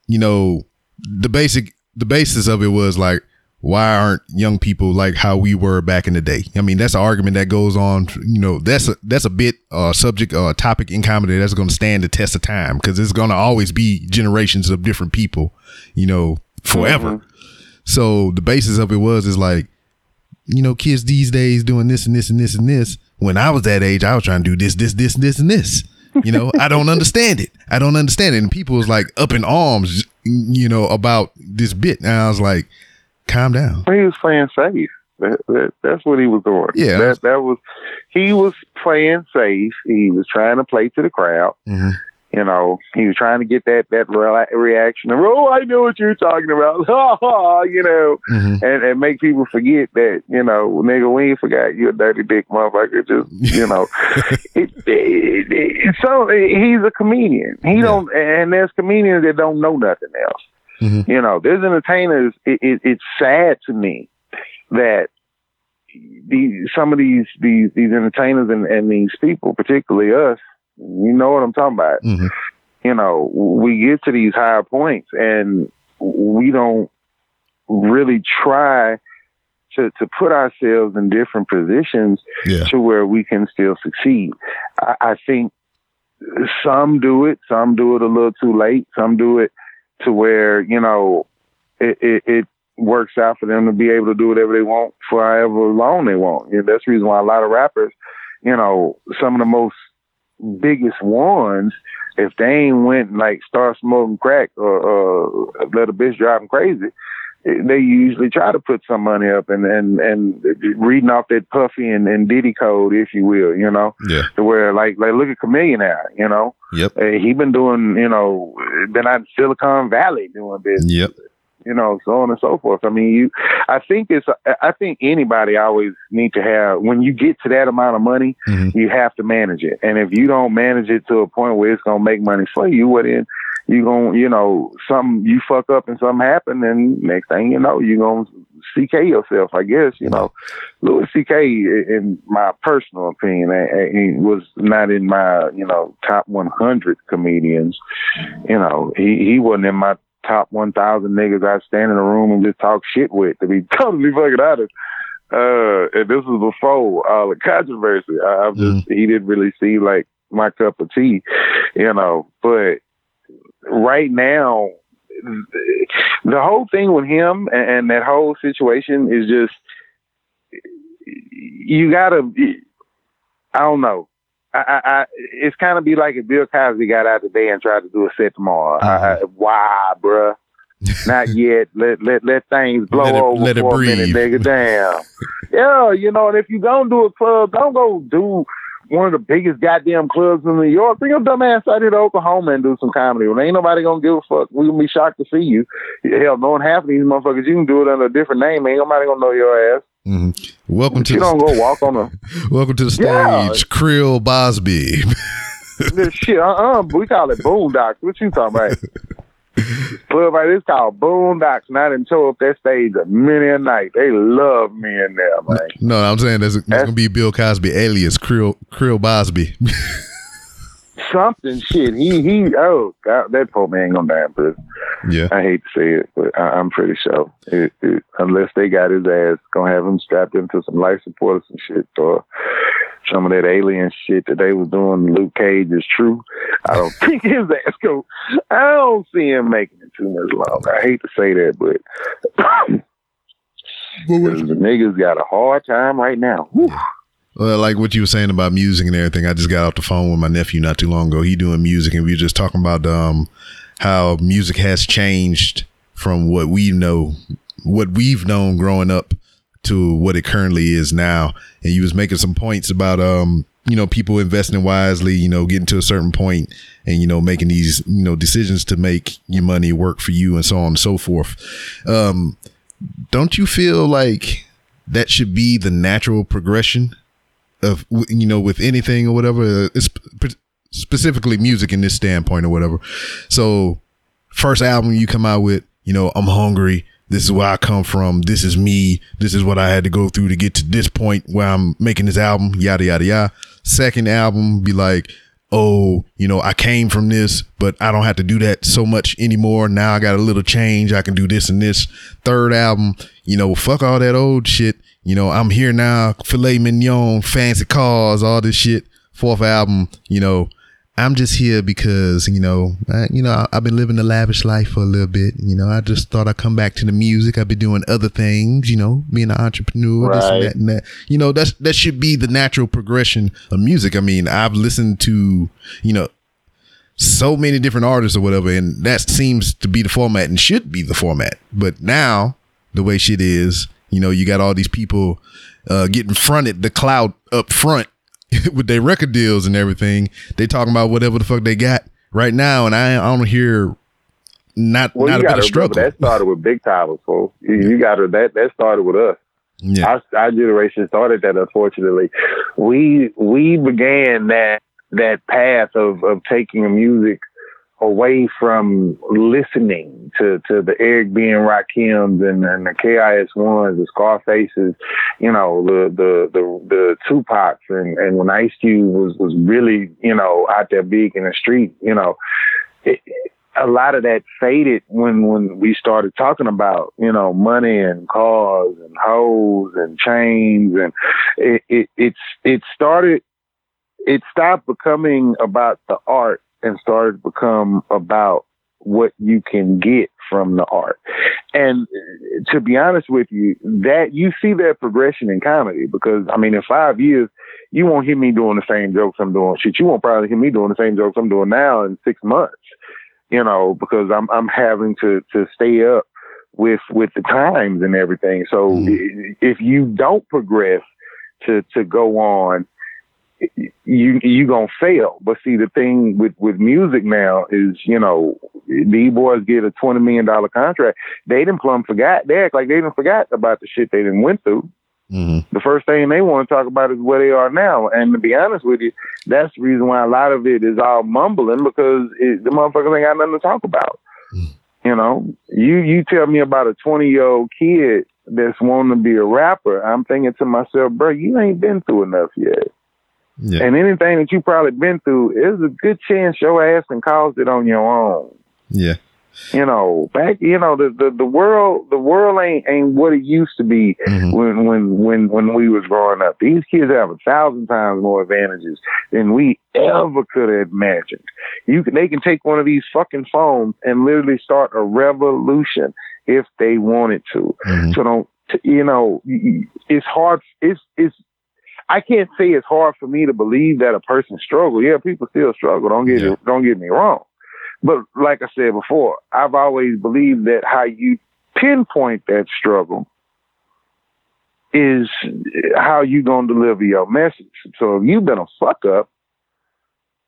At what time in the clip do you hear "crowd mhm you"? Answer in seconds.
41.12-42.46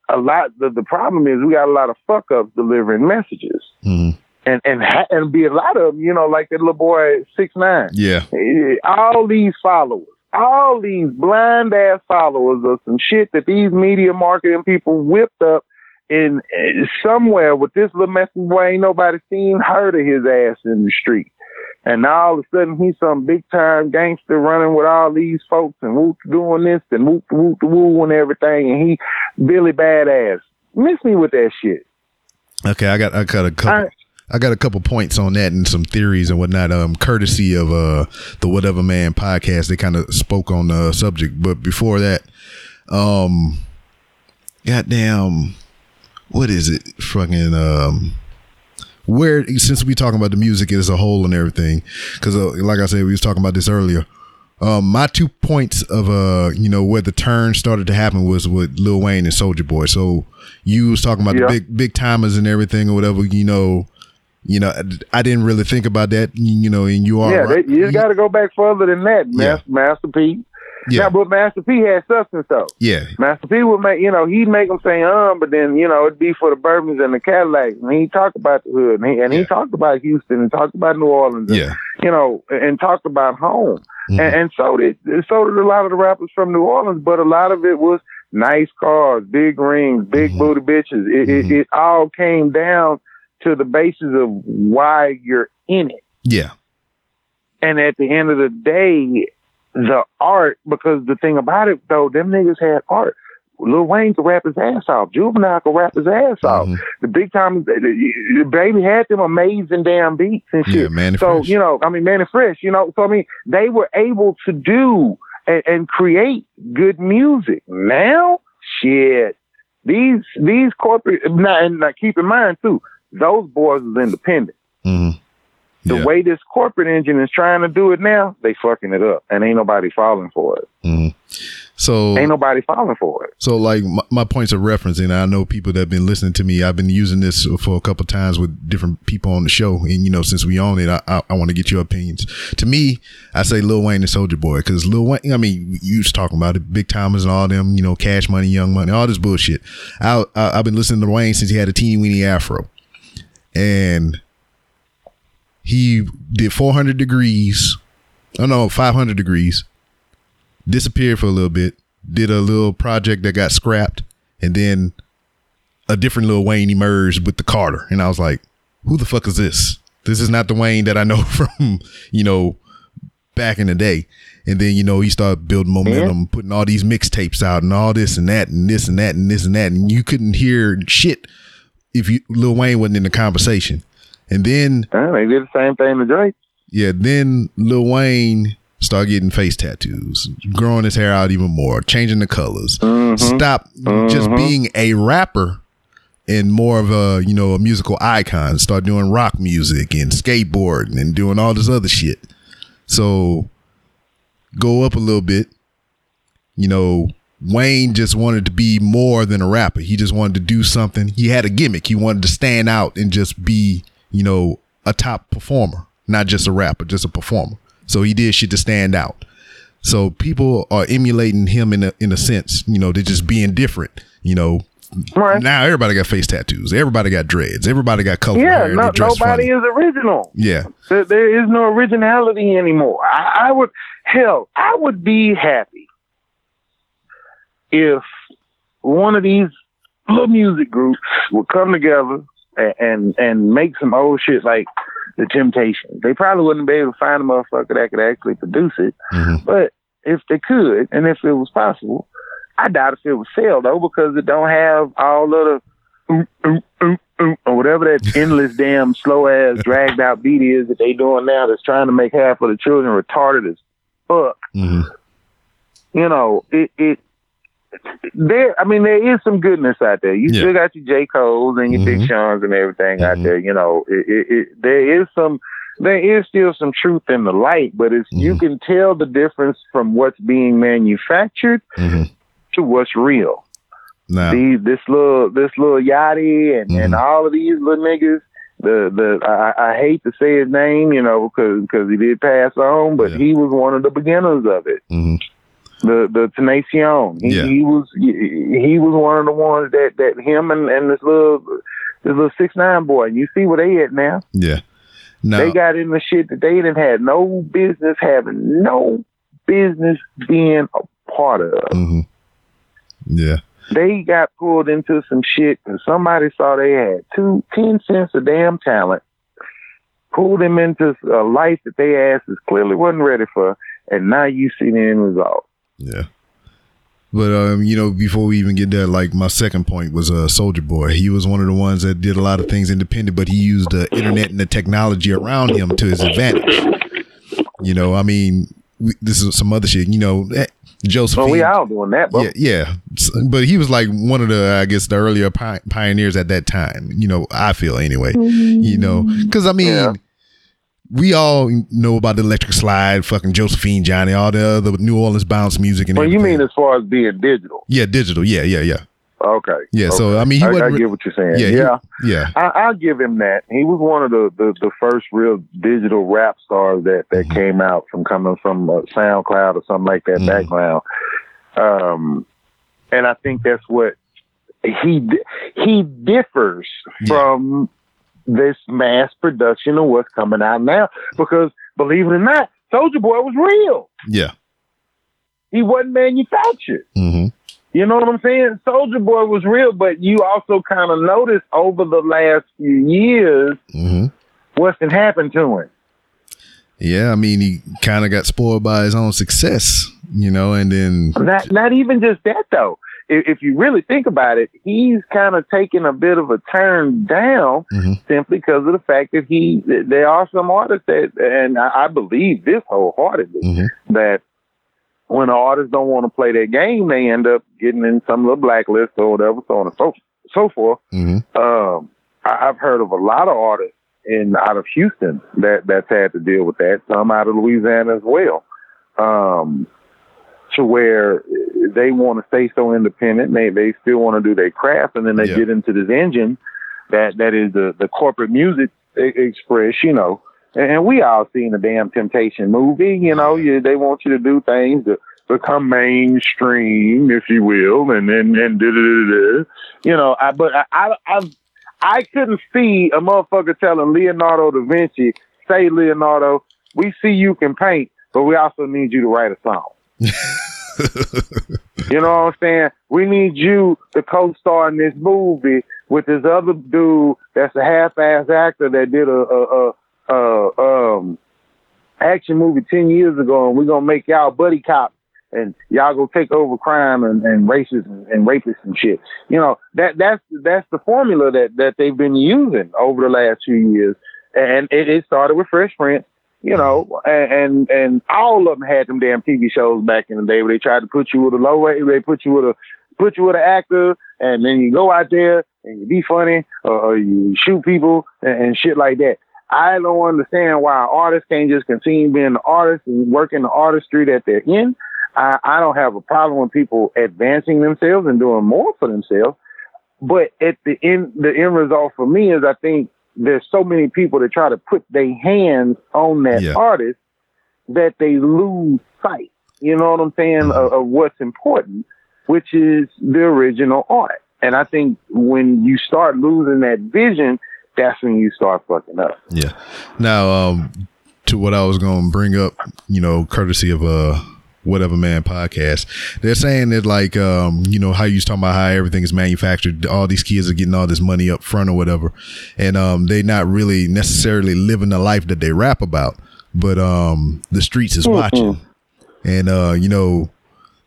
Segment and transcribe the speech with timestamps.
[0.10, 3.64] a lot the, the problem is we got a lot of fuck ups delivering messages.
[3.86, 4.20] Mm-hmm.
[4.46, 7.56] And and and be a lot of them, you know, like that little boy six
[7.56, 7.92] nine.
[7.94, 8.26] Yeah.
[8.84, 14.64] All these followers all these blind ass followers of some shit that these media marketing
[14.64, 15.66] people whipped up
[16.10, 20.58] in uh, somewhere with this little message boy ain't nobody seen heard of his ass
[20.66, 21.32] in the street.
[21.86, 25.42] And now all of a sudden he's some big time gangster running with all these
[25.50, 28.98] folks and whoop doing this and whoop whoop woo and everything and he
[29.44, 30.40] Billy Badass.
[30.76, 31.86] Miss me with that shit.
[32.66, 33.88] Okay, I got I got a couple.
[33.88, 36.72] I, I got a couple points on that and some theories and whatnot.
[36.72, 38.06] Um, courtesy of uh
[38.40, 41.42] the Whatever Man podcast, they kind of spoke on the subject.
[41.42, 42.24] But before that,
[42.90, 43.60] um,
[44.66, 45.56] goddamn,
[46.30, 46.84] what is it?
[47.02, 48.14] Fucking um,
[49.06, 51.84] where since we talking about the music as a whole and everything,
[52.16, 54.06] because uh, like I said, we was talking about this earlier.
[54.62, 58.48] Um, my two points of uh, you know, where the turn started to happen was
[58.48, 59.88] with Lil Wayne and Soulja Boy.
[59.88, 60.26] So
[60.64, 61.48] you was talking about yeah.
[61.48, 63.88] the big Big Tymers and everything or whatever, you know
[64.46, 64.72] you know,
[65.14, 66.32] I didn't really think about that.
[66.34, 67.38] You know, and you are yeah.
[67.40, 67.68] Right.
[67.68, 69.60] you got to go back further than that, yeah.
[69.68, 70.44] Master, P.
[70.90, 71.04] Yeah.
[71.04, 72.68] Now, but Master P had substance though.
[72.78, 73.06] Yeah.
[73.18, 76.06] Master P would make, you know, he'd make them say, um, but then, you know,
[76.08, 77.78] it'd be for the Bourbons and the Cadillacs.
[77.82, 80.76] And he talked about the hood and he, and he talked about Houston and talked
[80.76, 81.50] about New Orleans.
[81.50, 81.74] And, Yeah.
[82.02, 83.78] You know, and talked about home.
[84.12, 84.20] Mhm.
[84.20, 84.98] And, and so did,
[85.30, 87.80] so did a lot of the rappers from New Orleans, but a lot of it
[87.80, 88.02] was
[88.34, 90.38] nice cars, big rings, big Mhm.
[90.38, 91.08] booty bitches.
[91.08, 91.46] It, Mhm.
[91.46, 93.00] it, it all came down
[93.44, 96.04] to the basis of why you're in it.
[96.24, 96.52] Yeah.
[97.62, 99.28] And at the end of the day,
[99.74, 103.16] the art, because the thing about it though, them niggas had art.
[103.60, 105.12] Lil Wayne could rap his ass off.
[105.12, 106.68] Juvenile could rap his ass off.
[106.68, 106.78] Mhm.
[107.02, 110.76] The big time, the, baby had them amazing damn beats and shit.
[110.76, 111.18] Yeah, man.
[111.18, 112.58] so you know, I mean, man, and fresh.
[112.62, 115.18] You know, so I mean, they were able to do
[115.48, 117.64] and, and create good music.
[117.68, 118.42] Now,
[118.82, 119.38] shit,
[119.86, 121.22] these these corporate.
[121.32, 122.82] Now, and now keep in mind too,
[123.14, 124.58] those boys is independent.
[124.84, 125.12] hmm
[125.86, 126.04] The Yeah.
[126.06, 129.44] way this corporate engine is trying to do it now, they fucking it up, and
[129.44, 130.68] ain't nobody falling for it.
[130.84, 131.08] hmm
[131.76, 133.34] So Ain't nobody falling for it.
[133.40, 136.32] So, like my, my points of reference, and I know people that have been listening
[136.34, 136.62] to me.
[136.64, 140.06] I've been using this for a couple times with different people on the show, and
[140.06, 142.26] you know, since we own it, I, I, I want to get your opinions.
[142.58, 143.00] To me,
[143.34, 145.34] I say Lil Wayne and Soulja Boy because Lil Wayne.
[145.34, 148.30] I mean, you was talking about it, Big Tymers and all them, you know, Cash
[148.30, 149.62] Money, Young Money, all this bullshit.
[150.00, 152.70] I, I I've been listening to Wayne since he had a teeny weeny afro,
[153.56, 154.22] and
[155.64, 157.78] he did 400 degrees.
[158.40, 159.64] Oh no, 500 degrees
[160.68, 161.76] disappeared for a little bit,
[162.10, 164.04] did a little project that got scrapped,
[164.42, 164.94] and then
[165.90, 167.86] a different Lil Wayne emerged with the Carter.
[167.90, 168.42] And I was like,
[168.86, 169.80] who the fuck is this?
[170.06, 171.80] This is not the Wayne that I know from,
[172.12, 172.58] you know,
[173.36, 174.08] back in the day.
[174.46, 177.94] And then, you know, he started building momentum, putting all these mixtapes out and all
[177.94, 179.72] this and that and this and that and this and that.
[179.72, 181.28] And you couldn't hear shit
[181.94, 183.84] if you Lil Wayne wasn't in the conversation.
[184.30, 184.88] And then?
[184.92, 186.36] They did the same thing to Drake.
[186.70, 192.20] yeah, then Lil Wayne started getting face tattoos, growing his hair out even more, changing
[192.20, 192.80] the colors.
[192.80, 193.38] Mm-hmm.
[193.38, 193.70] Stop
[194.10, 194.36] just mm-hmm.
[194.36, 195.62] being a rapper
[196.28, 198.58] and more of a, you know, a musical icon.
[198.60, 202.20] Start doing rock music and skateboarding and doing all this other shit.
[202.86, 203.50] So
[204.60, 205.48] go up a little bit.
[206.56, 207.08] You know,
[207.46, 209.82] Wayne just wanted to be more than a rapper.
[209.82, 211.10] He just wanted to do something.
[211.10, 211.88] He had a gimmick.
[211.88, 216.48] He wanted to stand out and just be, you know, a top performer, not just
[216.48, 217.58] a rapper, just a performer.
[217.86, 219.26] So he did shit to stand out.
[219.82, 223.54] So people are emulating him in a in a sense, you know, they're just being
[223.54, 223.92] different.
[224.22, 224.62] You know,
[225.16, 225.42] Right.
[225.42, 228.76] now everybody got face tattoos, everybody got dreads, everybody got colorful Yeah, hair.
[228.76, 229.48] no, nobody funny.
[229.48, 230.32] is original.
[230.36, 233.04] Yeah, There, there is no originality anymore.
[233.04, 233.72] I, I would,
[234.04, 235.73] hell, I would be happy
[237.74, 238.04] if
[238.82, 239.50] one of these
[240.08, 241.00] little music groups
[241.32, 242.24] would come together
[242.56, 244.66] and and, and make some old shit like
[245.18, 246.02] the Temptations.
[246.02, 249.44] They probably wouldn't be able to find a motherfucker that could actually produce it, Mhm.
[249.46, 252.08] but if they could, and if it was possible,
[252.58, 255.62] I doubt if it would sell though because it don't have all of
[256.10, 260.42] the oop, oop, oop, oop, or whatever that endless damn slow ass dragged out beat
[260.42, 263.58] is that they doing now that's trying to make half of the children retarded as
[264.08, 264.38] fuck.
[264.54, 264.82] hmm
[265.94, 267.00] You know, it it
[268.14, 270.16] there I mean there is some goodness out there.
[270.16, 270.40] You Yeah.
[270.42, 271.06] still got your J.
[271.08, 271.86] Cole's and your Mhm.
[271.86, 273.24] Big Sean's and everything out Mhm.
[273.24, 273.84] there, you know.
[273.88, 275.40] It, it, it there is some
[275.80, 278.40] there is still some truth in the light, but it's you Mhm.
[278.40, 282.04] can tell the difference from what's being manufactured hmm
[282.54, 283.44] to what's real.
[284.10, 287.00] Now, these this little this little Yachty and, and Mhm.
[287.00, 288.22] all of these little niggas.
[288.60, 292.22] The the I, I hate to say his name, you know, because because he did
[292.22, 293.18] pass on, but Yeah.
[293.18, 294.82] he was one of the beginners of it.
[294.90, 295.16] hmm
[295.84, 297.20] The the Tentacion.
[297.22, 297.46] He, Yeah.
[297.46, 301.40] he was he, was one of the ones that that him and, and this little
[302.04, 303.06] this little six nine boy.
[303.08, 304.22] You see where they at now.
[304.32, 304.62] yeah.
[305.26, 309.06] Now, They got in the shit that they didn't had no business having, no
[309.46, 311.54] business being a part of.
[311.72, 312.02] hmm
[313.06, 313.38] yeah.
[313.74, 318.26] they got pulled into some shit and somebody saw they had two ten cents of
[318.26, 319.04] damn talent,
[320.14, 323.58] pulled them into a life that they asses clearly wasn't ready for,
[323.92, 325.46] and now you see the end result.
[325.84, 326.04] Yeah.
[327.16, 330.26] But um, you know, before we even get there, like my second point was uh
[330.28, 330.94] Soulja Boy.
[330.94, 333.36] He was one of the ones that did a lot of things independent, but he
[333.38, 336.66] used the internet and the technology around him to his advantage.
[337.62, 338.48] You know, I mean,
[338.80, 339.88] we, this is some other shit.
[339.90, 340.48] You know, eh,
[340.86, 341.28] Josephine.
[341.28, 342.24] So we all doing that, bro.
[342.24, 342.74] yeah, yeah.
[342.98, 346.28] S- But he was like one of the, I guess, the earlier pi- pioneers at
[346.30, 346.90] that time.
[346.98, 348.14] You know, I feel anyway.
[348.18, 349.94] You know, because I mean, Yeah.
[350.92, 355.24] We all know about the Electric Slide, fucking Josephine, Johnny, all the other New Orleans
[355.24, 357.64] bounce music and Well, you mean as far as being digital?
[357.68, 358.24] Yeah, digital.
[358.24, 358.78] Yeah, yeah, yeah.
[359.22, 359.58] Okay.
[359.72, 361.40] Yeah, so, I mean, he I, I wasn't re- get what you're saying.
[361.40, 361.78] Yeah, Yeah.
[362.04, 363.44] he- yeah, I, I'll give him that.
[363.50, 367.34] He was one of the, the, the first real digital rap stars that, that Mhm.
[367.34, 370.28] came out from coming from uh, SoundCloud or something like that Mhm.
[370.28, 370.82] background.
[371.56, 372.26] Um,
[372.92, 373.94] and I think that's what
[374.64, 375.10] he
[375.56, 376.68] he differs
[377.02, 377.08] Yeah.
[377.08, 377.70] from
[378.28, 380.90] this mass production of what's coming out now.
[381.18, 383.90] Because believe it or not, Soulja Boy was real.
[384.08, 384.32] yeah.
[385.52, 386.86] He wasn't manufactured.
[386.96, 387.28] hmm
[387.74, 388.60] You know what I'm saying?
[388.66, 393.58] Soulja Boy was real, but you also kind of noticed over the last few years
[393.72, 394.06] hmm
[394.56, 395.70] what's been happened to him.
[396.80, 400.72] Yeah, I mean, he kind of got spoiled by his own success, you know, and
[400.72, 402.78] then Not not even just that though.
[403.10, 406.40] If, if you really think about it, he's kind of taken a bit of a
[406.52, 408.06] turn down Mhm.
[408.08, 411.88] simply because of the fact that he there are some artists that, and I, I
[411.88, 413.68] believe this wholeheartedly Mhm.
[413.90, 414.22] that
[415.08, 418.38] when artists don't want to play their game, they end up getting in some little
[418.38, 419.94] blacklist or whatever, so on and so
[420.32, 420.80] so forth.
[420.92, 421.90] hmm Um,
[422.26, 423.76] I, I've heard of a lot of artists
[424.06, 426.82] in out of Houston that that's had to deal with that.
[426.88, 428.44] Some out of Louisiana as well.
[428.98, 429.68] Um,
[430.56, 431.24] to where
[431.74, 435.06] they want to stay so independent, they they still want to do their craft, and
[435.06, 435.36] then they Yeah.
[435.38, 436.38] get into this engine
[436.90, 440.22] that that is the the corporate music express, you know.
[440.56, 443.36] And, and we all seen the damn Temptation movie, you know.
[443.36, 448.36] You, they want you to do things to become mainstream, if you will, and then
[448.36, 449.44] and da da da da.
[449.84, 451.20] You know, I but I I I,
[451.82, 455.14] I couldn't see a motherfucker telling Leonardo da Vinci,
[455.48, 456.44] "Say Leonardo,
[456.76, 459.66] we see you can paint, but we also need you to write a song."
[461.90, 462.70] You know what I'm saying?
[462.90, 468.30] We need you to co-star in this movie with this other dude that's a half-ass
[468.30, 469.74] actor that did a, a,
[470.10, 471.18] a, a um
[472.00, 474.96] action movie ten years ago, and we're gonna make y'all buddy cops,
[475.32, 479.00] and y'all go take over crime and, and racists and, and rapists and shit.
[479.30, 483.42] You know that that's that's the formula that that they've been using over the last
[483.46, 483.96] few years,
[484.34, 486.06] and it, it started with Fresh Prince.
[486.46, 490.18] You know, and, and and all of them had them damn TV shows back in
[490.18, 492.34] the day where they tried to put you with a low rate, they put you
[492.34, 492.54] with a
[493.00, 496.46] put you with an actor, and then you go out there and you be funny
[496.64, 499.18] or, you shoot people and, and shit like that.
[499.50, 503.50] I don't understand why artists can't just continue being an artist and working in the
[503.50, 504.76] artistry that they're in.
[505.16, 509.38] I, I don't have a problem with people advancing themselves and doing more for themselves.
[510.02, 513.88] But at the end, the end result for me is I think there's so many
[513.88, 516.54] people that try to put their hands on that Yeah.
[516.56, 517.00] artist
[517.70, 519.32] that they lose sight.
[519.60, 520.52] You know what I'm saying?
[520.52, 521.86] Of, of what's important,
[522.26, 524.22] which is the original art.
[524.42, 527.40] And I think when you start losing that vision,
[527.78, 529.18] that's when you start fucking up.
[529.30, 529.54] Yeah.
[530.00, 530.72] Now, um,
[531.28, 532.54] to what I was going to bring up,
[532.90, 534.20] you know, courtesy of uh
[534.64, 535.86] whatever man podcast,
[536.22, 539.14] they're saying that like, um, you know, how you was talking about how everything is
[539.14, 539.86] manufactured.
[539.86, 542.12] All these kids are getting all this money up front or whatever,
[542.58, 546.18] and um, they not really necessarily living the life that they rap about,
[546.54, 548.60] but um, the streets is watching,
[549.24, 550.30] and uh, you know.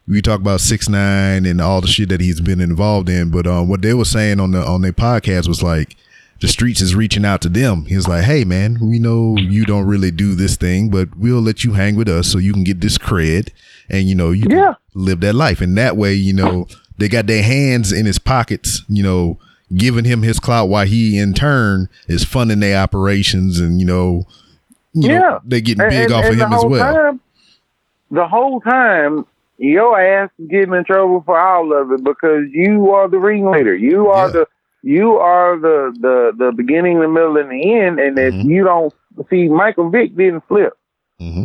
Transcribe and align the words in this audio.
We 0.09 0.23
talk 0.23 0.39
about 0.39 0.61
six 0.61 0.89
nine 0.89 1.45
and 1.47 1.61
all 1.61 1.81
the 1.81 1.89
shit 1.89 2.11
that 2.11 2.21
he's 2.21 2.41
been 2.41 2.61
involved 2.61 3.09
in, 3.09 3.33
but 3.33 3.45
um, 3.45 3.67
what 3.69 3.83
they 3.83 3.93
were 3.93 4.05
saying 4.05 4.39
on 4.39 4.53
the 4.53 4.65
on 4.65 4.83
their 4.83 4.93
podcast 4.93 5.49
was 5.49 5.65
like, 5.65 5.97
the 6.41 6.49
streets 6.49 6.81
is 6.81 6.95
reaching 6.95 7.25
out 7.25 7.41
to 7.43 7.49
them. 7.49 7.87
He's 7.87 8.07
like, 8.07 8.25
hey 8.25 8.45
man, 8.45 8.79
we 8.81 8.99
know 8.99 9.37
you 9.39 9.65
don't 9.65 9.87
really 9.87 10.11
do 10.11 10.35
this 10.35 10.57
thing, 10.57 10.91
but 10.91 11.17
we'll 11.17 11.41
let 11.41 11.65
you 11.65 11.73
hang 11.75 11.97
with 11.97 12.09
us 12.09 12.29
so 12.31 12.39
you 12.39 12.53
can 12.53 12.65
get 12.65 12.81
this 12.81 12.99
cred 12.99 13.51
and 13.89 14.09
you 14.09 14.15
know 14.15 14.31
you 14.33 14.47
Yeah. 14.49 14.75
live 14.95 15.21
that 15.21 15.35
life. 15.35 15.61
And 15.61 15.77
that 15.79 15.97
way, 15.97 16.13
you 16.15 16.33
know, 16.35 16.67
they 16.99 17.09
got 17.09 17.27
their 17.27 17.43
hands 17.43 17.93
in 17.93 18.05
his 18.07 18.19
pockets, 18.19 18.83
you 18.89 19.03
know, 19.03 19.39
giving 19.75 20.05
him 20.05 20.23
his 20.23 20.39
clout 20.39 20.69
while 20.69 20.87
he 20.87 21.19
in 21.19 21.33
turn 21.35 21.89
is 22.07 22.23
funding 22.25 22.61
their 22.61 22.81
operations 22.83 23.59
and 23.59 23.81
you 23.81 23.87
know, 23.87 24.25
you 24.93 25.09
Yeah. 25.11 25.19
know, 25.19 25.41
they 25.45 25.61
getting 25.61 25.89
big 25.89 26.05
and- 26.05 26.13
off 26.13 26.25
and 26.25 26.35
of 26.35 26.47
him 26.49 26.53
as 26.53 26.65
well. 26.65 26.95
Time, 26.95 27.21
the 28.11 28.27
whole 28.29 28.61
time, 28.61 29.25
your 29.59 29.99
ass 29.99 30.31
is 30.39 30.49
getting 30.49 30.75
in 30.75 30.85
trouble 30.85 31.23
for 31.25 31.39
all 31.41 31.73
of 31.73 31.91
it 31.93 32.05
because 32.05 32.45
you 32.53 32.91
are 32.93 33.09
the 33.09 33.19
ringleader. 33.19 33.75
You 33.75 34.09
are 34.09 34.27
Yeah. 34.27 34.33
the 34.33 34.47
you 34.87 35.15
are 35.17 35.59
the, 35.59 35.93
the 36.01 36.33
the 36.39 36.53
beginning, 36.57 37.01
the 37.01 37.09
middle, 37.09 37.37
and 37.37 37.51
the 37.51 37.75
end. 37.75 37.99
And 37.99 38.17
if 38.19 38.35
Mhm. 38.35 38.45
you 38.45 38.63
don't 38.65 38.95
see, 39.29 39.49
Michael 39.49 39.91
Vick 39.91 40.15
didn't 40.17 40.45
flip. 40.47 40.75
hmm 41.19 41.45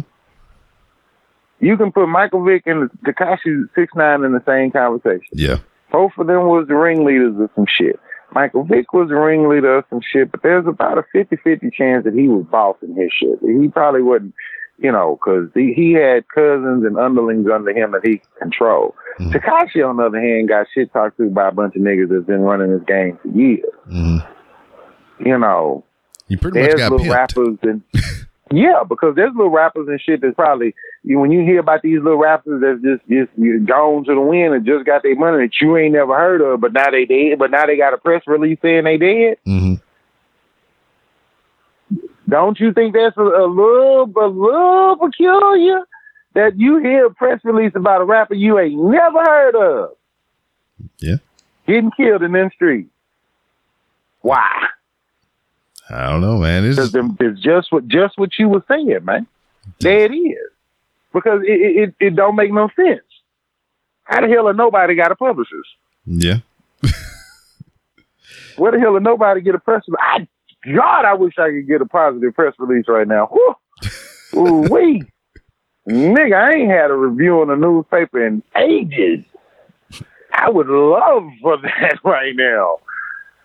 You 1.59 1.75
can 1.77 1.91
put 1.91 2.07
Michael 2.07 2.43
Vick 2.43 2.63
and 2.67 2.89
Tekashi 3.05 3.65
Six 3.75 3.93
Nine 3.95 4.23
in 4.23 4.33
the 4.33 4.43
same 4.45 4.71
conversation. 4.71 5.27
Yeah. 5.33 5.57
Both 5.91 6.13
of 6.17 6.27
them 6.27 6.45
was 6.47 6.67
the 6.67 6.75
ringleaders 6.75 7.35
of 7.39 7.49
some 7.55 7.65
shit. 7.67 7.99
Michael 8.33 8.63
Vick 8.63 8.93
was 8.93 9.09
the 9.09 9.15
ringleader 9.15 9.77
of 9.79 9.85
some 9.89 10.01
shit, 10.01 10.31
but 10.31 10.41
there's 10.43 10.65
about 10.65 10.97
a 10.97 11.03
50-50 11.13 11.73
chance 11.73 12.05
that 12.05 12.13
he 12.13 12.29
was 12.29 12.45
bossing 12.49 12.95
his 12.95 13.11
shit. 13.11 13.39
He 13.41 13.67
probably 13.67 14.01
wasn't, 14.01 14.33
you 14.77 14.91
know, 14.91 15.17
because 15.19 15.49
he, 15.53 15.73
he 15.73 15.91
had 15.93 16.27
cousins 16.33 16.85
and 16.85 16.97
underlings 16.97 17.47
under 17.53 17.71
him 17.71 17.91
that 17.91 18.05
he 18.05 18.21
controlled. 18.39 18.93
Mhm. 19.19 19.31
Tekashi, 19.33 19.87
on 19.87 19.97
the 19.97 20.03
other 20.03 20.19
hand, 20.21 20.47
got 20.47 20.67
shit 20.73 20.91
talked 20.93 21.17
to 21.17 21.29
by 21.29 21.47
a 21.49 21.51
bunch 21.51 21.75
of 21.75 21.81
niggas 21.81 22.09
that's 22.09 22.25
been 22.25 22.41
running 22.41 22.71
this 22.71 22.83
game 22.87 23.17
for 23.21 23.27
years. 23.29 23.63
hmm 23.89 24.17
You 25.19 25.37
know, 25.37 25.83
You 26.27 26.37
pretty 26.37 26.59
much 26.59 26.77
got 26.77 26.91
little 26.91 27.05
pimped. 27.05 27.11
rappers 27.13 27.57
and 27.63 27.81
yeah, 28.51 28.83
because 28.87 29.15
there's 29.15 29.33
little 29.35 29.51
rappers 29.51 29.87
and 29.87 29.99
shit 30.01 30.21
that's 30.21 30.35
probably 30.35 30.73
you, 31.03 31.19
when 31.19 31.31
you 31.31 31.41
hear 31.41 31.59
about 31.59 31.81
these 31.81 31.99
little 32.01 32.17
rappers 32.19 32.61
that's 32.61 32.81
just 32.81 33.07
just 33.09 33.29
you 33.37 33.59
gone 33.59 34.03
to 34.05 34.13
the 34.15 34.21
wind 34.21 34.53
and 34.53 34.65
just 34.65 34.85
got 34.85 35.03
their 35.03 35.15
money 35.15 35.45
that 35.45 35.53
you 35.61 35.75
ain't 35.77 35.93
never 35.93 36.15
heard 36.17 36.41
of, 36.41 36.59
but 36.61 36.73
now 36.73 36.89
they 36.91 37.05
dead. 37.05 37.37
But 37.39 37.51
now 37.51 37.65
they 37.65 37.77
got 37.77 37.93
a 37.93 37.97
press 37.97 38.23
release 38.27 38.59
saying 38.61 38.83
they 38.83 38.97
dead. 38.97 39.37
hmm 39.45 39.73
Don't 42.29 42.59
you 42.59 42.71
think 42.73 42.93
that's 42.93 43.17
a, 43.17 43.21
a 43.21 43.47
little 43.47 44.03
a 44.15 44.27
little 44.27 44.95
peculiar 44.97 45.81
that 46.33 46.57
you 46.57 46.79
hear 46.79 47.05
a 47.07 47.13
press 47.13 47.39
release 47.43 47.73
about 47.75 48.01
a 48.01 48.05
rapper 48.05 48.33
you 48.35 48.57
ain't 48.59 48.81
never 48.81 49.19
heard 49.19 49.55
of 49.55 49.89
Yeah. 50.99 51.15
getting 51.67 51.91
killed 51.91 52.23
in 52.23 52.31
them 52.31 52.49
streets? 52.55 52.89
Why? 54.21 54.67
I 55.89 56.09
don't 56.09 56.21
know, 56.21 56.37
man. 56.37 56.63
It's 56.65 56.75
Because 56.91 57.11
it's 57.19 57.41
just 57.41 57.71
what 57.71 57.87
just 57.87 58.17
what 58.17 58.29
you 58.39 58.47
were 58.47 58.63
saying, 58.67 59.03
man. 59.03 59.27
There 59.79 60.05
it 60.05 60.13
is. 60.15 60.37
Because 61.13 61.41
it, 61.45 61.89
it, 61.89 61.95
it 61.99 62.15
don't 62.15 62.35
make 62.35 62.53
no 62.53 62.69
sense. 62.75 63.01
How 64.03 64.21
the 64.21 64.27
hell 64.27 64.47
are 64.47 64.53
nobody 64.53 64.95
got 64.95 65.11
a 65.11 65.15
publicist? 65.15 65.67
yeah. 66.05 66.37
Where 68.55 68.71
the 68.71 68.79
hell 68.79 68.93
did 68.93 69.03
nobody 69.03 69.41
get 69.41 69.55
a 69.55 69.59
press 69.59 69.83
release? 69.87 69.99
I, 70.01 70.27
God, 70.75 71.05
I 71.05 71.13
wish 71.15 71.33
I 71.37 71.49
could 71.49 71.67
get 71.67 71.81
a 71.81 71.85
positive 71.85 72.33
press 72.35 72.53
release 72.59 72.85
right 72.87 73.07
now. 73.07 73.29
Ooh, 74.35 74.67
wee. 74.69 75.07
Nigga, 75.91 76.35
I 76.35 76.57
ain't 76.57 76.71
had 76.71 76.91
a 76.91 76.95
review 76.95 77.41
in 77.41 77.49
the 77.49 77.55
newspaper 77.55 78.25
in 78.25 78.43
ages. 78.55 79.25
I 80.33 80.49
would 80.49 80.67
love 80.67 81.23
for 81.41 81.57
that 81.61 81.99
right 82.03 82.35
now. 82.35 82.79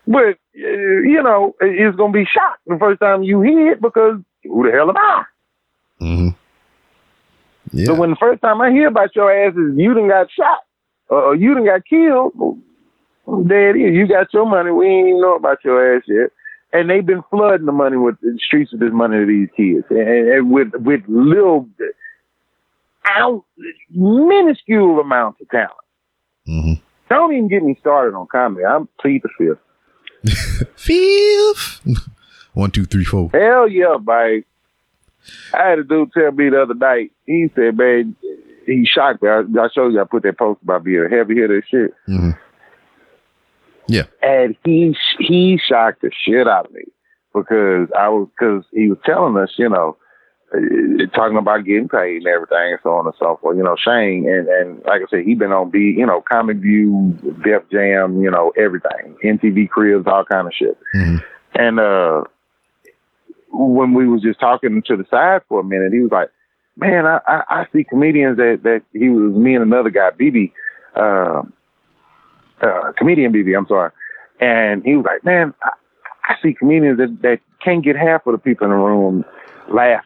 But, 0.07 0.39
uh, 0.55 1.03
you 1.05 1.21
know, 1.23 1.55
it's 1.61 1.97
going 1.97 2.13
to 2.13 2.19
be 2.19 2.25
shocked 2.25 2.61
the 2.67 2.79
first 2.79 3.01
time 3.01 3.25
you 3.25 3.43
hear 3.43 3.73
it 3.73 3.81
because 3.81 4.21
who 4.45 4.65
the 4.65 4.73
hell 4.73 4.91
am 4.91 4.97
I? 4.97 5.25
Mm-hmm. 6.01 6.29
Yeah. 7.73 7.87
So 7.87 7.95
when 7.95 8.11
the 8.11 8.17
first 8.17 8.41
time 8.43 8.61
I 8.61 8.71
hear 8.71 8.89
about 8.89 9.17
your 9.17 9.33
ass 9.33 9.55
is 9.55 9.77
you 9.77 9.95
done 9.95 10.09
got 10.09 10.29
shot 10.31 10.61
or 11.09 11.35
you 11.35 11.55
done 11.55 11.65
got 11.67 11.85
killed, 11.85 12.33
there 13.27 13.77
it 13.77 13.81
is. 13.81 13.95
You 13.95 14.07
got 14.07 14.33
your 14.33 14.47
money. 14.47 14.71
We 14.71 14.87
ain't 14.87 15.09
even 15.09 15.21
know 15.21 15.35
about 15.35 15.65
your 15.65 15.97
ass 15.97 16.03
yet. 16.07 16.31
And 16.73 16.91
they've 16.91 17.05
been 17.05 17.23
flooding 17.31 17.67
the 17.67 17.73
money 17.73 17.97
with 17.97 18.21
the 18.21 18.39
streets 18.45 18.71
with 18.73 18.81
this 18.81 18.93
money 18.93 19.19
to 19.19 19.27
these 19.27 19.49
kids, 19.57 19.87
and, 19.89 20.29
and 20.29 20.51
with 20.51 20.75
with 20.75 21.01
little, 21.07 21.69
out, 23.17 23.45
minuscule 23.91 25.01
amounts 25.01 25.41
of 25.41 25.49
talent. 25.51 25.73
mm-hmm. 26.49 26.73
Don't 27.09 27.33
even 27.33 27.49
get 27.49 27.63
me 27.63 27.77
started 27.81 28.17
on 28.17 28.27
comedy. 28.27 28.65
I'm 28.65 28.89
plead 29.01 29.23
the 29.23 29.29
fifth. 29.39 30.67
Fifth. 30.77 31.81
One, 32.55 32.71
two, 32.71 32.85
three, 32.85 33.05
four. 33.05 33.31
Hell 33.33 33.69
yeah, 33.69 33.97
babe. 34.05 34.45
I 35.55 35.69
had 35.69 35.79
a 35.79 35.85
dude 35.85 36.11
tell 36.13 36.33
me 36.33 36.49
the 36.51 36.63
other 36.63 36.75
night. 36.75 37.13
He 37.27 37.49
said, 37.55 37.77
"Man, 37.77 38.17
he 38.67 38.87
shocked 38.87 39.23
me. 39.23 39.29
I, 39.29 39.41
I 39.41 39.69
showed 39.75 39.93
you. 39.93 40.01
I 40.01 40.05
put 40.05 40.23
that 40.25 40.39
post 40.39 40.63
about 40.63 40.83
being 40.85 41.05
a 41.05 41.09
heavy 41.09 41.35
hitter 41.37 41.65
shit." 41.71 41.93
Mm-hmm. 42.09 42.31
Yeah. 43.89 44.03
and 44.21 44.57
he 44.65 44.97
he 45.21 45.61
shocked 45.65 46.03
the 46.03 46.11
shit 46.25 46.49
out 46.49 46.67
of 46.67 46.73
me 46.73 46.83
because 47.33 47.89
I 47.97 48.09
was 48.09 48.29
because 48.37 48.65
he 48.73 48.89
was 48.89 48.99
telling 49.05 49.37
us, 49.37 49.51
you 49.57 49.69
know, 49.69 49.97
talking 51.15 51.37
about 51.37 51.65
getting 51.65 51.89
paid 51.89 52.19
and 52.19 52.27
everything 52.27 52.73
and 52.73 52.79
so 52.83 52.91
on 52.91 53.07
and 53.07 53.15
so 53.19 53.39
forth. 53.43 53.57
You 53.57 53.65
know, 53.65 53.77
Shane 53.77 54.29
and 54.29 54.49
and 54.49 54.79
like 54.85 55.03
I 55.03 55.07
said, 55.11 55.25
he 55.25 55.35
been 55.35 55.53
on 55.53 55.71
B, 55.71 55.95
you 55.97 56.07
know, 56.07 56.23
Comic 56.31 56.59
View, 56.59 57.13
Def 57.45 57.69
Jam, 57.71 58.23
you 58.23 58.31
know, 58.31 58.53
everything, 58.57 59.17
MTV 59.25 59.69
Cribs, 59.69 60.07
all 60.07 60.25
kind 60.25 60.47
of 60.47 60.53
shit. 60.55 60.79
Mhm. 60.95 61.23
And 61.55 61.81
uh 61.81 62.25
when 63.51 63.95
we 63.95 64.07
was 64.07 64.23
just 64.23 64.39
talking 64.39 64.83
to 64.87 64.97
the 64.97 65.05
side 65.11 65.43
for 65.49 65.61
a 65.61 65.65
minute, 65.65 65.93
he 65.93 66.01
was 66.01 66.11
like, 66.13 66.31
"Man, 66.77 67.07
I 67.07 67.21
I, 67.27 67.43
I 67.49 67.67
see 67.73 67.85
comedians 67.85 68.37
that 68.37 68.61
that 68.65 68.83
he 68.93 69.09
was 69.09 69.35
me 69.35 69.55
and 69.55 69.65
another 69.65 69.91
guy, 69.91 70.11
BB." 70.11 70.53
Uh, 70.95 71.43
uh, 72.63 72.93
comedian 72.97 73.33
BB, 73.33 73.57
I'm 73.57 73.67
sorry. 73.67 73.91
And 74.41 74.83
he 74.85 74.97
was 74.97 75.05
like, 75.05 75.25
man, 75.25 75.53
I, 75.63 75.71
I 76.29 76.35
see 76.43 76.55
comedians 76.55 76.99
that, 76.99 77.19
that 77.23 77.41
can't 77.63 77.85
get 77.85 77.97
half 77.97 78.27
of 78.27 78.33
the 78.33 78.39
people 78.39 78.65
in 78.65 78.71
the 78.71 78.77
room 78.77 79.25
laugh, 79.73 80.05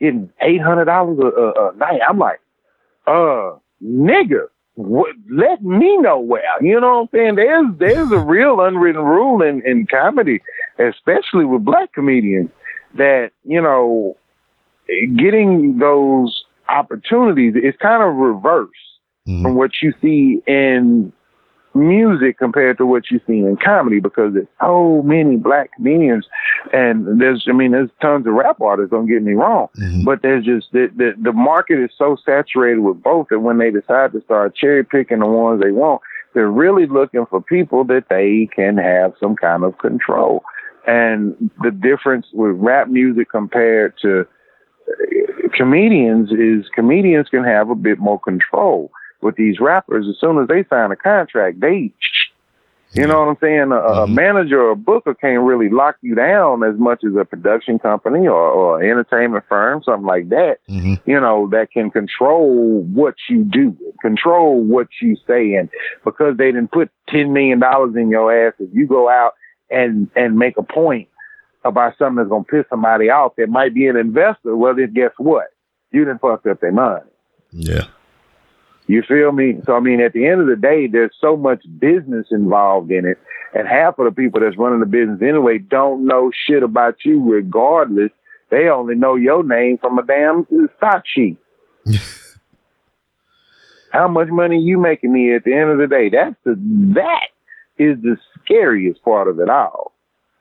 getting 0.00 0.30
$800 0.42 0.88
a, 1.22 1.26
a, 1.26 1.70
a 1.70 1.76
night. 1.76 2.00
I'm 2.08 2.18
like, 2.18 2.40
uh, 3.06 3.52
nigga, 3.84 4.46
what, 4.74 5.14
let 5.30 5.62
me 5.62 5.96
know 5.98 6.18
where. 6.18 6.42
You 6.62 6.80
know 6.80 7.00
what 7.00 7.02
I'm 7.02 7.08
saying? 7.12 7.34
There's, 7.36 7.66
there's 7.78 8.10
a 8.12 8.18
real 8.18 8.60
unwritten 8.60 9.02
rule 9.02 9.42
in, 9.42 9.62
in 9.66 9.86
comedy, 9.86 10.40
especially 10.78 11.44
with 11.44 11.64
black 11.64 11.92
comedians, 11.92 12.50
that, 12.94 13.30
you 13.44 13.60
know, 13.60 14.16
getting 15.16 15.78
those 15.78 16.44
opportunities 16.68 17.54
is 17.56 17.74
kind 17.80 18.02
of 18.02 18.14
reverse 18.16 18.68
Mhm. 19.28 19.42
from 19.42 19.54
what 19.54 19.70
you 19.82 19.92
see 20.00 20.40
in 20.46 21.12
music 21.74 22.38
compared 22.38 22.78
to 22.78 22.86
what 22.86 23.10
you 23.10 23.20
see 23.26 23.38
in 23.38 23.56
comedy 23.64 24.00
because 24.00 24.34
there's 24.34 24.48
so 24.60 25.02
many 25.04 25.36
black 25.36 25.70
comedians 25.76 26.26
and 26.72 27.20
there's 27.20 27.46
I 27.48 27.52
mean 27.52 27.70
there's 27.72 27.90
tons 28.02 28.26
of 28.26 28.32
rap 28.32 28.60
artists, 28.60 28.90
don't 28.90 29.06
get 29.06 29.22
me 29.22 29.34
wrong. 29.34 29.68
Mhm. 29.78 30.04
But 30.04 30.22
there's 30.22 30.44
just 30.44 30.72
the, 30.72 30.90
the 30.96 31.14
the 31.20 31.32
market 31.32 31.78
is 31.78 31.90
so 31.96 32.16
saturated 32.24 32.80
with 32.80 33.02
both 33.02 33.28
that 33.30 33.40
when 33.40 33.58
they 33.58 33.70
decide 33.70 34.12
to 34.12 34.20
start 34.22 34.56
cherry 34.56 34.84
picking 34.84 35.20
the 35.20 35.26
ones 35.26 35.62
they 35.62 35.70
want, 35.70 36.00
they're 36.34 36.50
really 36.50 36.86
looking 36.86 37.26
for 37.26 37.40
people 37.40 37.84
that 37.84 38.04
they 38.08 38.48
can 38.54 38.76
have 38.76 39.12
some 39.20 39.36
kind 39.36 39.62
of 39.64 39.78
control. 39.78 40.42
And 40.86 41.50
the 41.62 41.70
difference 41.70 42.26
with 42.32 42.56
rap 42.56 42.88
music 42.88 43.30
compared 43.30 43.94
to 44.02 44.20
uh, 44.22 45.48
comedians 45.56 46.32
is 46.32 46.68
comedians 46.74 47.28
can 47.28 47.44
have 47.44 47.70
a 47.70 47.74
bit 47.74 47.98
more 47.98 48.18
control 48.18 48.90
with 49.22 49.36
these 49.36 49.60
rappers. 49.60 50.06
As 50.08 50.16
soon 50.20 50.38
as 50.42 50.48
they 50.48 50.64
sign 50.68 50.90
a 50.90 50.96
contract, 50.96 51.60
they, 51.60 51.92
you 52.92 53.06
know 53.06 53.20
what 53.20 53.28
I'm 53.28 53.36
saying? 53.40 53.72
A, 53.72 53.76
a 53.76 54.06
Mhm. 54.06 54.14
manager 54.14 54.60
or 54.62 54.70
a 54.70 54.76
booker 54.76 55.14
can't 55.14 55.42
really 55.42 55.68
lock 55.68 55.96
you 56.02 56.14
down 56.14 56.64
as 56.64 56.76
much 56.76 57.04
as 57.04 57.14
a 57.14 57.24
production 57.24 57.78
company 57.78 58.26
or, 58.26 58.32
or 58.34 58.80
an 58.80 58.90
entertainment 58.90 59.44
firm, 59.48 59.82
something 59.82 60.06
like 60.06 60.28
that. 60.30 60.58
Mhm. 60.68 61.00
You 61.06 61.20
know, 61.20 61.48
that 61.48 61.70
can 61.70 61.90
control 61.90 62.82
what 62.92 63.14
you 63.28 63.44
do, 63.44 63.76
control 64.02 64.62
what 64.62 64.88
you 65.00 65.16
say, 65.26 65.54
and 65.54 65.68
because 66.04 66.36
they 66.36 66.46
didn't 66.52 66.72
put 66.72 66.90
ten 67.08 67.32
million 67.32 67.60
dollars 67.60 67.94
in 67.96 68.08
your 68.10 68.32
ass, 68.32 68.54
if 68.58 68.70
you 68.72 68.86
go 68.86 69.08
out 69.08 69.34
and 69.70 70.08
and 70.16 70.36
make 70.36 70.56
a 70.56 70.62
point 70.62 71.06
about 71.64 71.96
something 71.98 72.16
that's 72.16 72.28
gonna 72.30 72.42
piss 72.44 72.64
somebody 72.70 73.10
off 73.10 73.36
that 73.36 73.48
might 73.48 73.74
be 73.74 73.86
an 73.86 73.96
investor, 73.96 74.56
well 74.56 74.74
then 74.74 74.92
guess 74.94 75.12
what? 75.18 75.46
You 75.92 76.04
didn't 76.04 76.20
fuck 76.20 76.44
up 76.46 76.60
their 76.60 76.72
money. 76.72 77.02
Yeah. 77.52 77.84
You 78.90 79.02
feel 79.06 79.30
me? 79.30 79.60
So 79.66 79.76
I 79.76 79.80
mean, 79.80 80.00
at 80.00 80.14
the 80.14 80.26
end 80.26 80.40
of 80.40 80.48
the 80.48 80.56
day, 80.56 80.88
there's 80.88 81.14
so 81.20 81.36
much 81.36 81.62
business 81.78 82.26
involved 82.32 82.90
in 82.90 83.06
it, 83.06 83.18
and 83.54 83.68
half 83.68 84.00
of 84.00 84.04
the 84.04 84.10
people 84.10 84.40
that's 84.40 84.58
running 84.58 84.80
the 84.80 84.86
business 84.86 85.22
anyway 85.22 85.58
don't 85.58 86.04
know 86.04 86.32
shit 86.48 86.64
about 86.64 86.96
you. 87.04 87.22
Regardless, 87.22 88.10
they 88.50 88.68
only 88.68 88.96
know 88.96 89.14
your 89.14 89.44
name 89.44 89.78
from 89.78 89.96
a 89.96 90.02
damn 90.04 90.44
stock 90.76 91.04
sheet. 91.06 91.38
How 93.92 94.08
much 94.08 94.26
money 94.28 94.58
you 94.58 94.76
making 94.76 95.12
me 95.12 95.36
at 95.36 95.44
the 95.44 95.54
end 95.54 95.70
of 95.70 95.78
the 95.78 95.86
day? 95.86 96.08
That's 96.08 96.34
the 96.44 96.56
that 96.94 97.28
is 97.78 97.96
the 98.02 98.16
scariest 98.42 99.04
part 99.04 99.28
of 99.28 99.38
it 99.38 99.48
all. 99.48 99.92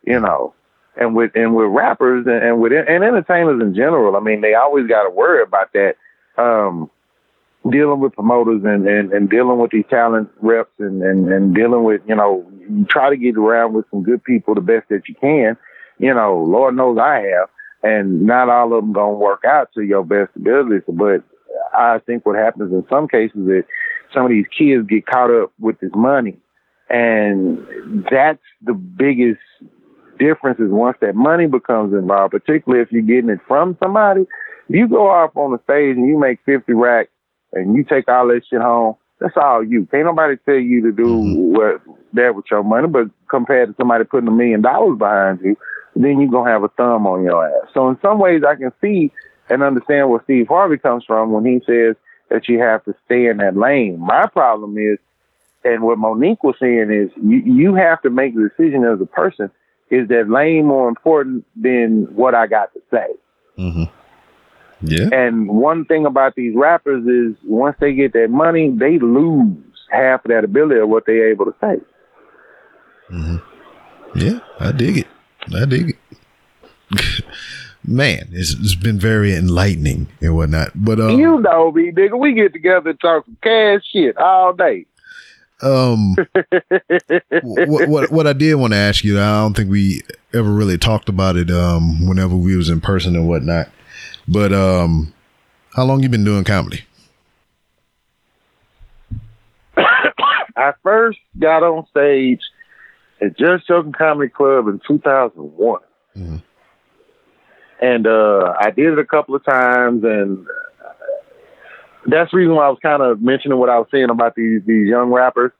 You 0.08 0.20
know, 0.20 0.56
and 0.96 1.16
with 1.16 1.34
and 1.36 1.54
with 1.56 1.68
rappers 1.68 2.26
and, 2.26 2.44
and 2.44 2.60
with 2.60 2.72
and 2.72 3.04
entertainers 3.04 3.62
in 3.62 3.76
general, 3.76 4.16
I 4.16 4.22
mean, 4.22 4.42
they 4.42 4.56
always 4.56 4.88
got 4.88 5.04
to 5.04 5.12
worry 5.12 5.44
about 5.44 5.72
that. 5.74 5.98
Um, 6.36 6.90
dealing 7.70 8.00
with 8.00 8.14
promoters 8.14 8.62
and, 8.64 8.88
and, 8.88 9.12
and 9.12 9.30
dealing 9.30 9.60
with 9.60 9.72
these 9.72 9.86
talent 9.90 10.30
reps 10.42 10.72
and, 10.80 11.02
and, 11.04 11.32
and 11.32 11.54
dealing 11.54 11.84
with, 11.84 12.02
you 12.08 12.16
know, 12.16 12.50
you 12.70 12.86
try 12.86 13.10
to 13.10 13.18
get 13.18 13.38
around 13.38 13.74
with 13.74 13.86
some 13.92 14.04
good 14.04 14.24
people 14.24 14.56
the 14.56 14.62
best 14.62 14.88
that 14.90 15.08
you 15.08 15.16
can. 15.16 15.58
You 15.98 16.14
know, 16.14 16.38
Lord 16.38 16.76
knows 16.76 16.98
I 16.98 17.22
have. 17.22 17.50
And 17.82 18.24
not 18.24 18.50
all 18.50 18.74
of 18.74 18.84
them 18.84 18.94
to 18.94 19.08
work 19.08 19.44
out 19.46 19.70
to 19.74 19.82
your 19.82 20.04
best 20.04 20.36
abilities. 20.36 20.84
But 20.88 21.24
I 21.74 22.00
think 22.00 22.26
what 22.26 22.36
happens 22.36 22.74
in 22.74 22.86
some 22.90 23.08
cases 23.08 23.48
is 23.48 23.64
some 24.14 24.26
of 24.26 24.32
these 24.32 24.48
kids 24.58 24.88
get 24.88 25.06
caught 25.06 25.32
up 25.32 25.52
with 25.60 25.80
this 25.80 25.92
money. 25.96 26.38
And 26.90 27.66
that's 28.12 28.42
the 28.62 28.74
biggest 28.74 29.40
difference 30.18 30.60
is 30.60 30.72
once 30.72 30.98
that 31.02 31.16
money 31.16 31.48
becomes 31.48 31.94
involved, 31.94 32.32
particularly 32.32 32.82
if 32.82 32.92
you're 32.92 33.02
getting 33.02 33.30
it 33.30 33.40
from 33.48 33.78
somebody, 33.82 34.22
if 34.68 34.76
you 34.76 34.88
go 34.88 35.10
off 35.10 35.36
on 35.36 35.52
the 35.52 35.60
stage 35.64 35.96
and 35.96 36.08
you 36.08 36.20
make 36.20 36.40
50 36.46 36.74
racks 36.74 37.10
and 37.54 37.76
you 37.76 37.84
take 37.84 38.08
all 38.08 38.28
that 38.28 38.42
shit 38.50 38.62
home, 38.62 38.96
that's 39.20 39.36
all 39.36 39.64
you. 39.64 39.88
Can't 39.92 40.06
nobody 40.06 40.36
tell 40.46 40.56
you 40.56 40.82
to 40.84 40.92
do 40.92 41.16
what 41.18 41.82
that 42.14 42.36
with 42.36 42.46
your 42.50 42.64
money, 42.64 42.88
but 42.88 43.08
compared 43.30 43.70
to 43.70 43.76
somebody 43.78 44.04
putting 44.06 44.28
a 44.28 44.32
million 44.32 44.62
dollars 44.62 44.98
behind 44.98 45.40
you, 45.44 45.56
then 45.96 46.20
you're 46.20 46.32
gonna 46.32 46.50
have 46.50 46.64
a 46.64 46.70
thumb 46.70 47.06
on 47.06 47.24
your 47.24 47.46
ass. 47.46 47.70
So 47.74 47.90
in 47.90 47.98
some 48.02 48.20
ways 48.20 48.42
I 48.48 48.56
can 48.56 48.72
see 48.82 49.12
and 49.50 49.64
understand 49.64 50.10
where 50.10 50.22
Steve 50.24 50.48
Harvey 50.48 50.78
comes 50.78 51.04
from 51.06 51.32
when 51.32 51.46
he 51.46 51.60
says 51.66 51.96
that 52.30 52.48
you 52.48 52.60
have 52.60 52.86
to 52.86 52.94
stay 53.06 53.28
in 53.28 53.38
that 53.38 53.58
lane. 53.58 54.00
My 54.00 54.28
problem 54.28 54.78
is 54.78 55.00
and 55.64 55.84
what 55.84 55.98
Mo'Nique 55.98 56.44
was 56.44 56.56
saying 56.60 56.90
is 56.92 57.12
you, 57.22 57.40
you 57.40 57.76
have 57.76 58.02
to 58.04 58.10
make 58.10 58.34
the 58.36 58.50
decision 58.50 58.86
as 58.86 59.02
a 59.02 59.06
person. 59.06 59.52
Is 59.92 60.08
that 60.10 60.30
lane 60.30 60.66
more 60.66 60.88
important 60.88 61.46
than 61.56 62.08
what 62.16 62.36
I 62.36 62.48
got 62.48 62.74
to 62.74 62.80
say? 62.92 63.08
Mm-hmm. 63.58 63.84
Yeah. 64.82 65.10
And 65.12 65.48
one 65.50 65.86
thing 65.86 66.06
about 66.06 66.36
these 66.36 66.56
rappers 66.56 67.06
is 67.06 67.36
once 67.44 67.76
they 67.80 67.94
get 67.94 68.14
that 68.14 68.30
money, 68.30 68.70
they 68.70 68.98
lose 69.00 69.58
half 69.92 70.24
of 70.26 70.30
that 70.30 70.44
ability 70.44 70.80
of 70.80 70.90
what 70.90 71.06
they're 71.06 71.30
able 71.30 71.46
to 71.46 71.56
say. 71.62 71.80
Yeah. 74.16 74.40
I 74.60 74.72
dig 74.72 75.00
it. 75.00 75.08
I 75.56 75.66
dig 75.66 75.98
it. 76.92 77.24
Man, 77.86 78.28
it's, 78.32 78.52
it's 78.54 78.76
been 78.76 79.00
very 79.00 79.34
enlightening 79.34 80.08
and 80.22 80.36
whatnot. 80.36 80.72
But 80.76 81.00
um, 81.00 81.18
You 81.20 81.40
know 81.40 81.72
me, 81.72 81.92
nigga. 81.92 82.20
We 82.20 82.34
get 82.34 82.54
together 82.54 82.92
and 82.92 83.00
talk 83.00 83.26
some 83.26 83.38
cash 83.42 83.82
shit 83.92 84.18
all 84.18 84.54
day. 84.54 84.86
um, 85.62 86.16
what, 87.42 87.90
what 87.90 88.12
what 88.12 88.28
I 88.28 88.34
did 88.34 88.56
want 88.56 88.74
to 88.74 88.78
ask 88.78 89.04
you, 89.04 89.20
I 89.20 89.42
don't 89.42 89.56
think 89.56 89.70
we 89.70 90.02
ever 90.34 90.50
really 90.52 90.78
talked 90.78 91.10
about 91.10 91.36
it 91.36 91.50
um 91.52 92.08
whenever 92.08 92.36
we 92.36 92.56
was 92.56 92.70
in 92.70 92.80
person 92.80 93.16
and 93.16 93.28
whatnot. 93.28 93.70
But 94.32 94.54
um, 94.54 95.12
how 95.76 95.86
long 95.86 96.04
you 96.04 96.10
been 96.10 96.24
doing 96.24 96.44
comedy? 96.44 96.84
I 99.78 100.74
first 100.84 101.18
got 101.40 101.64
on 101.64 101.88
stage 101.88 102.42
at 103.22 103.36
Just 103.38 103.68
Joking 103.68 103.92
Comedy 103.92 104.30
Club 104.30 104.68
in 104.68 104.80
2001. 104.88 105.82
And 107.82 108.06
uh, 108.06 108.54
I 108.60 108.70
did 108.70 108.94
it 108.94 109.00
a 109.00 109.06
couple 109.06 109.36
of 109.36 109.44
times, 109.44 110.04
and 110.04 110.46
uh, 110.46 110.92
that's 112.06 112.30
the 112.32 112.38
reason 112.38 112.54
why 112.54 112.68
I 112.68 112.70
was 112.70 112.80
kind 112.84 113.02
of 113.02 113.22
mentioning 113.22 113.58
what 113.58 113.70
I 113.70 113.80
was 113.80 113.88
saying 113.90 114.10
about 114.10 114.36
these 114.36 114.62
these 114.66 114.88
young 114.88 115.12
rappers. 115.12 115.54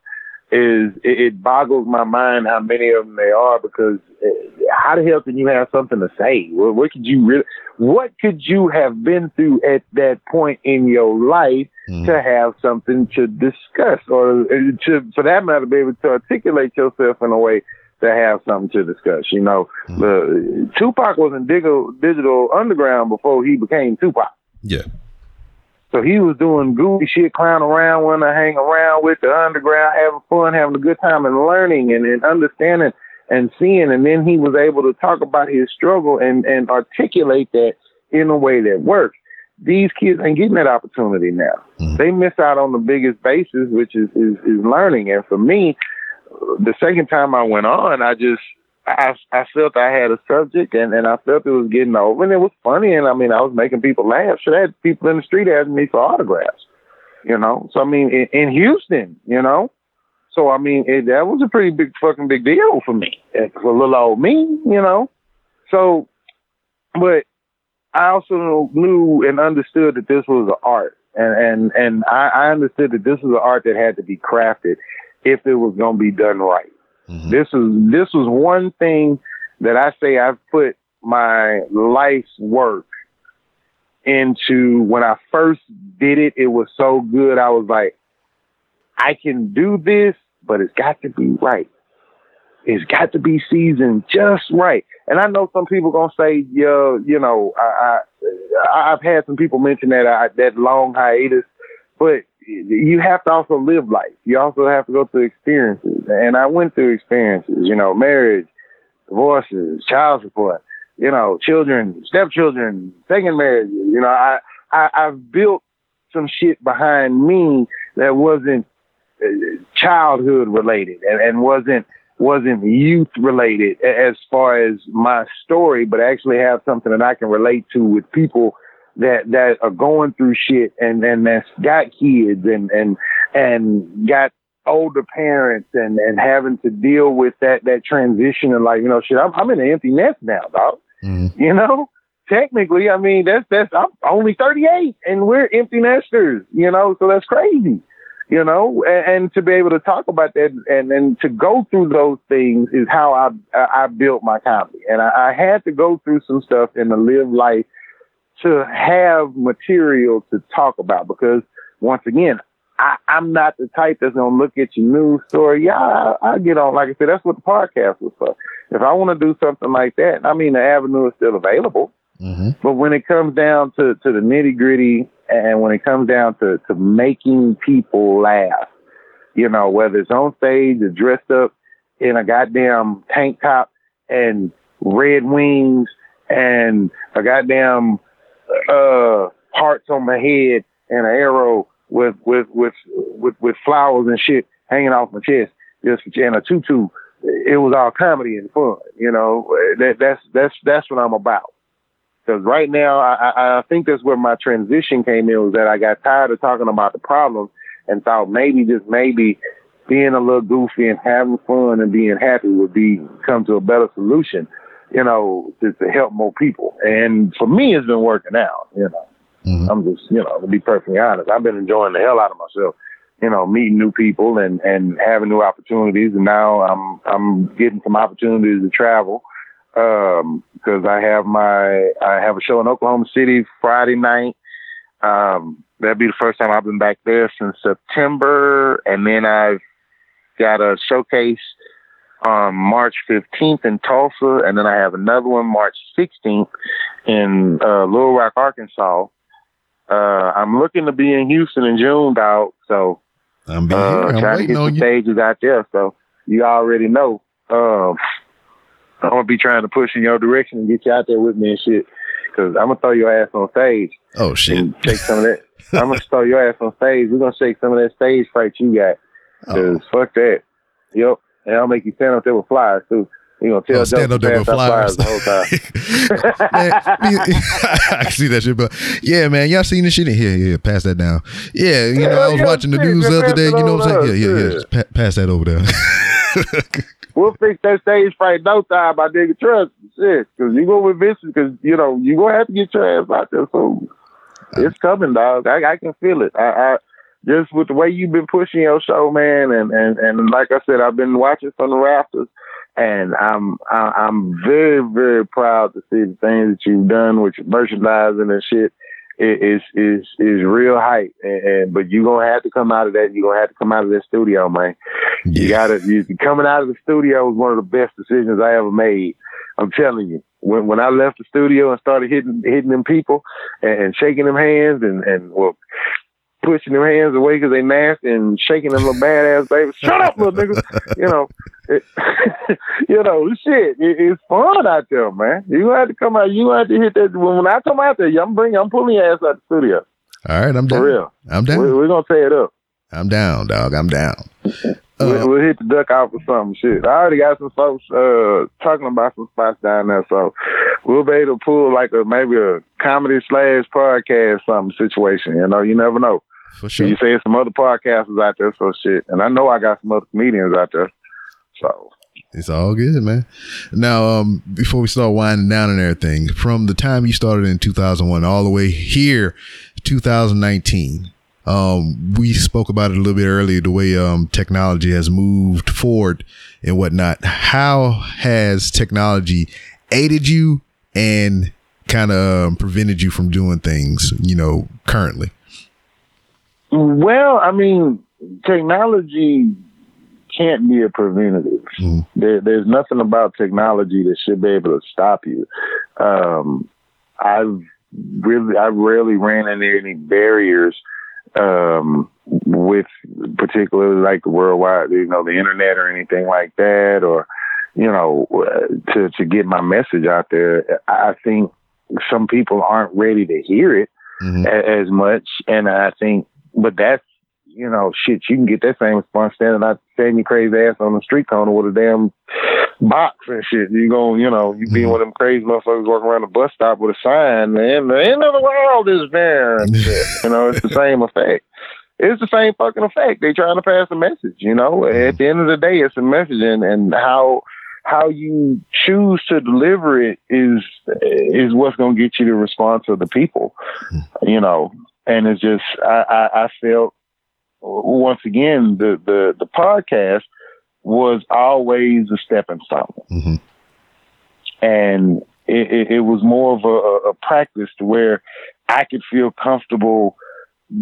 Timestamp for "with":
29.04-29.20, 127.84-128.12, 137.12-137.34, 191.90-192.16, 192.26-192.48, 192.54-192.74, 192.88-193.36, 193.40-193.56, 261.20-261.38, 272.36-272.48, 274.38-274.48, 290.82-291.00, 297.54-297.68, 307.22-307.36, 402.46-402.86, 421.52-421.76, 426.80-426.96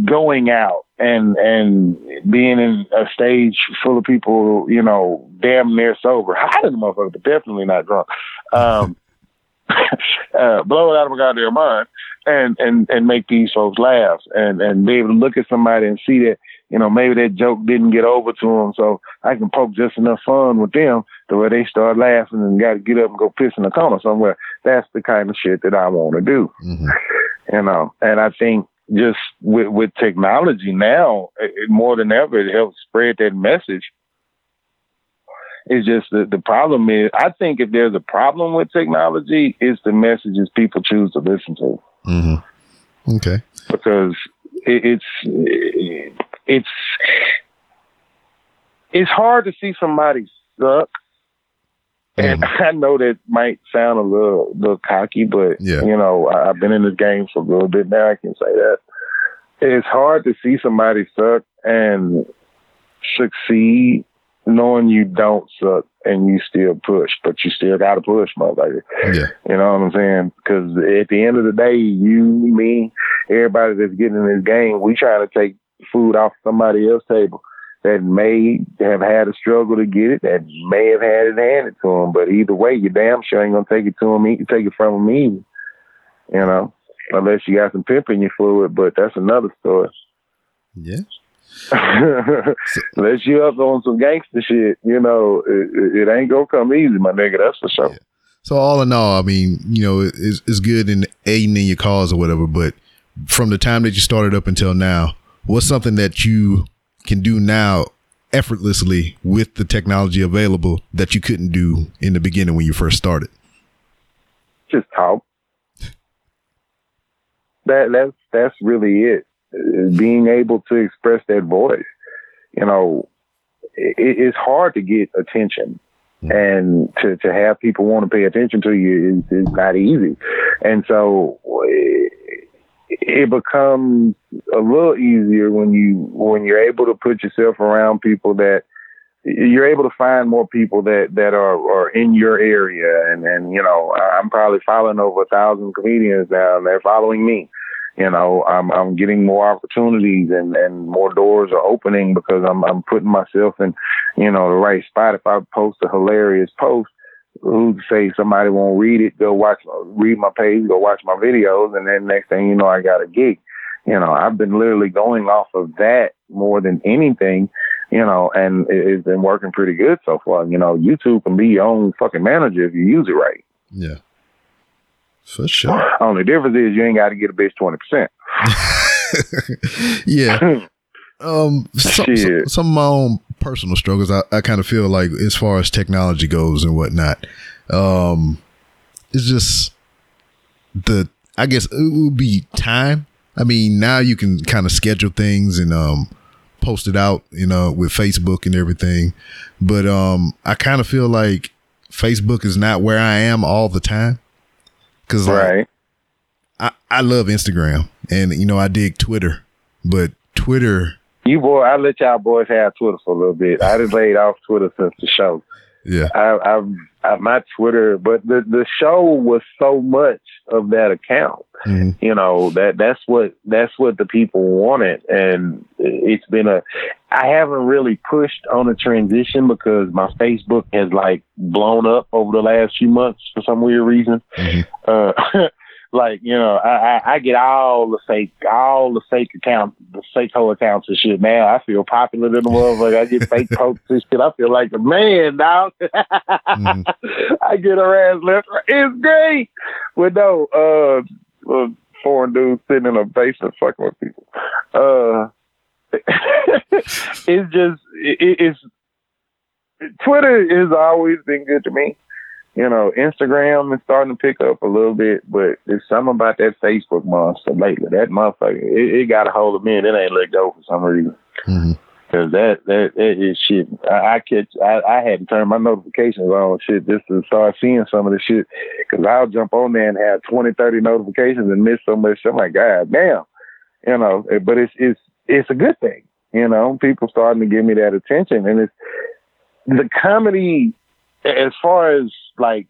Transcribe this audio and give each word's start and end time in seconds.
going 0.03 0.49
out 0.49 0.85
and 0.99 1.37
and 1.37 1.97
being 2.29 2.59
in 2.59 2.85
a 2.95 3.05
stage 3.13 3.57
full 3.81 3.97
of 3.97 4.03
people, 4.03 4.65
you 4.69 4.81
know, 4.81 5.29
damn 5.39 5.75
near 5.75 5.95
sober, 6.01 6.35
high 6.37 6.61
than 6.63 6.73
the 6.73 6.77
motherfucker, 6.77 7.13
but 7.13 7.23
definitely 7.23 7.65
not 7.65 7.85
drunk. 7.85 8.07
Um, 8.51 8.97
uh, 9.69 10.63
blow 10.63 10.93
it 10.93 10.97
out 10.97 11.05
of 11.05 11.11
my 11.11 11.17
goddamn 11.17 11.53
mind, 11.53 11.87
and 12.25 12.57
and 12.59 12.89
and 12.89 13.07
make 13.07 13.27
these 13.27 13.51
folks 13.53 13.79
laugh, 13.79 14.19
and 14.35 14.61
and 14.61 14.85
be 14.85 14.95
able 14.95 15.09
to 15.09 15.13
look 15.13 15.37
at 15.37 15.47
somebody 15.47 15.87
and 15.87 15.99
see 16.05 16.19
that 16.19 16.37
you 16.69 16.77
know 16.79 16.89
maybe 16.89 17.13
that 17.15 17.35
joke 17.35 17.59
didn't 17.65 17.91
get 17.91 18.03
over 18.05 18.33
to 18.33 18.45
them, 18.47 18.73
so 18.75 18.99
I 19.23 19.35
can 19.35 19.49
poke 19.53 19.71
just 19.73 19.97
enough 19.97 20.19
fun 20.25 20.57
with 20.59 20.71
them 20.73 21.03
to 21.29 21.37
where 21.37 21.49
they 21.49 21.65
start 21.65 21.97
laughing 21.97 22.39
and 22.39 22.59
got 22.59 22.73
to 22.73 22.79
get 22.79 22.97
up 22.97 23.09
and 23.09 23.17
go 23.19 23.29
piss 23.37 23.53
in 23.57 23.63
the 23.63 23.69
corner 23.71 23.99
somewhere. 24.01 24.37
That's 24.63 24.87
the 24.93 25.01
kind 25.01 25.29
of 25.29 25.35
shit 25.41 25.61
that 25.63 25.73
I 25.73 25.87
want 25.87 26.15
to 26.15 26.21
do, 26.21 26.51
Mhm. 26.65 26.87
you 27.53 27.61
know. 27.61 27.93
And 28.01 28.19
I 28.19 28.29
think 28.31 28.67
just 28.93 29.19
with 29.41 29.67
with 29.67 29.91
technology 29.99 30.73
now, 30.73 31.29
it, 31.39 31.51
it- 31.55 31.69
more 31.69 31.95
than 31.95 32.11
ever, 32.11 32.39
it 32.39 32.53
helps 32.53 32.77
spread 32.87 33.15
that 33.19 33.33
message. 33.35 33.91
It's 35.69 35.85
just 35.85 36.07
the, 36.11 36.25
the 36.29 36.37
problem 36.39 36.89
is, 36.89 37.09
I 37.13 37.29
think 37.31 37.59
if 37.59 37.71
there's 37.71 37.93
a 37.93 37.99
problem 37.99 38.53
with 38.53 38.71
technology, 38.71 39.57
it's 39.59 39.81
the 39.83 39.91
messages 39.91 40.49
people 40.55 40.81
choose 40.81 41.11
to 41.11 41.19
listen 41.19 41.55
to 41.57 41.81
Mhm. 42.05 42.43
Okay. 43.17 43.41
because 43.69 44.15
it, 44.65 44.85
it's 44.85 46.17
it's 46.47 46.67
it's 48.91 49.09
hard 49.09 49.45
to 49.45 49.53
see 49.59 49.73
somebody 49.79 50.29
suck. 50.59 50.89
And 52.19 52.41
mm-hmm. 52.41 52.63
I 52.63 52.71
know 52.71 52.97
that 52.97 53.19
might 53.27 53.59
sound 53.71 53.99
a 53.99 54.01
little 54.01 54.53
little 54.57 54.79
cocky, 54.79 55.25
but 55.25 55.57
Yeah. 55.59 55.83
you 55.83 55.95
know 55.95 56.27
I- 56.27 56.49
I've 56.49 56.59
been 56.59 56.71
in 56.71 56.83
this 56.83 56.95
game 56.95 57.27
for 57.31 57.39
a 57.39 57.45
little 57.45 57.67
bit 57.67 57.89
now. 57.89 58.09
I 58.09 58.15
can 58.15 58.33
say 58.35 58.51
that 58.53 58.77
it's 59.61 59.87
hard 59.87 60.23
to 60.23 60.33
see 60.41 60.57
somebody 60.61 61.05
suck 61.15 61.43
and 61.63 62.25
succeed, 63.15 64.05
knowing 64.45 64.87
you 64.87 65.03
don't 65.05 65.49
suck 65.59 65.85
and 66.05 66.27
you 66.27 66.39
still 66.47 66.79
push, 66.85 67.11
but 67.23 67.43
you 67.43 67.51
still 67.51 67.77
got 67.77 67.95
to 67.95 68.01
push, 68.01 68.29
motherfucker. 68.37 68.81
Yeah. 69.13 69.27
You 69.49 69.57
know 69.57 69.73
what 69.73 69.81
I'm 69.81 69.91
saying? 69.91 70.31
Because 70.37 70.71
at 70.77 71.09
the 71.09 71.23
end 71.25 71.37
of 71.37 71.43
the 71.43 71.51
day, 71.51 71.75
you, 71.75 72.23
me, 72.23 72.91
everybody 73.29 73.73
that's 73.75 73.93
getting 73.95 74.15
in 74.15 74.27
this 74.27 74.43
game, 74.45 74.79
we 74.79 74.95
trying 74.95 75.27
to 75.27 75.39
take 75.39 75.55
food 75.91 76.15
off 76.15 76.33
somebody 76.43 76.89
else's 76.89 77.07
table 77.07 77.41
that 77.83 78.01
may 78.03 78.59
have 78.79 79.01
had 79.01 79.27
a 79.27 79.33
struggle 79.33 79.75
to 79.77 79.85
get 79.85 80.11
it, 80.11 80.21
that 80.23 80.45
may 80.67 80.87
have 80.87 81.01
had 81.01 81.27
it 81.27 81.37
handed 81.37 81.75
to 81.81 81.87
them. 81.87 82.11
But 82.11 82.29
either 82.29 82.53
way, 82.55 82.73
you 82.73 82.89
damn 82.89 83.21
sure 83.23 83.43
ain't 83.43 83.53
gonna 83.53 83.65
take 83.69 83.85
it 83.85 83.95
to 83.99 84.13
them. 84.13 84.25
You 84.25 84.45
take 84.49 84.65
it 84.65 84.73
from 84.75 84.93
them 85.05 85.15
either. 85.15 85.43
You 86.33 86.39
know, 86.45 86.73
unless 87.11 87.41
you 87.47 87.55
got 87.55 87.71
some 87.71 87.83
pimp 87.83 88.09
in 88.09 88.21
your 88.21 88.31
fluid, 88.35 88.75
but 88.75 88.93
that's 88.97 89.15
another 89.15 89.49
story. 89.59 89.89
Yeah. 90.75 90.97
unless 92.97 93.25
you 93.25 93.43
up 93.43 93.57
on 93.57 93.81
some 93.83 93.97
gangster 93.97 94.41
shit, 94.41 94.77
you 94.83 94.99
know, 94.99 95.43
it, 95.47 95.97
it- 96.07 96.09
ain't 96.09 96.29
gonna 96.29 96.45
come 96.47 96.73
easy, 96.73 96.97
my 96.97 97.11
nigga. 97.11 97.37
That's 97.37 97.57
for 97.59 97.69
sure. 97.69 97.97
So 98.43 98.55
all 98.55 98.81
in 98.81 98.91
all, 98.93 99.19
I 99.19 99.23
mean, 99.23 99.59
you 99.67 99.83
know, 99.83 99.99
it's, 100.01 100.41
it's 100.47 100.59
good 100.59 100.89
in 100.89 101.05
aiding 101.25 101.57
in 101.57 101.65
your 101.65 101.75
cause 101.75 102.13
or 102.13 102.17
whatever, 102.17 102.47
but 102.47 102.73
from 103.25 103.49
the 103.49 103.57
time 103.57 103.83
that 103.83 103.91
you 103.95 103.99
started 104.01 104.33
up 104.33 104.47
until 104.47 104.73
now, 104.73 105.15
what's 105.47 105.65
something 105.65 105.95
that 105.95 106.23
you 106.23 106.65
can 107.05 107.21
do 107.21 107.39
now 107.39 107.85
effortlessly 108.31 109.17
with 109.23 109.55
the 109.55 109.65
technology 109.65 110.21
available 110.21 110.81
that 110.93 111.15
you 111.15 111.21
couldn't 111.21 111.51
do 111.51 111.87
in 111.99 112.13
the 112.13 112.19
beginning 112.19 112.55
when 112.55 112.65
you 112.65 112.73
first 112.73 112.97
started? 112.97 113.29
just 114.69 114.87
talk. 114.95 115.23
That 117.65 117.89
that's 117.91 118.13
that's 118.31 118.55
really 118.61 119.03
it. 119.03 119.25
Uh, 119.53 119.97
Being 119.97 120.27
able 120.27 120.63
to 120.69 120.75
express 120.75 121.23
that 121.27 121.43
voice. 121.43 121.83
You 122.55 122.65
know, 122.65 123.09
it, 123.75 123.95
it's 123.97 124.37
hard 124.37 124.73
to 124.75 124.81
get 124.81 125.09
attention. 125.17 125.79
And 126.19 126.91
to, 127.01 127.15
to 127.17 127.31
have 127.31 127.59
people 127.59 127.85
want 127.85 128.03
to 128.03 128.09
pay 128.09 128.23
attention 128.23 128.59
to 128.63 128.71
you 128.71 129.23
is, 129.31 129.45
is 129.45 129.53
not 129.53 129.75
easy. 129.75 130.17
And 130.63 130.83
so 130.87 131.39
it, 132.89 133.29
becomes 133.29 134.15
a 134.53 134.59
little 134.59 134.95
easier 134.95 135.51
when 135.51 135.73
you 135.73 136.07
when 136.11 136.45
you're 136.45 136.63
able 136.63 136.85
to 136.85 136.93
put 136.93 137.23
yourself 137.23 137.59
around 137.59 138.01
people 138.01 138.33
that 138.35 138.63
you're 139.23 139.67
able 139.67 139.83
to 139.83 139.95
find 139.97 140.29
more 140.29 140.47
people 140.47 140.81
that 140.83 141.09
that 141.13 141.33
are, 141.33 141.57
are 141.71 141.89
in 141.89 142.13
your 142.13 142.39
area. 142.39 143.11
And 143.11 143.25
and 143.25 143.51
you 143.51 143.61
know 143.61 143.93
I'm 144.19 144.29
probably 144.29 144.59
following 144.65 144.99
over 144.99 145.23
a 145.23 145.27
thousand 145.27 145.73
comedians 145.75 146.27
now 146.29 146.57
and 146.57 146.65
they're 146.65 146.81
following 146.81 147.25
me. 147.25 147.49
You 147.97 148.09
know 148.09 148.43
I'm 148.47 148.71
I'm 148.71 148.95
getting 148.95 149.25
more 149.25 149.49
opportunities 149.51 150.29
and 150.29 150.55
and 150.55 150.87
more 150.87 151.13
doors 151.13 151.51
are 151.51 151.65
opening 151.65 152.13
because 152.13 152.43
I'm 152.47 152.63
I'm 152.63 152.83
putting 152.83 153.09
myself 153.09 153.55
in 153.59 153.73
you 154.15 154.31
know 154.31 154.49
the 154.49 154.55
right 154.55 154.85
spot. 154.85 155.15
If 155.15 155.25
I 155.25 155.39
post 155.53 155.79
a 155.83 155.89
hilarious 155.89 156.51
post 156.59 156.89
who 157.41 157.79
say 157.89 158.11
somebody 158.15 158.49
won't 158.49 158.79
read 158.79 159.01
it 159.01 159.17
go 159.17 159.33
watch 159.33 159.59
read 159.85 160.17
my 160.17 160.29
page 160.35 160.67
go 160.67 160.77
watch 160.77 161.01
my 161.03 161.15
videos 161.15 161.75
and 161.77 161.87
then 161.87 162.05
next 162.05 162.29
thing 162.29 162.47
you 162.49 162.55
know 162.55 162.67
I 162.67 162.81
got 162.81 163.01
a 163.01 163.07
gig 163.07 163.39
you 163.85 163.99
know 163.99 164.13
I've 164.13 164.37
been 164.37 164.57
literally 164.57 164.89
going 164.89 165.25
off 165.25 165.47
of 165.53 165.75
that 165.77 166.11
more 166.29 166.61
than 166.61 166.81
anything 166.83 167.49
you 167.89 167.99
know, 167.99 168.31
and 168.35 168.69
it, 168.69 168.87
it's 168.87 169.05
been 169.05 169.21
working 169.21 169.51
pretty 169.51 169.73
good 169.73 169.99
so 170.05 170.19
far. 170.23 170.45
You 170.45 170.57
know, 170.57 170.77
YouTube 170.77 171.23
can 171.23 171.37
be 171.37 171.47
your 171.47 171.65
own 171.65 171.93
fucking 171.97 172.23
manager 172.23 172.65
if 172.65 172.73
you 172.73 172.85
use 172.85 173.07
it 173.07 173.13
right. 173.13 173.43
Yeah. 173.71 173.95
For 175.23 175.47
sure. 175.47 175.81
Only 176.01 176.23
difference 176.23 176.55
is 176.55 176.75
you 176.75 176.85
ain't 176.85 176.95
got 176.95 177.09
to 177.09 177.15
get 177.15 177.29
a 177.29 177.33
bitch 177.33 177.51
20%. 177.59 178.07
yeah. 180.05 180.67
Um, 181.19 181.67
some, 181.73 182.15
some, 182.15 182.47
some, 182.47 182.67
of 182.67 182.73
my 182.73 182.85
own 182.85 183.19
personal 183.39 183.75
struggles, 183.75 184.11
I, 184.11 184.21
I 184.31 184.41
kind 184.41 184.59
of 184.59 184.67
feel 184.67 184.87
like 184.87 185.09
as 185.11 185.35
far 185.35 185.57
as 185.57 185.71
technology 185.71 186.27
goes 186.27 186.63
and 186.63 186.75
whatnot, 186.75 187.25
um, 187.71 188.37
it's 189.11 189.25
just 189.25 189.73
the, 190.75 191.09
I 191.37 191.47
guess 191.47 191.65
it 191.71 191.91
would 191.91 192.17
be 192.17 192.45
time. 192.55 193.07
I 193.35 193.43
mean, 193.43 193.79
now 193.79 193.99
you 193.99 194.15
can 194.15 194.39
kind 194.41 194.65
of 194.65 194.71
schedule 194.71 195.09
things 195.09 195.57
and, 195.59 195.73
um, 195.73 196.09
post 196.61 196.87
it 196.87 196.95
out, 196.95 197.23
you 197.31 197.47
know, 197.47 197.71
with 197.71 197.91
Facebook 197.91 198.45
and 198.45 198.55
everything. 198.55 199.13
But 199.61 199.85
um, 199.85 200.33
I 200.43 200.53
kind 200.53 200.81
of 200.81 200.87
feel 200.87 201.07
like 201.07 201.51
Facebook 201.89 202.43
is 202.45 202.57
not 202.57 202.81
where 202.81 202.99
I 202.99 203.15
am 203.19 203.43
all 203.43 203.69
the 203.69 203.79
time. 203.79 204.19
Cause 205.07 205.27
like, 205.27 205.41
right. 205.41 205.67
I, 206.59 206.71
I 206.91 207.01
love 207.01 207.27
Instagram 207.27 207.87
and 208.09 208.33
you 208.33 208.45
know 208.45 208.57
I 208.59 208.67
dig 208.67 208.97
Twitter, 208.97 209.45
but 209.85 210.11
Twitter. 210.35 210.96
You 211.27 211.39
boy, 211.41 211.61
I 211.61 211.77
let 211.77 211.99
y'all 211.99 212.19
boys 212.19 212.47
have 212.49 212.73
Twitter 212.75 212.97
for 213.03 213.13
a 213.13 213.17
little 213.17 213.33
bit. 213.33 213.61
I 213.61 213.77
just 213.77 213.93
laid 213.93 214.15
off 214.15 214.35
Twitter 214.45 214.71
since 214.77 214.93
the 214.99 215.07
show. 215.07 215.43
Yeah, 215.85 216.09
I, 216.13 216.37
I, 216.37 216.61
I 217.03 217.15
my 217.17 217.41
Twitter, 217.55 217.97
but 217.97 218.25
the 218.27 218.43
the 218.45 218.65
show 218.79 219.03
was 219.03 219.41
so 219.57 219.81
much 219.81 220.21
of 220.49 220.69
that 220.71 220.91
account. 220.91 221.45
Mm-hmm. 221.65 222.03
You 222.05 222.13
know 222.13 222.49
that 222.51 222.77
that's 222.77 222.99
what 223.05 223.35
that's 223.45 223.71
what 223.77 223.97
the 223.97 224.05
people 224.05 224.41
wanted, 224.41 225.03
and 225.09 225.65
it's 225.79 226.25
been 226.27 226.47
a. 226.47 226.61
I 227.09 227.27
haven't 227.27 227.65
really 227.65 227.99
pushed 228.09 228.45
on 228.53 228.67
a 228.67 228.75
transition 228.75 229.47
because 229.47 229.93
my 229.93 230.07
Facebook 230.19 230.65
has 230.73 230.91
like 230.91 231.23
blown 231.37 231.85
up 231.87 232.07
over 232.11 232.33
the 232.33 232.43
last 232.43 232.75
few 232.77 232.89
months 232.89 233.21
for 233.33 233.41
some 233.43 233.61
weird 233.61 233.83
reason. 233.83 234.21
Mm-hmm. 234.37 234.61
Uh, 234.85 235.47
like 235.93 236.19
you 236.21 236.33
know, 236.33 236.55
I, 236.57 236.97
I, 236.97 237.13
I 237.13 237.19
get 237.19 237.35
all 237.35 237.89
the 237.89 237.99
fake, 238.07 238.33
all 238.51 238.93
the 238.93 239.01
fake 239.09 239.31
accounts, 239.35 239.77
the 239.91 240.01
fake 240.13 240.31
whole 240.33 240.51
accounts 240.51 240.87
and 240.89 240.97
shit. 240.97 241.21
Man, 241.21 241.43
I 241.43 241.59
feel 241.65 241.83
popular 241.83 242.27
in 242.27 242.43
the 242.43 242.49
world. 242.49 242.79
Like 242.79 242.93
I 242.93 243.05
get 243.05 243.29
fake 243.29 243.49
posts 243.53 243.83
and 243.89 244.03
shit. 244.09 244.19
I 244.19 244.31
feel 244.31 244.51
like 244.51 244.71
the 244.71 244.79
man, 244.79 245.37
dog. 245.37 245.73
mm-hmm. 245.81 246.81
I 247.41 247.57
get 247.57 247.77
her 247.77 248.11
ass 248.11 248.21
left. 248.23 248.47
It's 248.67 249.01
great, 249.01 249.49
but 249.95 250.13
no, 250.13 250.47
uh, 250.53 251.53
uh, 251.53 251.67
foreign 252.03 252.33
dude 252.33 252.59
sitting 252.67 252.85
in 252.85 252.97
a 252.97 253.05
basement 253.05 253.55
fucking 253.59 253.85
with 253.85 253.99
people. 253.99 254.27
Uh, 254.73 255.29
it's 255.93 257.53
just, 257.53 257.81
it, 257.95 258.37
it's 258.39 258.59
Twitter 260.03 260.61
has 260.61 260.71
always 260.71 261.17
been 261.25 261.45
good 261.45 261.63
to 261.63 261.71
me 261.71 261.95
you 262.57 262.67
know, 262.67 262.91
Instagram 262.97 263.71
is 263.75 263.79
starting 263.83 264.17
to 264.17 264.19
pick 264.19 264.41
up 264.41 264.63
a 264.63 264.67
little 264.67 264.95
bit, 264.95 265.21
but 265.29 265.59
there's 265.67 265.83
something 265.87 266.15
about 266.15 266.37
that 266.39 266.55
Facebook 266.59 267.05
monster 267.05 267.51
lately. 267.51 267.85
That 267.91 268.09
motherfucker, 268.09 268.57
it, 268.57 269.01
it 269.01 269.05
got 269.05 269.27
a 269.27 269.31
hold 269.31 269.55
of 269.55 269.63
me 269.63 269.77
and 269.77 269.85
it 269.85 269.93
ain't 269.93 270.11
let 270.11 270.31
go 270.31 270.55
for 270.57 270.63
some 270.67 270.83
reason. 270.83 271.15
Mm-hmm. 271.47 271.73
Cause 272.09 272.31
that, 272.31 272.61
that, 272.65 272.93
that 272.95 273.23
is 273.23 273.37
shit. 273.47 273.67
I, 273.83 274.15
I 274.15 274.19
catch, 274.27 274.49
I, 274.63 274.81
I 274.89 275.03
hadn't 275.03 275.27
turned 275.27 275.49
my 275.49 275.59
notifications 275.59 276.31
on 276.31 276.57
shit 276.65 276.87
just 276.87 277.05
to 277.09 277.21
start 277.27 277.57
seeing 277.61 277.85
some 277.91 278.07
of 278.07 278.13
the 278.13 278.19
shit. 278.19 278.47
Cause 278.89 279.05
I'll 279.07 279.27
jump 279.27 279.53
on 279.53 279.73
there 279.73 279.89
and 279.89 279.97
have 279.99 280.23
20, 280.23 280.53
30 280.53 280.81
notifications 280.81 281.51
and 281.51 281.63
miss 281.63 281.77
so 281.85 281.95
much. 281.95 282.21
I'm 282.25 282.37
like, 282.37 282.53
God 282.53 282.91
damn, 282.91 283.23
you 283.85 283.99
know, 283.99 284.25
but 284.41 284.57
it's, 284.57 284.73
it's, 284.77 284.99
it's 285.27 285.49
a 285.51 285.53
good 285.55 285.79
thing. 285.79 286.01
You 286.33 286.47
know, 286.47 286.79
people 286.81 287.07
starting 287.07 287.41
to 287.41 287.55
give 287.55 287.65
me 287.65 287.75
that 287.75 287.93
attention 287.93 288.47
and 288.47 288.61
it's 288.61 288.73
the 289.67 289.87
comedy 290.01 290.73
as 291.23 291.53
far 291.61 291.91
as 291.91 292.09
like 292.37 292.67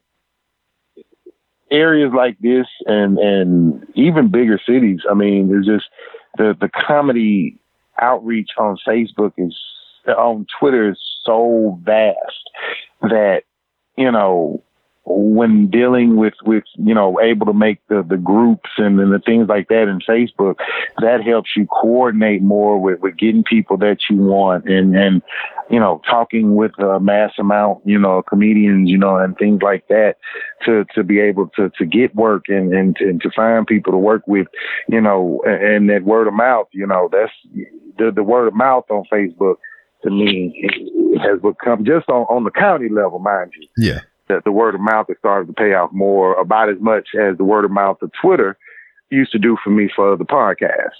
areas 1.69 2.11
like 2.15 2.37
this 2.39 2.67
and 2.85 3.17
and 3.17 3.85
even 3.95 4.31
bigger 4.31 4.59
cities, 4.65 5.01
I 5.09 5.13
mean, 5.13 5.49
there's 5.49 5.65
just 5.65 5.85
the 6.37 6.55
the 6.59 6.69
comedy 6.69 7.59
outreach 7.99 8.49
on 8.57 8.77
Facebook 8.87 9.33
is 9.37 9.55
on 10.07 10.45
Twitter 10.59 10.91
is 10.91 10.99
so 11.23 11.79
vast 11.83 12.49
that 13.01 13.43
you 13.97 14.11
know 14.11 14.63
when 15.09 15.69
dealing 15.69 16.17
with 16.17 16.33
with 16.43 16.65
you 16.75 16.93
know 16.93 17.19
able 17.21 17.45
to 17.45 17.53
make 17.53 17.79
the 17.87 18.05
the 18.07 18.17
groups 18.17 18.69
and, 18.77 18.99
and 18.99 19.13
the 19.13 19.19
things 19.19 19.47
like 19.47 19.69
that 19.69 19.87
in 19.87 19.99
Facebook, 20.07 20.55
that 20.97 21.23
helps 21.23 21.51
you 21.55 21.65
coordinate 21.67 22.41
more 22.41 22.79
with 22.79 22.99
with 22.99 23.17
getting 23.17 23.43
people 23.43 23.77
that 23.77 23.97
you 24.09 24.17
want 24.17 24.65
and 24.65 24.97
and 24.97 25.21
you 25.69 25.79
know 25.79 26.01
talking 26.09 26.55
with 26.55 26.77
a 26.79 26.99
mass 26.99 27.31
amount 27.39 27.79
you 27.85 27.97
know 27.97 28.21
comedians 28.21 28.89
you 28.89 28.97
know 28.97 29.15
and 29.15 29.37
things 29.37 29.61
like 29.61 29.87
that 29.87 30.15
to 30.65 30.83
to 30.93 31.03
be 31.03 31.19
able 31.19 31.47
to 31.55 31.71
to 31.77 31.85
get 31.85 32.13
work 32.13 32.43
and 32.49 32.73
and 32.73 32.97
to, 32.97 33.05
and 33.05 33.21
to 33.21 33.31
find 33.33 33.65
people 33.65 33.93
to 33.93 33.97
work 33.97 34.23
with 34.27 34.47
you 34.89 34.99
know 34.99 35.41
and, 35.45 35.63
and 35.63 35.89
that 35.89 36.03
word 36.03 36.27
of 36.27 36.33
mouth 36.33 36.67
you 36.73 36.85
know 36.85 37.09
that's 37.11 37.31
the 37.97 38.11
the 38.11 38.23
word 38.23 38.47
of 38.47 38.53
mouth 38.53 38.85
on 38.89 39.05
Facebook 39.11 39.55
to 40.03 40.09
me 40.09 40.69
has 41.21 41.39
become 41.41 41.85
just 41.85 42.09
on 42.09 42.23
on 42.23 42.43
the 42.43 42.51
county 42.51 42.89
level 42.89 43.19
mind 43.19 43.53
you. 43.57 43.67
Yeah 43.77 44.01
that 44.27 44.43
the 44.43 44.51
word 44.51 44.75
of 44.75 44.81
mouth 44.81 45.07
has 45.07 45.17
started 45.17 45.47
to 45.47 45.53
pay 45.53 45.73
off 45.73 45.91
more, 45.91 46.39
about 46.39 46.69
as 46.69 46.79
much 46.79 47.09
as 47.19 47.37
the 47.37 47.43
word 47.43 47.65
of 47.65 47.71
mouth 47.71 48.01
of 48.01 48.11
Twitter 48.21 48.57
used 49.09 49.31
to 49.31 49.39
do 49.39 49.57
for 49.63 49.69
me 49.69 49.89
for 49.95 50.15
the 50.17 50.25
podcast. 50.25 50.95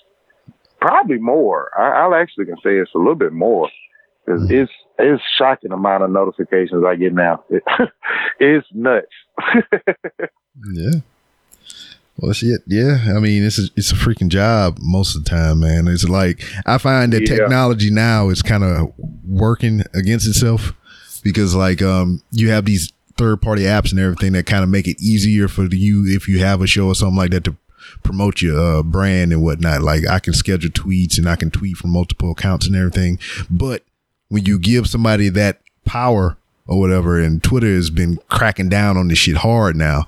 Probably 0.80 1.18
more. 1.18 1.72
I, 1.78 2.02
I'll 2.02 2.16
actually 2.16 2.46
can 2.46 2.58
say 2.58 2.78
it's 2.78 2.94
a 2.96 2.98
little 2.98 3.16
bit 3.16 3.34
more 3.34 3.70
because 4.26 4.44
mm-hmm. 4.44 4.64
it's 4.64 4.72
it's 5.00 5.24
shocking 5.38 5.72
amount 5.72 6.04
of 6.04 6.12
notifications 6.12 6.84
I 6.86 6.96
get 6.96 7.14
now. 7.14 7.44
It, 7.50 7.64
it's 8.40 8.68
nuts. 8.74 9.08
yeah. 10.74 11.00
Well, 12.18 12.34
shit. 12.34 12.62
Yeah, 12.66 12.98
I 13.16 13.20
mean, 13.20 13.44
it's 13.44 13.60
a, 13.60 13.70
it's 13.76 13.92
a 13.92 13.96
freaking 13.96 14.30
job 14.30 14.80
most 14.82 15.16
of 15.16 15.24
the 15.24 15.30
time, 15.30 15.60
man. 15.60 15.88
It's 15.88 16.08
like 16.08 16.44
I 16.66 16.80
find 16.80 17.14
that 17.14 17.30
yeah. 17.30 17.38
technology 17.38 17.92
now 17.92 18.30
is 18.30 18.42
kind 18.42 18.64
of 18.64 18.92
working 19.24 19.84
against 19.94 20.28
itself 20.28 20.74
because, 21.24 21.54
like, 21.54 21.82
um, 21.84 22.24
you 22.32 22.50
have 22.50 22.66
these 22.66 22.92
third 23.18 23.42
party 23.42 23.64
apps 23.64 23.92
and 23.92 24.00
everything 24.00 24.34
that 24.34 24.46
kind 24.46 24.64
of 24.64 24.70
make 24.70 24.88
it 24.88 25.02
easier 25.02 25.48
for 25.48 25.66
you 25.66 26.06
if 26.08 26.28
you 26.28 26.40
have 26.40 26.62
a 26.62 26.68
show 26.68 26.88
or 26.88 26.96
something 26.96 27.18
like 27.18 27.32
that 27.32 27.44
to 27.46 27.56
promote 28.04 28.42
your 28.42 28.60
uh, 28.60 28.84
brand 28.84 29.32
and 29.32 29.44
whatnot. 29.44 29.82
Like 29.82 30.08
I 30.08 30.20
can 30.20 30.34
schedule 30.34 30.72
tweets 30.72 31.18
and 31.18 31.28
I 31.28 31.36
can 31.36 31.52
tweet 31.52 31.78
from 31.78 31.92
multiple 31.92 32.32
accounts 32.32 32.68
and 32.68 32.76
everything. 32.76 33.20
But 33.50 33.84
when 34.30 34.46
you 34.46 34.60
give 34.60 34.88
somebody 34.88 35.30
that 35.30 35.62
power 35.86 36.38
or 36.68 36.80
whatever, 36.80 37.20
and 37.20 37.42
Twitter 37.44 37.74
has 37.74 37.90
been 37.90 38.20
cracking 38.30 38.70
down 38.70 38.98
on 38.98 39.08
this 39.08 39.18
shit 39.18 39.38
hard 39.38 39.76
now, 39.76 40.06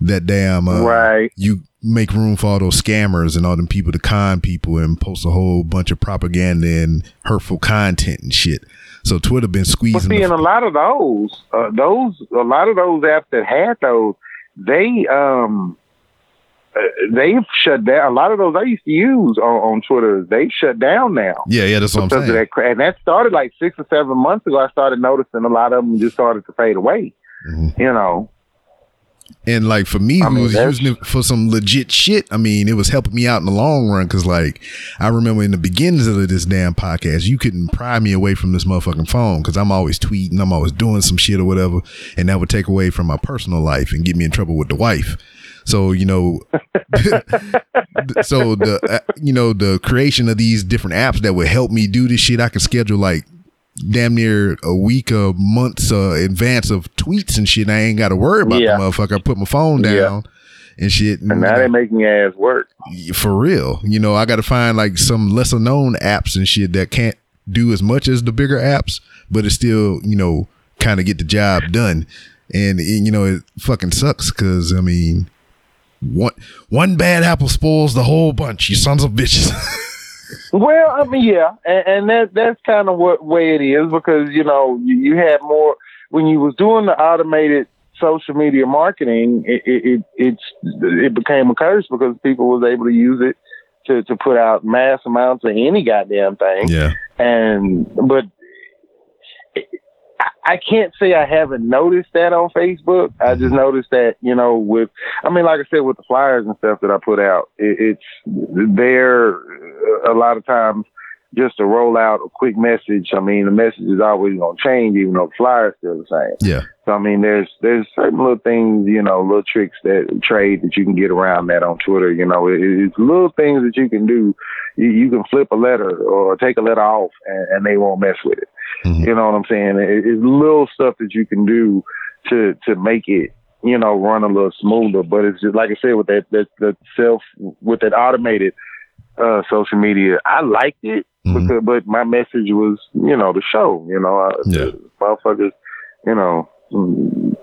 that 0.00 0.26
damn 0.26 0.68
uh, 0.68 0.82
right 0.82 1.32
you 1.36 1.62
make 1.82 2.12
room 2.12 2.36
for 2.36 2.46
all 2.46 2.58
those 2.58 2.80
scammers 2.80 3.36
and 3.36 3.46
all 3.46 3.56
them 3.56 3.66
people 3.66 3.92
to 3.92 3.98
con 3.98 4.40
people 4.40 4.78
and 4.78 5.00
post 5.00 5.24
a 5.24 5.30
whole 5.30 5.62
bunch 5.62 5.90
of 5.90 6.00
propaganda 6.00 6.66
and 6.82 7.12
hurtful 7.24 7.58
content 7.58 8.20
and 8.20 8.34
shit. 8.34 8.64
So 9.08 9.18
Twitter 9.18 9.48
been 9.48 9.64
squeezing. 9.64 10.08
But 10.08 10.16
see, 10.16 10.22
and 10.22 10.32
a 10.32 10.36
lot 10.36 10.62
of 10.62 10.74
those, 10.74 11.42
uh, 11.52 11.70
those, 11.72 12.20
a 12.32 12.44
lot 12.44 12.68
of 12.68 12.76
those 12.76 13.02
apps 13.02 13.24
that 13.30 13.44
had 13.44 13.76
those, 13.80 14.14
they 14.56 15.06
um, 15.10 15.76
uh, 16.76 16.80
they've 17.12 17.44
shut 17.64 17.84
down. 17.84 18.12
A 18.12 18.14
lot 18.14 18.32
of 18.32 18.38
those 18.38 18.54
I 18.56 18.62
used 18.62 18.84
to 18.84 18.90
use 18.90 19.38
on, 19.38 19.44
on 19.44 19.82
Twitter, 19.82 20.26
they 20.28 20.48
shut 20.48 20.78
down 20.78 21.14
now. 21.14 21.44
Yeah, 21.46 21.64
yeah, 21.64 21.78
that's 21.78 21.94
what 21.94 22.04
I'm 22.04 22.10
saying. 22.10 22.32
That, 22.32 22.48
and 22.56 22.80
that 22.80 22.96
started 23.00 23.32
like 23.32 23.52
six 23.58 23.76
or 23.78 23.86
seven 23.90 24.16
months 24.16 24.46
ago. 24.46 24.58
I 24.58 24.70
started 24.70 25.00
noticing 25.00 25.44
a 25.44 25.48
lot 25.48 25.72
of 25.72 25.84
them 25.84 25.98
just 25.98 26.14
started 26.14 26.44
to 26.46 26.52
fade 26.52 26.76
away. 26.76 27.14
Mm-hmm. 27.48 27.80
You 27.80 27.92
know. 27.92 28.30
And 29.46 29.68
like 29.68 29.86
for 29.86 29.98
me, 29.98 30.20
I 30.20 30.26
who 30.26 30.34
mean, 30.34 30.44
was 30.44 30.54
using 30.54 30.86
it 30.88 31.06
for 31.06 31.22
some 31.22 31.48
legit 31.48 31.90
shit, 31.90 32.28
I 32.30 32.36
mean, 32.36 32.68
it 32.68 32.74
was 32.74 32.88
helping 32.88 33.14
me 33.14 33.26
out 33.26 33.40
in 33.40 33.46
the 33.46 33.52
long 33.52 33.88
run. 33.88 34.06
Cause 34.08 34.26
like 34.26 34.60
I 34.98 35.08
remember 35.08 35.42
in 35.42 35.52
the 35.52 35.58
beginnings 35.58 36.06
of 36.06 36.28
this 36.28 36.44
damn 36.44 36.74
podcast, 36.74 37.26
you 37.26 37.38
couldn't 37.38 37.68
pry 37.68 37.98
me 37.98 38.12
away 38.12 38.34
from 38.34 38.52
this 38.52 38.64
motherfucking 38.64 39.08
phone 39.08 39.40
because 39.40 39.56
I'm 39.56 39.72
always 39.72 39.98
tweeting, 39.98 40.38
I'm 40.40 40.52
always 40.52 40.72
doing 40.72 41.00
some 41.00 41.16
shit 41.16 41.40
or 41.40 41.44
whatever, 41.44 41.80
and 42.16 42.28
that 42.28 42.40
would 42.40 42.50
take 42.50 42.68
away 42.68 42.90
from 42.90 43.06
my 43.06 43.16
personal 43.16 43.60
life 43.60 43.92
and 43.92 44.04
get 44.04 44.16
me 44.16 44.26
in 44.26 44.30
trouble 44.30 44.56
with 44.56 44.68
the 44.68 44.74
wife. 44.74 45.16
So 45.64 45.92
you 45.92 46.04
know, 46.04 46.40
so 48.22 48.54
the 48.54 48.80
uh, 48.88 49.12
you 49.16 49.32
know 49.32 49.52
the 49.52 49.78
creation 49.82 50.28
of 50.28 50.38
these 50.38 50.64
different 50.64 50.94
apps 50.94 51.20
that 51.20 51.34
would 51.34 51.48
help 51.48 51.70
me 51.70 51.86
do 51.86 52.08
this 52.08 52.20
shit, 52.20 52.40
I 52.40 52.48
could 52.48 52.62
schedule 52.62 52.98
like 52.98 53.24
damn 53.78 54.14
near 54.14 54.56
a 54.62 54.74
week 54.74 55.10
or 55.12 55.32
months 55.36 55.90
uh, 55.92 56.10
advance 56.12 56.70
of 56.70 56.92
tweets 56.96 57.38
and 57.38 57.48
shit. 57.48 57.68
I 57.68 57.78
ain't 57.80 57.98
got 57.98 58.08
to 58.08 58.16
worry 58.16 58.42
about 58.42 58.60
Yeah. 58.60 58.76
the 58.76 58.82
motherfucker. 58.84 59.16
I 59.16 59.20
put 59.20 59.38
my 59.38 59.44
phone 59.44 59.82
Yeah. 59.84 59.94
down 59.96 60.24
and 60.78 60.90
shit. 60.92 61.20
And 61.20 61.40
now 61.40 61.56
they 61.56 61.68
making 61.68 62.04
ass 62.04 62.34
work. 62.34 62.68
for 63.14 63.36
real, 63.36 63.80
you 63.84 63.98
know, 63.98 64.14
I 64.14 64.24
got 64.24 64.36
to 64.36 64.42
find 64.42 64.76
like 64.76 64.98
some 64.98 65.30
lesser 65.30 65.58
known 65.58 65.94
apps 66.02 66.36
and 66.36 66.46
shit 66.48 66.72
that 66.74 66.90
can't 66.90 67.16
do 67.50 67.72
as 67.72 67.82
much 67.82 68.08
as 68.08 68.22
the 68.22 68.32
bigger 68.32 68.58
apps, 68.58 69.00
but 69.30 69.44
it 69.46 69.50
still, 69.50 70.00
you 70.04 70.16
know, 70.16 70.48
kind 70.80 71.00
of 71.00 71.06
get 71.06 71.18
the 71.18 71.24
job 71.24 71.64
done. 71.72 72.06
And, 72.54 72.78
and, 72.78 73.06
you 73.06 73.10
know, 73.12 73.24
it 73.24 73.42
fucking 73.58 73.92
sucks 73.92 74.30
because 74.30 74.72
I 74.72 74.80
mean, 74.80 75.28
one 76.00 76.32
one 76.68 76.96
bad 76.96 77.24
apple 77.24 77.48
spoils 77.48 77.94
the 77.94 78.04
whole 78.04 78.32
bunch. 78.32 78.68
You 78.70 78.76
sons 78.76 79.02
of 79.04 79.12
bitches. 79.12 79.50
Well, 80.52 80.90
I 80.90 81.04
mean, 81.04 81.24
yeah, 81.24 81.52
and, 81.64 81.86
and 81.86 82.10
that 82.10 82.34
that's 82.34 82.60
kind 82.64 82.88
of 82.88 82.98
what 82.98 83.24
way 83.24 83.54
it 83.54 83.62
is 83.62 83.90
because 83.90 84.30
you 84.30 84.44
know 84.44 84.80
you, 84.84 84.96
you 84.96 85.16
had 85.16 85.38
more 85.42 85.76
when 86.10 86.26
you 86.26 86.40
was 86.40 86.54
doing 86.56 86.86
the 86.86 86.98
automated 87.00 87.66
social 88.00 88.34
media 88.34 88.66
marketing. 88.66 89.44
It 89.46 89.62
it, 89.66 89.84
it 89.84 90.04
it's 90.16 90.42
it 90.82 91.14
became 91.14 91.50
a 91.50 91.54
curse 91.54 91.86
because 91.90 92.16
people 92.22 92.48
was 92.48 92.64
able 92.64 92.86
to 92.86 92.92
use 92.92 93.20
it 93.22 93.36
to 93.86 94.02
to 94.04 94.16
put 94.16 94.36
out 94.36 94.64
mass 94.64 95.00
amounts 95.06 95.44
of 95.44 95.50
any 95.50 95.82
goddamn 95.82 96.36
thing. 96.36 96.68
yeah. 96.68 96.92
and 97.18 97.86
but 98.06 98.24
I- 99.56 99.64
I 100.44 100.56
can't 100.56 100.92
say 100.98 101.14
I 101.14 101.26
haven't 101.26 101.68
noticed 101.68 102.08
that 102.14 102.32
on 102.32 102.48
Facebook. 102.50 103.12
I 103.20 103.34
just 103.34 103.46
mm-hmm. 103.46 103.56
noticed 103.56 103.90
that 103.90 104.16
you 104.20 104.34
know 104.34 104.56
with 104.56 104.88
I 105.22 105.30
mean 105.30 105.44
like 105.44 105.60
I 105.60 105.64
said 105.68 105.80
with 105.80 105.96
the 105.96 106.02
flyers 106.04 106.46
and 106.46 106.56
stuff 106.58 106.80
that 106.80 106.90
I 106.90 106.96
put 107.02 107.20
out, 107.20 107.50
it, 107.58 107.76
it's 107.78 108.02
there 108.26 109.38
a 110.08 110.12
lot 110.12 110.36
of 110.36 110.44
times 110.46 110.84
just 111.36 111.58
to 111.58 111.64
roll 111.64 111.98
out 111.98 112.20
a 112.24 112.28
quick 112.34 112.56
message. 112.56 113.10
I 113.14 113.20
mean 113.20 113.44
the 113.44 113.50
message 113.50 113.84
is 113.84 114.00
always 114.00 114.38
gonna 114.38 114.56
change 114.58 114.96
even 114.96 115.14
though 115.14 115.26
the 115.26 115.36
flyer's 115.36 115.74
still 115.78 115.98
the 115.98 116.06
same. 116.10 116.48
Yeah. 116.48 116.62
So 116.88 116.94
I 116.94 116.98
mean, 116.98 117.20
there's 117.20 117.50
there's 117.60 117.86
certain 117.94 118.18
little 118.18 118.38
things, 118.38 118.88
you 118.88 119.02
know, 119.02 119.20
little 119.20 119.42
tricks 119.42 119.76
that 119.84 120.20
trade 120.22 120.62
that 120.62 120.74
you 120.74 120.84
can 120.84 120.94
get 120.94 121.10
around 121.10 121.48
that 121.48 121.62
on 121.62 121.76
Twitter. 121.84 122.10
You 122.10 122.24
know, 122.24 122.48
it, 122.48 122.60
it's 122.62 122.96
little 122.96 123.28
things 123.36 123.62
that 123.62 123.76
you 123.76 123.90
can 123.90 124.06
do. 124.06 124.34
You, 124.76 124.88
you 124.88 125.10
can 125.10 125.22
flip 125.24 125.48
a 125.50 125.54
letter 125.54 125.90
or 125.98 126.34
take 126.38 126.56
a 126.56 126.62
letter 126.62 126.80
off, 126.80 127.10
and, 127.26 127.48
and 127.48 127.66
they 127.66 127.76
won't 127.76 128.00
mess 128.00 128.16
with 128.24 128.38
it. 128.38 128.48
Mhm. 128.86 129.06
You 129.06 129.14
know 129.14 129.26
what 129.26 129.34
I'm 129.34 129.44
saying? 129.50 129.76
It, 129.76 130.06
it's 130.06 130.22
little 130.22 130.66
stuff 130.72 130.94
that 130.98 131.12
you 131.12 131.26
can 131.26 131.44
do 131.44 131.84
to 132.30 132.54
to 132.66 132.74
make 132.74 133.06
it, 133.06 133.34
you 133.62 133.76
know, 133.76 133.94
run 133.94 134.24
a 134.24 134.28
little 134.28 134.52
smoother. 134.58 135.02
But 135.02 135.26
it's 135.26 135.42
just 135.42 135.54
like 135.54 135.68
I 135.68 135.76
said 135.82 135.92
with 135.92 136.06
that 136.06 136.24
that, 136.30 136.46
that 136.60 136.78
self 136.96 137.20
with 137.60 137.80
that 137.80 137.92
automated 137.92 138.54
uh 139.20 139.42
social 139.50 139.78
media. 139.78 140.18
I 140.24 140.42
liked 140.42 140.78
it, 140.82 141.06
Mhm. 141.26 141.46
because, 141.48 141.62
but 141.64 141.86
my 141.86 142.04
message 142.04 142.50
was, 142.50 142.78
you 142.94 143.16
know, 143.16 143.32
the 143.32 143.42
show. 143.52 143.84
You 143.88 144.00
know, 144.00 144.30
Yeah. 144.46 144.70
motherfuckers, 145.00 145.52
you 146.06 146.14
know, 146.14 146.48
mm, 146.72 147.36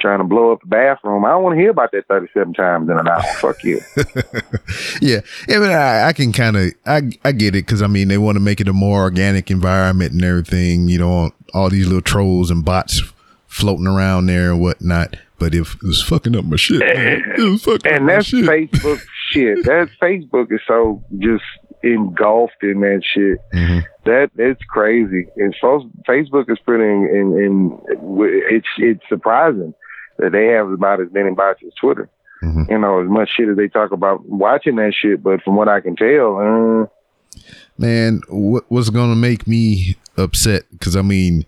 trying 0.00 0.18
to 0.18 0.24
blow 0.24 0.52
up 0.52 0.60
the 0.62 0.66
bathroom. 0.68 1.24
I 1.26 1.30
don't 1.30 1.42
want 1.42 1.56
to 1.56 1.60
hear 1.60 1.70
about 1.70 1.90
that 1.92 2.06
37 2.08 2.54
times 2.54 2.88
in 2.88 2.98
an 2.98 3.06
hour. 3.06 3.22
Fuck 3.38 3.62
you. 3.64 3.80
yeah, 5.02 5.20
I 5.48 5.58
mean, 5.58 5.70
I, 5.70 6.08
I 6.08 6.12
can 6.12 6.32
kind 6.32 6.56
of, 6.56 6.72
I, 6.86 7.02
I 7.24 7.32
get 7.32 7.48
it 7.54 7.66
because 7.66 7.82
I 7.82 7.86
mean, 7.86 8.08
they 8.08 8.18
want 8.18 8.36
to 8.36 8.40
make 8.40 8.60
it 8.60 8.68
a 8.68 8.72
more 8.72 9.00
organic 9.02 9.50
environment 9.50 10.12
and 10.12 10.24
everything. 10.24 10.88
You 10.88 10.98
know, 10.98 11.30
all 11.52 11.68
these 11.68 11.86
little 11.86 12.00
trolls 12.00 12.50
and 12.50 12.64
bots 12.64 13.02
floating 13.46 13.86
around 13.86 14.26
there 14.26 14.52
and 14.52 14.60
whatnot. 14.60 15.16
But 15.38 15.54
if 15.54 15.74
it 15.76 15.82
was 15.82 16.02
fucking 16.02 16.36
up 16.36 16.44
my 16.44 16.56
shit, 16.56 16.80
man, 16.80 17.22
it 17.36 17.42
was 17.42 17.62
fucking 17.64 17.90
up 17.90 17.96
And 17.96 18.06
my 18.06 18.14
that's 18.14 18.26
shit. 18.26 18.44
Facebook 18.44 19.00
shit. 19.30 19.58
That 19.64 19.88
Facebook 20.00 20.52
is 20.52 20.60
so 20.66 21.02
just 21.18 21.44
engulfed 21.82 22.62
in 22.62 22.80
that 22.80 23.02
shit. 23.04 23.38
Mhm. 23.54 23.84
That 24.04 24.30
it's 24.36 24.62
crazy. 24.68 25.26
And 25.36 25.54
so 25.60 25.90
Facebook 26.08 26.50
is 26.50 26.58
pretty 26.58 26.84
in, 26.84 27.08
in, 27.08 27.38
in 27.38 27.80
it's 28.50 28.66
it's 28.78 29.02
surprising 29.08 29.72
that 30.18 30.32
they 30.32 30.46
have 30.48 30.70
about 30.70 31.00
as 31.00 31.08
many 31.12 31.30
bots 31.32 31.60
as 31.66 31.72
Twitter. 31.80 32.08
Mhm. 32.42 32.70
You 32.70 32.78
know, 32.78 33.02
as 33.02 33.08
much 33.08 33.30
shit 33.34 33.48
as 33.48 33.56
they 33.56 33.68
talk 33.68 33.92
about 33.92 34.26
watching 34.26 34.76
that 34.76 34.94
shit, 34.94 35.22
but 35.22 35.42
from 35.42 35.56
what 35.56 35.68
I 35.68 35.80
can 35.80 35.96
tell, 35.96 36.38
uh, 36.38 36.86
man, 37.78 38.20
what, 38.28 38.64
what's 38.68 38.90
gonna 38.90 39.16
make 39.16 39.46
me 39.46 39.96
upset? 40.16 40.62
Because 40.72 40.96
I 40.96 41.02
mean, 41.02 41.44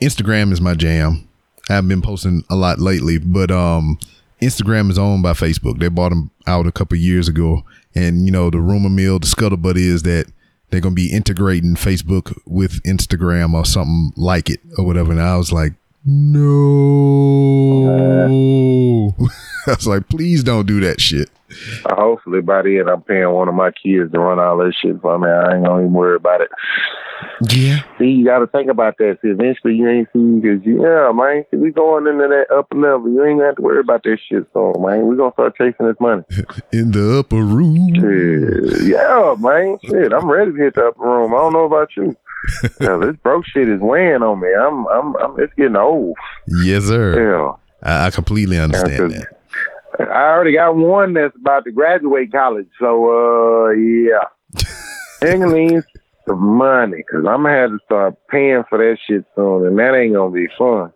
Instagram 0.00 0.52
is 0.52 0.60
my 0.60 0.74
jam. 0.74 1.28
I've 1.70 1.88
been 1.88 2.02
posting 2.02 2.44
a 2.48 2.54
lot 2.56 2.78
lately, 2.78 3.18
but 3.18 3.50
um, 3.50 3.98
Instagram 4.46 4.90
is 4.90 4.98
owned 4.98 5.22
by 5.22 5.32
Facebook. 5.32 5.78
They 5.78 5.88
bought 5.88 6.10
them 6.10 6.30
out 6.46 6.66
a 6.66 6.72
couple 6.72 6.96
years 6.98 7.28
ago, 7.28 7.64
and 7.94 8.24
you 8.26 8.32
know 8.32 8.50
the 8.50 8.60
rumor 8.60 8.88
mill, 8.88 9.18
the 9.18 9.26
scuttlebutt 9.26 9.76
is 9.76 10.02
that 10.04 10.26
they're 10.70 10.80
gonna 10.80 10.94
be 10.94 11.12
integrating 11.12 11.74
Facebook 11.74 12.38
with 12.46 12.82
Instagram 12.84 13.54
or 13.54 13.64
something 13.64 14.12
like 14.16 14.50
it 14.50 14.60
or 14.78 14.84
whatever. 14.84 15.12
And 15.12 15.20
I 15.20 15.36
was 15.36 15.52
like, 15.52 15.74
no. 16.04 16.36
I 19.66 19.70
was 19.72 19.86
like, 19.86 20.08
please 20.08 20.44
don't 20.44 20.66
do 20.66 20.80
that 20.80 21.00
shit. 21.00 21.28
Hopefully 21.86 22.40
by 22.40 22.62
the 22.62 22.78
end 22.78 22.88
I'm 22.88 23.02
paying 23.02 23.30
one 23.30 23.48
of 23.48 23.54
my 23.54 23.70
kids 23.70 24.12
to 24.12 24.18
run 24.18 24.38
all 24.38 24.58
that 24.58 24.74
shit 24.80 25.00
for 25.00 25.18
me. 25.18 25.28
I 25.28 25.56
ain't 25.56 25.64
gonna 25.64 25.82
even 25.82 25.92
worry 25.92 26.16
about 26.16 26.40
it. 26.40 26.50
Yeah. 27.50 27.80
See, 27.98 28.06
you 28.06 28.24
got 28.24 28.40
to 28.40 28.46
think 28.46 28.70
about 28.70 28.98
that. 28.98 29.18
See, 29.22 29.28
eventually 29.28 29.74
you 29.74 29.88
ain't 29.88 30.08
see 30.12 30.40
because 30.40 30.60
yeah, 30.66 31.12
man. 31.14 31.44
See, 31.50 31.56
we 31.56 31.70
going 31.70 32.06
into 32.06 32.28
that 32.28 32.54
upper 32.54 32.76
level. 32.76 33.10
You 33.10 33.24
ain't 33.24 33.40
got 33.40 33.56
to 33.56 33.62
worry 33.62 33.80
about 33.80 34.02
that 34.04 34.18
shit, 34.28 34.46
so 34.52 34.74
man. 34.78 35.06
We 35.06 35.16
gonna 35.16 35.32
start 35.32 35.56
chasing 35.56 35.86
this 35.86 35.96
money. 36.00 36.22
In 36.72 36.92
the 36.92 37.18
upper 37.20 37.42
room. 37.42 37.94
Shit. 37.94 38.88
Yeah, 38.88 39.34
man. 39.38 39.78
Shit, 39.84 40.12
I'm 40.12 40.30
ready 40.30 40.52
to 40.52 40.56
hit 40.56 40.74
the 40.74 40.88
upper 40.88 41.02
room. 41.02 41.34
I 41.34 41.38
don't 41.38 41.52
know 41.52 41.64
about 41.64 41.88
you. 41.96 42.16
yeah, 42.80 42.96
this 42.98 43.16
broke 43.22 43.44
shit 43.46 43.68
is 43.68 43.80
weighing 43.80 44.22
on 44.22 44.40
me. 44.40 44.48
I'm, 44.54 44.86
I'm, 44.88 45.16
I'm. 45.16 45.40
It's 45.40 45.52
getting 45.54 45.76
old. 45.76 46.16
Yes, 46.46 46.84
sir. 46.84 47.32
Yeah. 47.34 47.52
I, 47.82 48.06
I 48.06 48.10
completely 48.10 48.58
understand 48.58 49.12
Yeah, 49.12 49.18
that. 49.18 49.35
I 49.98 50.30
already 50.30 50.52
got 50.52 50.76
one 50.76 51.14
that's 51.14 51.36
about 51.36 51.64
to 51.64 51.72
graduate 51.72 52.32
college, 52.32 52.68
so 52.78 53.68
uh, 53.68 53.70
yeah. 53.70 54.24
Needs 55.22 55.86
the 56.26 56.34
money 56.34 56.98
because 56.98 57.24
I'm 57.26 57.42
gonna 57.42 57.50
have 57.50 57.70
to 57.70 57.78
start 57.84 58.14
paying 58.28 58.64
for 58.68 58.78
that 58.78 58.98
shit 59.06 59.24
soon, 59.34 59.66
and 59.66 59.78
that 59.78 59.94
ain't 59.94 60.14
gonna 60.14 60.30
be 60.30 60.48
fun. 60.58 60.92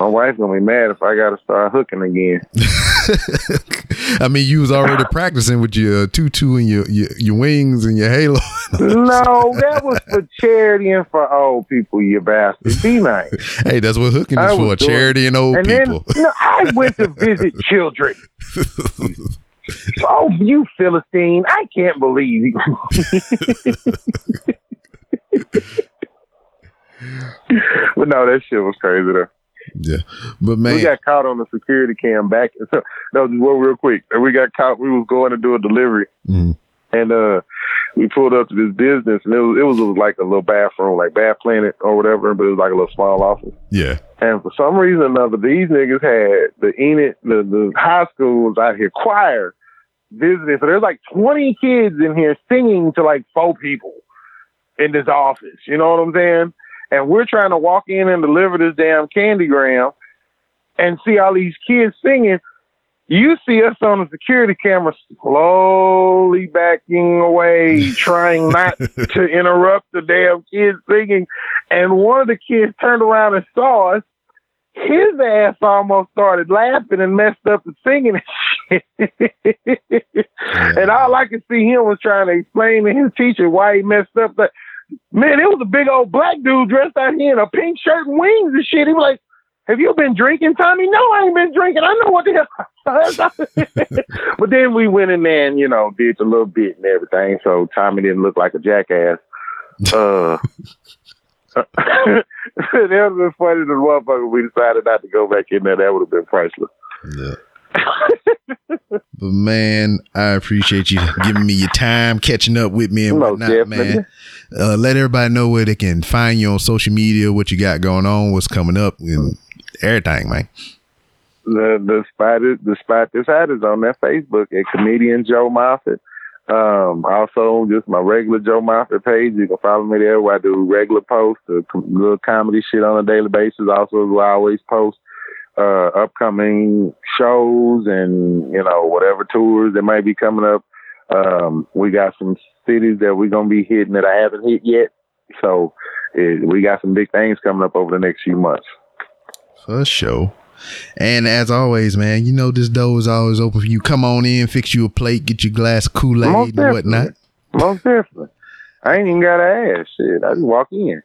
My 0.00 0.06
wife's 0.06 0.38
gonna 0.38 0.54
be 0.54 0.60
mad 0.60 0.90
if 0.90 1.02
I 1.02 1.16
gotta 1.16 1.38
start 1.42 1.72
hooking 1.72 2.02
again. 2.02 2.40
I 4.20 4.28
mean, 4.28 4.46
you 4.46 4.60
was 4.60 4.70
already 4.70 5.04
practicing 5.10 5.60
with 5.60 5.74
your 5.74 6.04
uh, 6.04 6.06
tutu 6.06 6.56
and 6.56 6.68
your, 6.68 6.88
your 6.88 7.08
your 7.18 7.34
wings 7.34 7.84
and 7.84 7.98
your 7.98 8.08
halo. 8.08 8.38
no, 8.78 9.52
that 9.60 9.80
was 9.82 9.98
for 10.08 10.28
charity 10.40 10.90
and 10.90 11.06
for 11.08 11.32
old 11.32 11.68
people, 11.68 12.00
you 12.00 12.20
bastard. 12.20 12.80
Be 12.82 13.00
nice. 13.00 13.32
hey, 13.64 13.80
that's 13.80 13.98
what 13.98 14.12
hooking 14.12 14.38
I 14.38 14.52
is 14.52 14.56
for. 14.56 14.76
Charity 14.76 15.26
and 15.26 15.36
old 15.36 15.56
and 15.56 15.66
people. 15.66 16.04
then 16.06 16.22
no, 16.22 16.32
I 16.40 16.70
went 16.74 16.96
to 16.96 17.08
visit 17.08 17.58
children. 17.62 18.14
Oh, 20.06 20.30
you 20.38 20.64
Philistine! 20.76 21.44
I 21.48 21.66
can't 21.74 21.98
believe 21.98 22.54
you. 22.54 22.60
but 27.96 28.08
no, 28.08 28.26
that 28.26 28.40
shit 28.48 28.62
was 28.62 28.76
crazy 28.80 29.12
though. 29.12 29.26
Yeah, 29.74 29.98
but 30.40 30.58
man, 30.58 30.74
We 30.76 30.82
got 30.82 31.02
caught 31.04 31.26
on 31.26 31.38
the 31.38 31.46
security 31.52 31.94
cam 31.94 32.28
back. 32.28 32.52
no, 33.12 33.26
just 33.26 33.40
real, 33.40 33.52
real 33.54 33.76
quick. 33.76 34.04
And 34.10 34.22
we 34.22 34.32
got 34.32 34.52
caught. 34.54 34.78
We 34.78 34.90
was 34.90 35.06
going 35.08 35.30
to 35.30 35.36
do 35.36 35.54
a 35.54 35.58
delivery, 35.58 36.06
Mhm. 36.28 36.56
and 36.92 37.12
uh, 37.12 37.40
we 37.96 38.08
pulled 38.08 38.32
up 38.34 38.48
to 38.48 38.54
this 38.54 38.74
business, 38.76 39.22
and 39.24 39.34
it 39.34 39.40
was 39.40 39.58
it 39.58 39.62
was, 39.64 39.78
it 39.78 39.82
was 39.82 39.96
like 39.98 40.18
a 40.18 40.24
little 40.24 40.42
bathroom, 40.42 40.96
like 40.98 41.14
Bath 41.14 41.36
Planet 41.42 41.76
or 41.80 41.96
whatever, 41.96 42.34
but 42.34 42.44
it 42.44 42.50
was 42.50 42.58
like 42.58 42.72
a 42.72 42.74
little 42.74 42.92
small 42.94 43.22
office. 43.22 43.54
yeah, 43.70 43.98
And 44.20 44.42
for 44.42 44.52
some 44.56 44.76
reason 44.76 45.02
or 45.02 45.06
another, 45.06 45.36
these 45.36 45.68
niggas 45.68 46.02
had 46.02 46.50
the 46.60 46.72
Enid, 46.80 47.16
the, 47.22 47.42
the 47.42 47.72
high 47.76 48.06
schools 48.14 48.56
out 48.58 48.76
here 48.76 48.90
choir 48.90 49.54
visiting. 50.12 50.56
So 50.60 50.66
there's 50.66 50.82
like 50.82 51.00
20 51.12 51.56
kids 51.60 51.96
in 52.02 52.14
here 52.16 52.36
singing 52.48 52.92
to 52.94 53.02
like 53.02 53.24
four 53.34 53.54
people 53.54 53.92
in 54.78 54.92
this 54.92 55.06
office. 55.08 55.58
You 55.66 55.76
know 55.76 55.90
what 55.90 56.00
I'm 56.00 56.12
saying? 56.14 56.54
And 56.90 57.08
we're 57.08 57.26
trying 57.26 57.50
to 57.50 57.58
walk 57.58 57.84
in 57.88 58.08
and 58.08 58.22
deliver 58.22 58.58
this 58.58 58.74
damn 58.76 59.08
candygram 59.08 59.92
and 60.78 60.98
see 61.04 61.18
all 61.18 61.34
these 61.34 61.54
kids 61.66 61.94
singing. 62.02 62.38
You 63.08 63.36
see 63.46 63.62
us 63.62 63.76
on 63.80 64.00
the 64.00 64.08
security 64.10 64.54
camera 64.54 64.94
slowly 65.22 66.46
backing 66.46 67.20
away, 67.20 67.90
trying 67.96 68.50
not 68.50 68.78
to 68.78 69.24
interrupt 69.26 69.90
the 69.92 70.02
damn 70.02 70.42
kids 70.52 70.78
singing. 70.88 71.26
And 71.70 71.96
one 71.96 72.20
of 72.20 72.26
the 72.26 72.36
kids 72.36 72.74
turned 72.80 73.02
around 73.02 73.34
and 73.34 73.46
saw 73.54 73.96
us. 73.96 74.02
his 74.74 75.18
ass 75.20 75.56
almost 75.62 76.10
started 76.12 76.50
laughing 76.50 77.00
and 77.00 77.16
messed 77.16 77.46
up 77.46 77.64
the 77.64 77.74
singing 77.84 78.20
and 78.68 78.82
shit. 78.98 79.94
And 80.50 80.90
all 80.90 81.14
I 81.14 81.26
could 81.26 81.42
see 81.50 81.64
him 81.64 81.84
was 81.84 81.98
trying 82.00 82.26
to 82.28 82.32
explain 82.34 82.84
to 82.84 82.92
his 82.94 83.12
teacher 83.16 83.48
why 83.50 83.76
he 83.76 83.82
messed 83.82 84.16
up. 84.16 84.34
But 84.36 84.52
man, 85.12 85.40
it 85.40 85.48
was 85.48 85.58
a 85.60 85.66
big 85.66 85.88
old 85.88 86.12
black 86.12 86.36
dude 86.42 86.68
dressed 86.68 86.96
out 86.96 87.14
here 87.14 87.32
in 87.32 87.38
a 87.38 87.48
pink 87.48 87.78
shirt 87.78 88.06
and 88.06 88.18
wings 88.18 88.52
and 88.54 88.64
shit. 88.64 88.86
He 88.86 88.92
was 88.92 89.02
like, 89.02 89.20
have 89.68 89.80
you 89.80 89.92
been 89.94 90.14
drinking, 90.14 90.54
Tommy? 90.54 90.88
No, 90.88 90.98
I 90.98 91.24
ain't 91.26 91.34
been 91.34 91.52
drinking. 91.52 91.82
I 91.84 92.00
know 92.02 92.10
what 92.10 92.24
the 92.24 92.32
hell. 92.32 94.04
but 94.38 94.48
then 94.48 94.72
we 94.72 94.88
went 94.88 95.10
in 95.10 95.22
there 95.22 95.46
and, 95.46 95.58
you 95.58 95.68
know, 95.68 95.92
did 95.98 96.18
a 96.20 96.24
little 96.24 96.46
bit 96.46 96.76
and 96.78 96.86
everything. 96.86 97.38
So 97.44 97.68
Tommy 97.74 98.00
didn't 98.00 98.22
look 98.22 98.38
like 98.38 98.54
a 98.54 98.58
jackass. 98.58 99.18
Uh, 99.92 100.38
that 101.54 102.24
would 102.72 102.92
have 102.92 103.16
been 103.16 103.32
funny 103.38 103.60
the 103.60 103.74
motherfucker 103.76 104.30
we 104.30 104.42
decided 104.42 104.86
not 104.86 105.02
to 105.02 105.08
go 105.08 105.28
back 105.28 105.46
in 105.50 105.64
there. 105.64 105.76
That 105.76 105.92
would 105.92 106.00
have 106.00 106.10
been 106.10 106.24
priceless. 106.24 106.70
Yeah. 107.16 107.34
But 108.88 109.02
man, 109.20 109.98
I 110.14 110.30
appreciate 110.30 110.90
you 110.90 111.00
giving 111.24 111.46
me 111.46 111.54
your 111.54 111.68
time, 111.70 112.18
catching 112.18 112.56
up 112.56 112.72
with 112.72 112.90
me 112.90 113.08
and 113.08 113.20
whatnot, 113.20 113.68
man. 113.68 114.06
Uh, 114.58 114.76
let 114.76 114.96
everybody 114.96 115.32
know 115.32 115.48
where 115.48 115.64
they 115.64 115.74
can 115.74 116.02
find 116.02 116.40
you 116.40 116.50
on 116.50 116.58
social 116.58 116.92
media, 116.92 117.32
what 117.32 117.50
you 117.50 117.58
got 117.58 117.80
going 117.80 118.06
on, 118.06 118.32
what's 118.32 118.48
coming 118.48 118.76
up, 118.76 118.98
and 119.00 119.36
everything, 119.82 120.28
man. 120.28 120.48
The 121.44 121.82
the 121.84 122.04
spot 122.12 122.42
is 122.42 122.58
the 122.62 122.76
spot 122.80 123.10
this 123.12 123.26
hat 123.26 123.50
is 123.50 123.62
on 123.62 123.80
that 123.80 124.00
Facebook 124.00 124.52
at 124.52 124.64
comedian 124.70 125.24
Joe 125.24 125.48
Moffat. 125.48 126.00
Um, 126.48 127.04
also 127.04 127.66
just 127.70 127.88
my 127.88 127.98
regular 127.98 128.38
Joe 128.38 128.60
Moffat 128.60 129.04
page. 129.04 129.34
You 129.34 129.48
can 129.48 129.58
follow 129.58 129.84
me 129.84 129.98
there 129.98 130.20
where 130.20 130.36
I 130.36 130.38
do 130.38 130.64
regular 130.64 131.02
posts, 131.02 131.42
uh, 131.48 131.60
little 131.74 132.18
comedy 132.18 132.62
shit 132.62 132.82
on 132.82 132.98
a 132.98 133.02
daily 133.02 133.28
basis. 133.28 133.68
Also, 133.70 134.18
I 134.18 134.30
always 134.30 134.60
post 134.68 134.98
uh, 135.58 135.88
upcoming 135.88 136.94
shows 137.18 137.86
and 137.86 138.52
you 138.52 138.62
know 138.62 138.84
whatever 138.84 139.26
tours 139.30 139.74
that 139.74 139.82
might 139.82 140.04
be 140.04 140.14
coming 140.14 140.44
up. 140.44 140.64
Um, 141.10 141.66
we 141.74 141.90
got 141.90 142.14
some 142.18 142.36
cities 142.66 142.98
that 143.00 143.16
we're 143.16 143.30
gonna 143.30 143.48
be 143.48 143.64
hitting 143.64 143.94
that 143.94 144.04
I 144.04 144.16
haven't 144.16 144.48
hit 144.48 144.60
yet. 144.64 144.88
So 145.40 145.74
eh, 146.16 146.36
we 146.44 146.62
got 146.62 146.80
some 146.80 146.94
big 146.94 147.10
things 147.10 147.38
coming 147.42 147.64
up 147.64 147.74
over 147.74 147.90
the 147.90 147.98
next 147.98 148.22
few 148.22 148.36
months. 148.36 148.66
For 149.64 149.84
sure. 149.84 150.32
And 150.96 151.26
as 151.28 151.50
always, 151.50 151.96
man, 151.96 152.26
you 152.26 152.32
know 152.32 152.50
this 152.50 152.68
door 152.68 152.98
is 152.98 153.06
always 153.06 153.40
open 153.40 153.60
for 153.60 153.66
you. 153.66 153.80
Come 153.80 154.04
on 154.04 154.24
in, 154.24 154.46
fix 154.48 154.74
you 154.74 154.84
a 154.84 154.88
plate, 154.88 155.24
get 155.24 155.44
your 155.44 155.52
glass 155.52 155.88
Kool 155.88 156.24
Aid 156.24 156.58
and 156.58 156.72
whatnot. 156.72 157.08
Most 157.52 157.84
definitely. 157.84 158.28
I 158.82 158.96
ain't 158.96 159.08
even 159.08 159.20
got 159.20 159.38
to 159.38 159.78
ask 159.78 159.88
shit. 159.96 160.24
I 160.24 160.34
just 160.34 160.44
walk 160.44 160.68
in. 160.72 161.02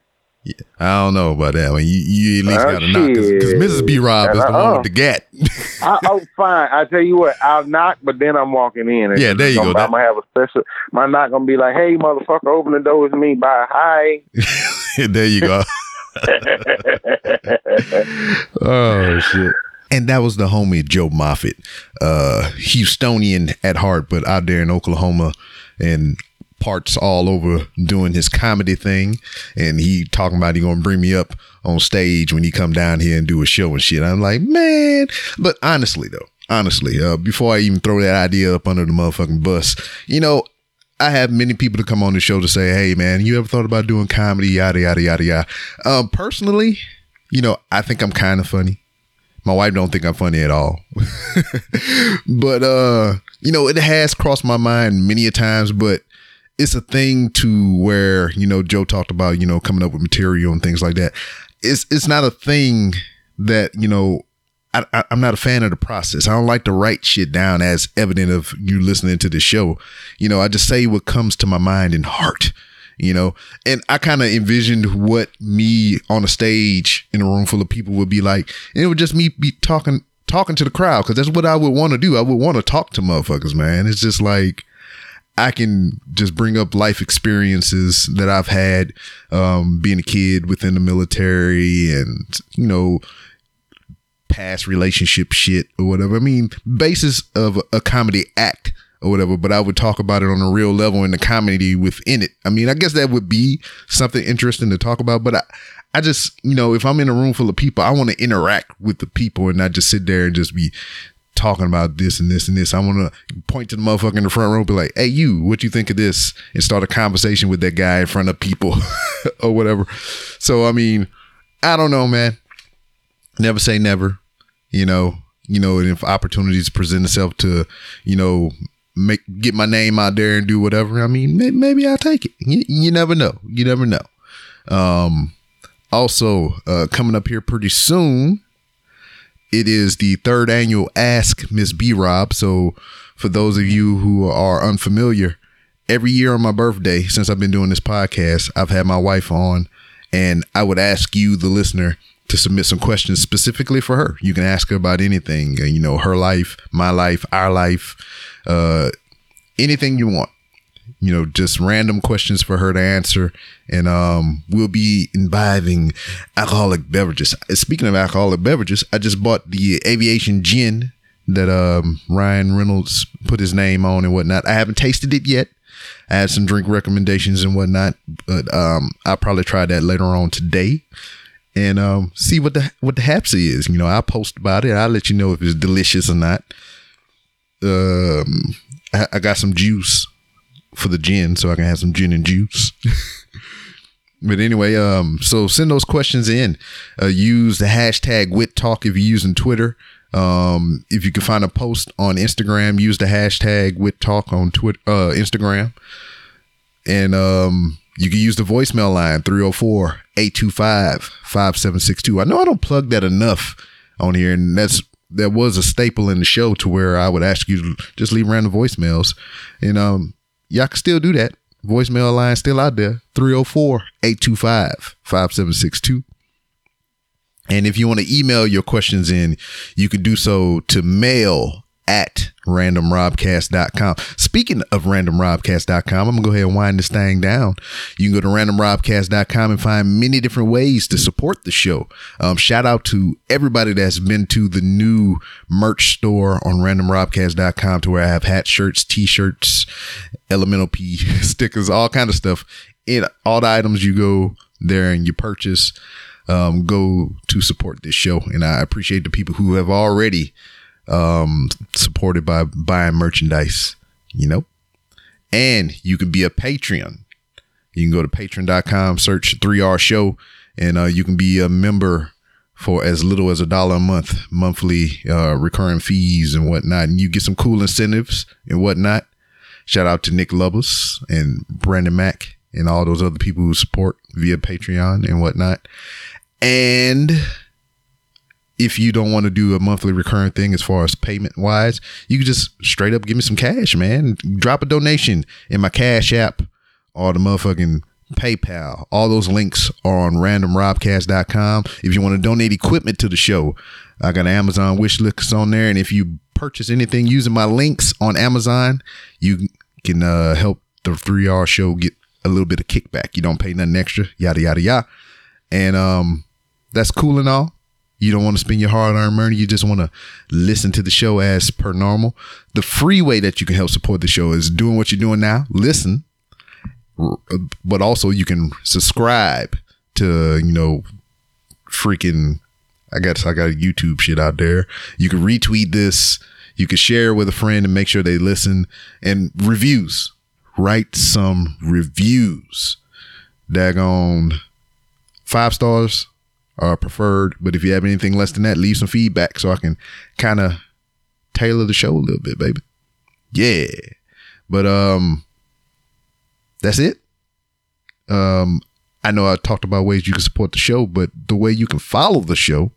I 0.80 1.03
don't 1.06 1.14
know 1.14 1.32
about 1.32 1.53
that 1.53 1.72
one. 1.72 1.84
You, 1.84 1.88
you 2.06 2.40
at 2.40 2.45
least 2.45 2.60
Oh, 2.60 2.72
got 2.74 2.80
to 2.80 2.88
knock 2.91 3.07
because. 3.14 3.53
Mrs. 3.53 3.86
B. 3.86 3.98
Rob 3.99 4.32
is 4.36 4.44
the 4.44 4.52
one 4.52 4.53
Uh-uh. 4.56 4.74
with 4.74 4.84
the 4.84 4.90
gat. 4.90 5.28
I, 5.82 5.99
oh, 6.10 6.22
fine. 6.36 6.68
I 6.72 6.84
tell 6.86 7.02
you 7.02 7.15
what, 7.18 7.36
I'll 7.41 7.65
knock, 7.65 7.99
but 8.03 8.20
then 8.20 8.36
I'm 8.36 8.52
walking 8.52 8.90
in. 8.90 9.11
And 9.11 9.20
Yeah, 9.22 9.34
there 9.34 9.49
you 9.49 9.61
go. 9.64 9.70
I'm 9.70 9.91
gonna 9.91 9.99
have 10.03 10.18
a 10.18 10.22
special. 10.32 10.64
My 10.91 11.06
knock 11.07 11.32
gonna 11.32 11.45
be 11.45 11.56
like, 11.56 11.76
"Hey, 11.76 11.95
motherfucker, 11.95 12.48
open 12.48 12.74
the 12.74 12.80
door. 12.80 13.06
It's 13.06 13.15
me. 13.15 13.36
Bye. 13.36 13.65
Hi." 13.70 14.22
there 15.07 15.26
you 15.28 15.41
go. 15.41 15.64
oh 18.61 19.20
shit. 19.20 19.53
And 19.91 20.07
that 20.10 20.20
was 20.20 20.38
the 20.38 20.48
homie 20.48 20.84
Joe 20.88 21.10
Moffat, 21.10 21.56
uh, 22.02 22.49
Houstonian 22.56 23.56
at 23.64 23.78
heart, 23.78 24.10
but 24.10 24.28
out 24.28 24.45
there 24.48 24.61
in 24.61 24.72
Oklahoma 24.72 25.34
and 25.80 26.18
parts 26.64 26.95
all 26.95 27.27
over 27.27 27.68
doing 27.84 28.14
his 28.14 28.30
comedy 28.30 28.76
thing. 28.76 29.19
And 29.57 29.80
he 29.80 30.06
talking 30.06 30.38
about 30.38 30.56
he 30.56 30.61
gonna 30.61 30.81
bring 30.81 31.02
me 31.02 31.14
up 31.14 31.34
on 31.65 31.80
stage 31.80 32.31
when 32.31 32.44
he 32.44 32.52
come 32.52 32.72
down 32.72 33.02
here 33.02 33.18
and 33.18 33.27
do 33.27 33.41
a 33.41 33.45
show 33.45 33.72
and 33.72 33.81
shit. 33.81 34.02
I'm 34.02 34.22
like, 34.22 34.41
man. 34.41 35.07
But 35.38 35.57
honestly 35.61 36.07
though, 36.07 36.27
honestly, 36.49 37.03
uh, 37.03 37.18
before 37.18 37.53
I 37.56 37.60
even 37.60 37.81
throw 37.81 38.02
that 38.02 38.15
idea 38.15 38.56
up 38.56 38.68
under 38.68 38.85
the 38.85 38.94
motherfucking 38.94 39.44
bus, 39.44 39.76
you 40.07 40.22
know, 40.22 40.44
I 40.99 41.10
have 41.10 41.31
many 41.31 41.53
people 41.53 41.77
to 41.77 41.84
come 41.84 42.02
on 42.02 42.14
the 42.14 42.22
show 42.22 42.40
to 42.40 42.48
say, 42.48 42.69
"Hey, 42.69 42.95
man, 42.95 43.26
you 43.26 43.38
ever 43.38 43.48
thought 43.48 43.65
about 43.65 43.88
doing 43.88 44.07
comedy?" 44.07 44.49
Yada 44.49 44.80
yada 44.80 45.02
yada 45.02 45.23
yada. 45.23 45.48
Um, 45.84 46.07
personally, 46.07 46.80
you 47.30 47.41
know, 47.41 47.57
I 47.72 47.81
think 47.81 48.02
I'm 48.02 48.11
kind 48.11 48.40
of 48.40 48.48
funny. 48.48 48.80
My 49.44 49.53
wife 49.53 49.73
don't 49.73 49.91
think 49.91 50.06
I'm 50.06 50.14
funny 50.14 50.40
at 50.40 50.52
all, 50.52 50.80
but 52.27 52.64
uh, 52.64 53.15
you 53.41 53.52
know, 53.52 53.68
it 53.68 53.76
has 53.76 54.14
crossed 54.14 54.45
my 54.45 54.56
mind 54.56 55.06
many 55.06 55.27
a 55.27 55.31
times. 55.31 55.73
But 55.73 56.02
it's 56.57 56.75
a 56.75 56.81
thing 56.81 57.30
to 57.31 57.75
where 57.77 58.31
you 58.31 58.45
know 58.45 58.63
Joe 58.63 58.85
talked 58.85 59.11
about 59.11 59.39
you 59.39 59.45
know 59.45 59.59
coming 59.59 59.84
up 59.84 59.91
with 59.91 60.01
material 60.01 60.53
and 60.53 60.61
things 60.61 60.81
like 60.81 60.95
that. 60.95 61.13
It's 61.61 61.85
it's 61.89 62.07
not 62.07 62.23
a 62.23 62.31
thing 62.31 62.93
that 63.38 63.71
you 63.75 63.88
know 63.88 64.21
I, 64.73 64.85
I, 64.93 65.03
I'm 65.11 65.21
not 65.21 65.34
a 65.34 65.38
fan 65.38 65.63
of 65.63 65.69
the 65.69 65.75
process. 65.75 66.27
I 66.27 66.34
don't 66.34 66.45
like 66.45 66.63
to 66.65 66.71
write 66.71 67.05
shit 67.05 67.31
down 67.31 67.61
as 67.61 67.88
evident 67.95 68.31
of 68.31 68.53
you 68.59 68.80
listening 68.81 69.17
to 69.19 69.30
the 69.30 69.39
show. 69.39 69.77
You 70.19 70.30
know, 70.30 70.41
I 70.41 70.47
just 70.47 70.67
say 70.67 70.88
what 70.88 71.05
comes 71.05 71.35
to 71.38 71.45
my 71.45 71.57
mind 71.57 71.93
and 71.93 72.05
heart. 72.05 72.53
You 72.99 73.11
know, 73.11 73.34
and 73.65 73.84
I 73.89 73.97
kind 73.97 74.21
of 74.21 74.27
envisioned 74.27 74.93
what 74.93 75.30
me 75.41 75.97
on 76.09 76.23
a 76.23 76.27
stage 76.27 77.07
in 77.11 77.23
a 77.23 77.25
room 77.25 77.47
full 77.47 77.59
of 77.59 77.67
people 77.67 77.95
would 77.95 78.07
be 78.07 78.21
like, 78.21 78.53
and 78.75 78.84
it 78.84 78.88
would 78.88 78.99
just 78.99 79.15
me 79.15 79.30
be 79.30 79.51
talking 79.61 80.03
talking 80.27 80.55
to 80.55 80.63
the 80.63 80.69
crowd 80.69 81.01
because 81.01 81.15
that's 81.15 81.35
what 81.35 81.45
I 81.45 81.55
would 81.55 81.73
want 81.73 81.93
to 81.93 81.97
do. 81.97 82.17
I 82.17 82.21
would 82.21 82.35
want 82.35 82.55
to 82.57 82.61
talk 82.61 82.91
to 82.91 83.01
motherfuckers, 83.01 83.55
man. 83.55 83.88
It's 83.88 83.99
just 83.99 84.21
like 84.21 84.63
I 85.38 85.51
can 85.51 85.99
just 86.14 86.35
bring 86.35 86.57
up 86.57 86.76
life 86.76 87.01
experiences 87.01 88.10
that 88.15 88.30
I've 88.30 88.47
had 88.47 88.93
um, 89.31 89.80
being 89.81 89.99
a 89.99 90.03
kid 90.03 90.47
within 90.47 90.76
the 90.76 90.80
military 90.80 91.91
and, 91.91 92.27
you 92.55 92.68
know, 92.68 92.99
past 94.30 94.68
relationship 94.68 95.31
shit 95.31 95.68
or 95.80 95.85
whatever. 95.85 96.18
I 96.18 96.19
mean, 96.19 96.49
basis 96.77 97.23
of 97.35 97.60
a 97.72 97.81
comedy 97.81 98.26
act 98.38 98.73
or 99.01 99.10
whatever, 99.10 99.35
but 99.38 99.51
I 99.51 99.60
would 99.60 99.76
talk 99.76 99.99
about 99.99 100.23
it 100.23 100.30
on 100.30 100.41
a 100.41 100.51
real 100.51 100.72
level 100.72 101.03
and 101.03 101.14
the 101.14 101.18
comedy 101.18 101.76
within 101.76 102.22
it. 102.22 102.31
I 102.45 102.49
mean, 102.49 102.69
I 102.69 102.73
guess 102.73 102.93
that 102.93 103.10
would 103.10 103.27
be 103.27 103.61
something 103.88 104.23
interesting 104.23 104.69
to 104.69 104.77
talk 104.77 104.99
about, 104.99 105.23
but 105.23 105.35
I, 105.35 105.41
I 105.95 106.01
just, 106.01 106.39
you 106.43 106.55
know, 106.55 106.73
if 106.73 106.85
I'm 106.85 106.99
in 106.99 107.10
a 107.10 107.14
room 107.14 107.34
full 107.34 107.49
of 107.49 107.55
people, 107.55 107.84
I 107.84 107.91
want 107.91 108.10
to 108.10 108.23
interact 108.23 108.80
with 108.80 108.99
the 108.99 109.07
people 109.07 109.49
and 109.49 109.57
not 109.57 109.72
just 109.72 109.89
sit 109.89 110.05
there 110.05 110.26
and 110.26 110.35
just 110.35 110.55
be 110.55 110.72
talking 111.35 111.65
about 111.65 111.97
this 111.97 112.19
and 112.19 112.30
this 112.30 112.47
and 112.47 112.57
this. 112.57 112.73
I 112.73 112.80
want 112.80 113.11
to 113.11 113.41
point 113.47 113.69
to 113.69 113.76
the 113.76 113.81
motherfucker 113.81 114.18
in 114.18 114.23
the 114.23 114.30
front 114.30 114.53
row 114.53 114.64
be 114.64 114.73
like, 114.73 114.91
hey, 114.95 115.07
you, 115.07 115.43
what 115.43 115.64
you 115.64 115.69
think 115.69 115.89
of 115.89 115.97
this? 115.97 116.34
And 116.53 116.64
start 116.64 116.84
a 116.84 116.88
conversation 116.88 117.49
with 117.49 117.61
that 117.61 117.76
guy 117.76 117.99
in 117.99 118.05
front 118.05 118.30
of 118.30 118.39
people 118.39 118.76
or 119.41 119.51
whatever. 119.51 119.88
So, 120.39 120.65
I 120.65 120.72
mean, 120.72 121.07
I 121.61 121.77
don't 121.77 121.91
know, 121.91 122.07
man. 122.07 122.38
Never 123.39 123.60
say 123.60 123.80
never, 123.80 124.19
you 124.69 124.85
know, 124.85 125.15
you 125.47 125.60
know, 125.60 125.80
if 125.80 126.03
opportunities 126.03 126.69
present 126.69 127.05
itself 127.05 127.35
to, 127.38 127.65
you 128.03 128.15
know, 128.15 128.51
make, 128.95 129.22
get 129.39 129.53
my 129.53 129.65
name 129.65 129.97
out 129.97 130.15
there 130.15 130.38
and 130.38 130.47
do 130.47 130.60
whatever, 130.60 131.03
I 131.03 131.07
mean, 131.07 131.38
may, 131.38 131.51
maybe 131.51 131.88
I'll 131.88 131.97
take 131.97 132.26
it. 132.26 132.31
You, 132.39 132.64
you 132.68 132.91
never 132.91 133.15
know. 133.15 133.39
You 133.47 133.65
never 133.65 133.85
know. 133.85 134.01
Um, 134.68 135.34
also, 135.91 136.55
uh, 136.68 136.88
coming 136.91 137.15
up 137.15 137.27
here 137.27 137.41
pretty 137.41 137.69
soon, 137.69 138.41
it 139.53 139.67
is 139.67 139.97
the 139.97 140.15
third 140.15 140.49
annual 140.49 140.89
Ask 140.95 141.51
Miss 141.51 141.73
B 141.73 141.93
Rob. 141.93 142.34
So, 142.34 142.73
for 143.15 143.30
those 143.30 143.57
of 143.57 143.65
you 143.65 143.99
who 143.99 144.27
are 144.27 144.63
unfamiliar, 144.63 145.38
every 145.88 146.11
year 146.11 146.34
on 146.34 146.41
my 146.41 146.51
birthday, 146.51 147.03
since 147.03 147.30
I've 147.30 147.39
been 147.39 147.51
doing 147.51 147.69
this 147.69 147.80
podcast, 147.80 148.49
I've 148.55 148.71
had 148.71 148.88
my 148.88 148.97
wife 148.97 149.31
on, 149.31 149.69
and 150.11 150.43
I 150.55 150.63
would 150.63 150.80
ask 150.80 151.15
you, 151.15 151.35
the 151.35 151.47
listener, 151.47 151.97
to 152.30 152.38
submit 152.38 152.65
some 152.65 152.80
questions 152.80 153.21
specifically 153.21 153.80
for 153.80 153.95
her. 153.95 154.17
You 154.21 154.34
can 154.34 154.43
ask 154.43 154.69
her 154.69 154.75
about 154.75 155.01
anything, 155.01 155.61
uh, 155.61 155.65
you 155.65 155.80
know, 155.80 155.99
her 155.99 156.17
life, 156.17 156.57
my 156.71 156.89
life, 156.89 157.23
our 157.31 157.51
life, 157.51 157.95
uh, 158.47 158.89
anything 159.59 159.99
you 159.99 160.07
want 160.07 160.31
you 161.03 161.13
know, 161.13 161.25
just 161.25 161.59
random 161.59 161.99
questions 161.99 162.41
for 162.41 162.57
her 162.57 162.71
to 162.71 162.80
answer. 162.80 163.34
And 163.69 163.89
um, 163.89 164.43
we'll 164.49 164.69
be 164.69 165.09
imbibing 165.13 165.91
alcoholic 166.38 166.89
beverages. 166.89 167.35
Speaking 167.49 167.89
of 167.89 167.95
alcoholic 167.95 168.41
beverages, 168.41 168.85
I 168.93 168.99
just 168.99 169.21
bought 169.21 169.51
the 169.51 169.81
aviation 169.85 170.43
gin 170.43 170.93
that 171.27 171.49
um, 171.49 171.99
Ryan 172.09 172.55
Reynolds 172.55 173.05
put 173.25 173.41
his 173.41 173.53
name 173.53 173.84
on 173.84 174.05
and 174.05 174.13
whatnot. 174.13 174.47
I 174.47 174.53
haven't 174.53 174.77
tasted 174.77 175.13
it 175.13 175.27
yet. 175.27 175.49
I 176.09 176.15
had 176.15 176.30
some 176.30 176.45
drink 176.45 176.69
recommendations 176.69 177.43
and 177.43 177.53
whatnot, 177.53 177.95
but 178.25 178.53
um, 178.53 178.91
I'll 179.05 179.17
probably 179.17 179.43
try 179.43 179.65
that 179.65 179.84
later 179.84 180.05
on 180.05 180.30
today 180.30 180.84
and 181.53 181.80
um, 181.80 182.13
see 182.15 182.39
what 182.39 182.53
the 182.53 182.71
what 182.80 182.95
the 182.95 183.01
hapsy 183.01 183.47
is. 183.47 183.67
You 183.67 183.77
know, 183.77 183.88
I'll 183.88 184.01
post 184.01 184.38
about 184.38 184.63
it. 184.63 184.71
I'll 184.71 184.88
let 184.88 185.09
you 185.09 185.17
know 185.17 185.34
if 185.34 185.41
it's 185.41 185.53
delicious 185.53 186.09
or 186.09 186.15
not. 186.15 186.43
Um, 187.61 188.55
I, 188.93 189.07
I 189.13 189.19
got 189.19 189.38
some 189.38 189.53
juice 189.53 190.07
for 190.76 190.88
the 190.88 190.98
gin 190.98 191.36
so 191.36 191.52
I 191.52 191.56
can 191.56 191.66
have 191.66 191.80
some 191.80 191.94
gin 191.94 192.14
and 192.14 192.26
juice. 192.26 192.72
but 194.22 194.40
anyway, 194.40 194.76
um, 194.76 195.20
so 195.22 195.48
send 195.48 195.72
those 195.72 195.86
questions 195.86 196.30
in. 196.30 196.58
Uh, 197.02 197.08
use 197.08 197.58
the 197.58 197.66
hashtag 197.66 198.32
wit 198.32 198.56
talk 198.56 198.86
if 198.86 198.95
you're 198.95 199.06
using 199.06 199.36
Twitter. 199.36 199.78
Um, 200.14 200.86
if 200.90 201.04
you 201.04 201.12
can 201.12 201.24
find 201.24 201.44
a 201.44 201.48
post 201.48 201.91
on 201.98 202.18
Instagram, 202.18 202.80
use 202.80 203.00
the 203.00 203.06
hashtag 203.06 203.78
wit 203.78 204.00
talk 204.00 204.32
on 204.32 204.52
Twitter, 204.52 204.80
uh, 204.86 205.12
Instagram. 205.12 205.74
And 206.86 207.16
um, 207.16 207.80
you 207.98 208.10
can 208.10 208.20
use 208.20 208.36
the 208.36 208.44
voicemail 208.44 208.94
line 208.94 209.24
304 209.24 210.02
825 210.18 211.04
5762. 211.24 212.22
I 212.22 212.24
know 212.26 212.40
I 212.40 212.45
don't 212.45 212.62
plug 212.62 212.90
that 212.90 213.04
enough 213.04 213.56
on 214.00 214.16
here, 214.16 214.34
and 214.34 214.58
that's 214.58 214.82
that 215.10 215.32
was 215.32 215.58
a 215.58 215.64
staple 215.64 216.10
in 216.10 216.20
the 216.20 216.26
show 216.26 216.56
to 216.56 216.68
where 216.68 216.98
I 216.98 217.08
would 217.08 217.24
ask 217.24 217.48
you 217.48 217.62
to 217.62 217.84
just 217.95 218.12
leave 218.12 218.28
random 218.28 218.52
voicemails. 218.52 219.16
And 219.62 219.78
um, 219.78 220.16
y'all 220.49 220.68
can 220.68 220.78
still 220.78 220.99
do 220.99 221.14
that. 221.14 221.36
Voicemail 221.65 222.14
line 222.14 222.36
still 222.36 222.60
out 222.60 222.76
there 222.76 223.02
304 223.15 223.84
825 224.03 224.95
5762. 225.03 226.03
And 227.49 227.68
if 227.68 227.78
you 227.78 227.88
want 227.88 227.99
to 227.99 228.18
email 228.18 228.48
your 228.48 228.64
questions 228.64 229.11
in, 229.11 229.38
you 229.76 229.90
can 229.90 230.02
do 230.02 230.15
so 230.15 230.61
to 230.61 230.82
mail 230.82 231.62
at 231.88 232.31
randomrobcast.com. 232.45 233.95
Speaking 234.18 234.61
of 234.72 234.84
randomrobcast.com, 234.84 236.07
I'm 236.07 236.15
going 236.15 236.23
to 236.23 236.30
go 236.30 236.34
ahead 236.34 236.47
and 236.47 236.55
wind 236.55 236.80
this 236.80 236.88
thing 236.88 237.22
down. 237.22 237.55
You 237.97 238.10
can 238.11 238.19
go 238.19 238.22
to 238.22 238.27
randomrobcast.com 238.27 239.51
and 239.51 239.61
find 239.61 239.99
many 239.99 240.19
different 240.19 240.49
ways 240.49 240.88
to 240.89 240.97
support 240.97 241.43
the 241.43 241.51
show. 241.51 241.88
Um, 242.19 242.38
shout 242.38 242.65
out 242.65 242.84
to 242.85 243.18
everybody 243.30 243.73
that's 243.73 243.99
been 243.99 244.27
to 244.27 244.47
the 244.47 244.61
new 244.61 245.18
merch 245.49 245.93
store 245.93 246.45
on 246.47 246.55
randomrobcast.com 246.55 247.81
to 247.81 247.91
where 247.91 248.03
I 248.03 248.07
have 248.07 248.23
hats, 248.23 248.49
shirts, 248.49 248.84
t-shirts, 248.84 249.65
elemental 250.30 250.68
P 250.68 250.97
stickers, 251.22 251.69
all 251.69 251.89
kind 251.89 252.10
of 252.10 252.15
stuff. 252.15 252.45
In 252.85 253.05
all 253.26 253.39
the 253.39 253.47
items 253.47 253.85
you 253.85 253.95
go 253.95 254.35
there 254.60 254.91
and 254.91 255.07
you 255.07 255.14
purchase, 255.14 255.72
um, 256.27 256.65
go 256.65 257.15
to 257.27 257.41
support 257.41 257.81
this 257.84 257.95
show. 257.95 258.19
And 258.19 258.43
I 258.43 258.61
appreciate 258.61 259.03
the 259.03 259.10
people 259.10 259.35
who 259.35 259.53
have 259.53 259.69
already 259.69 260.34
um, 260.88 261.49
supported 261.76 262.26
by 262.26 262.43
buying 262.43 262.95
merchandise, 262.95 263.76
you 264.14 264.27
know. 264.27 264.45
And 265.31 265.84
you 265.84 265.97
can 265.97 266.11
be 266.11 266.23
a 266.23 266.30
Patreon. 266.30 266.99
You 267.73 267.84
can 267.84 267.91
go 267.91 268.03
to 268.03 268.07
patreon.com, 268.07 268.99
search 268.99 269.39
3R 269.39 269.80
show, 269.80 270.15
and 270.57 270.77
uh, 270.77 270.85
you 270.85 271.03
can 271.03 271.15
be 271.15 271.39
a 271.39 271.49
member 271.49 272.11
for 272.53 272.84
as 272.84 273.03
little 273.03 273.30
as 273.30 273.41
a 273.41 273.45
dollar 273.45 273.76
a 273.76 273.80
month, 273.80 274.31
monthly 274.31 275.01
uh, 275.10 275.35
recurring 275.35 275.80
fees 275.80 276.35
and 276.35 276.49
whatnot. 276.49 276.84
And 276.84 277.01
you 277.01 277.10
get 277.10 277.23
some 277.23 277.35
cool 277.35 277.61
incentives 277.61 278.26
and 278.47 278.61
whatnot. 278.61 279.07
Shout 279.65 279.88
out 279.88 280.03
to 280.03 280.14
Nick 280.14 280.31
Lubbers 280.31 281.03
and 281.10 281.47
Brandon 281.47 281.95
Mack 281.95 282.35
and 282.53 282.69
all 282.69 282.85
those 282.85 283.01
other 283.01 283.18
people 283.18 283.43
who 283.43 283.53
support 283.53 283.97
via 284.14 284.38
Patreon 284.38 285.07
and 285.07 285.22
whatnot. 285.22 285.68
And 286.41 287.11
if 288.59 288.77
you 288.77 288.91
don't 288.91 289.11
want 289.11 289.25
to 289.25 289.30
do 289.30 289.55
a 289.55 289.59
monthly 289.59 289.91
recurring 289.91 290.31
thing 290.31 290.53
as 290.53 290.61
far 290.61 290.84
as 290.84 290.95
payment 290.95 291.38
wise, 291.38 291.81
you 292.07 292.17
can 292.17 292.25
just 292.25 292.51
straight 292.63 292.93
up 292.93 293.05
give 293.05 293.17
me 293.17 293.21
some 293.21 293.35
cash, 293.35 293.75
man. 293.75 294.15
Drop 294.38 294.61
a 294.61 294.65
donation 294.65 295.25
in 295.49 295.61
my 295.61 295.69
Cash 295.69 296.13
App 296.13 296.41
or 296.93 297.13
the 297.13 297.19
motherfucking 297.19 297.81
PayPal. 298.13 298.85
All 298.91 299.09
those 299.09 299.27
links 299.27 299.71
are 299.84 299.99
on 299.99 300.13
randomrobcast.com. 300.13 301.63
If 301.84 301.95
you 301.95 302.01
want 302.01 302.15
to 302.15 302.21
donate 302.21 302.51
equipment 302.51 302.99
to 302.99 303.09
the 303.09 303.15
show, 303.15 303.55
I 304.01 304.11
got 304.11 304.21
an 304.21 304.27
Amazon 304.27 304.77
wish 304.77 304.99
list 304.99 305.34
on 305.34 305.51
there. 305.51 305.69
And 305.69 305.77
if 305.77 305.91
you 305.91 306.19
purchase 306.35 306.69
anything 306.69 307.07
using 307.07 307.34
my 307.34 307.45
links 307.45 307.93
on 307.99 308.15
Amazon, 308.17 308.81
you 309.19 309.47
can 309.84 310.03
uh, 310.03 310.35
help 310.35 310.61
the 310.84 310.91
3R 310.91 311.47
show 311.47 311.73
get 311.75 311.93
a 312.25 312.30
little 312.30 312.45
bit 312.45 312.59
of 312.59 312.67
kickback. 312.67 313.15
You 313.15 313.21
don't 313.21 313.39
pay 313.39 313.53
nothing 313.53 313.75
extra, 313.75 314.05
yada, 314.17 314.41
yada, 314.41 314.61
yada. 314.61 314.88
And 315.51 315.75
um, 315.75 316.25
that's 316.71 316.91
cool 316.91 317.19
and 317.19 317.30
all. 317.30 317.53
You 318.03 318.11
don't 318.11 318.25
want 318.25 318.35
to 318.35 318.41
spend 318.41 318.59
your 318.59 318.69
hard 318.69 318.97
earned 318.97 319.15
money. 319.15 319.38
You 319.38 319.47
just 319.47 319.63
want 319.63 319.80
to 319.80 319.89
listen 320.30 320.73
to 320.73 320.84
the 320.84 320.91
show 320.91 321.19
as 321.19 321.49
per 321.51 321.71
normal. 321.71 322.17
The 322.53 322.61
free 322.61 323.01
way 323.01 323.21
that 323.21 323.39
you 323.39 323.47
can 323.47 323.55
help 323.55 323.69
support 323.69 324.01
the 324.01 324.07
show 324.07 324.34
is 324.34 324.49
doing 324.49 324.75
what 324.75 324.91
you're 324.91 324.99
doing 324.99 325.21
now. 325.21 325.45
Listen, 325.49 326.03
but 327.63 327.81
also 327.81 328.09
you 328.09 328.25
can 328.25 328.51
subscribe 328.63 329.55
to, 329.95 330.38
you 330.38 330.51
know, 330.51 330.84
freaking, 331.71 332.41
I 332.91 332.99
guess 332.99 333.25
I 333.25 333.31
got 333.31 333.51
YouTube 333.51 334.01
shit 334.01 334.19
out 334.19 334.35
there. 334.35 334.67
You 334.97 335.07
can 335.07 335.19
retweet 335.19 335.71
this. 335.71 336.19
You 336.57 336.67
can 336.67 336.77
share 336.77 337.13
with 337.13 337.30
a 337.30 337.31
friend 337.31 337.65
and 337.65 337.73
make 337.73 337.88
sure 337.88 338.03
they 338.03 338.17
listen 338.17 338.67
and 339.01 339.31
reviews. 339.38 340.11
Write 340.57 340.93
some 340.93 341.55
reviews. 341.61 342.75
Daggone 343.49 344.34
five 345.23 345.53
stars 345.53 346.07
are 346.57 346.77
preferred. 346.77 347.35
But 347.39 347.55
if 347.55 347.63
you 347.63 347.73
have 347.73 347.85
anything 347.85 348.13
less 348.13 348.31
than 348.31 348.43
that, 348.43 348.57
leave 348.57 348.77
some 348.77 348.88
feedback 348.88 349.39
so 349.39 349.51
I 349.51 349.57
can 349.57 349.77
kind 350.17 350.39
of 350.39 350.53
tailor 351.34 351.65
the 351.65 351.73
show 351.73 351.91
a 351.91 351.97
little 351.97 352.21
bit, 352.21 352.38
baby. 352.38 352.61
Yeah. 353.31 353.67
But 354.49 354.65
um 354.65 355.23
that's 356.61 356.80
it. 356.80 356.99
Um 358.09 358.61
I 359.03 359.11
know 359.11 359.27
I 359.27 359.35
talked 359.35 359.65
about 359.65 359.84
ways 359.84 360.07
you 360.07 360.13
can 360.13 360.21
support 360.21 360.51
the 360.53 360.59
show, 360.59 360.85
but 360.85 361.09
the 361.27 361.35
way 361.35 361.51
you 361.51 361.67
can 361.67 361.80
follow 361.80 362.21
the 362.21 362.35
show 362.35 362.71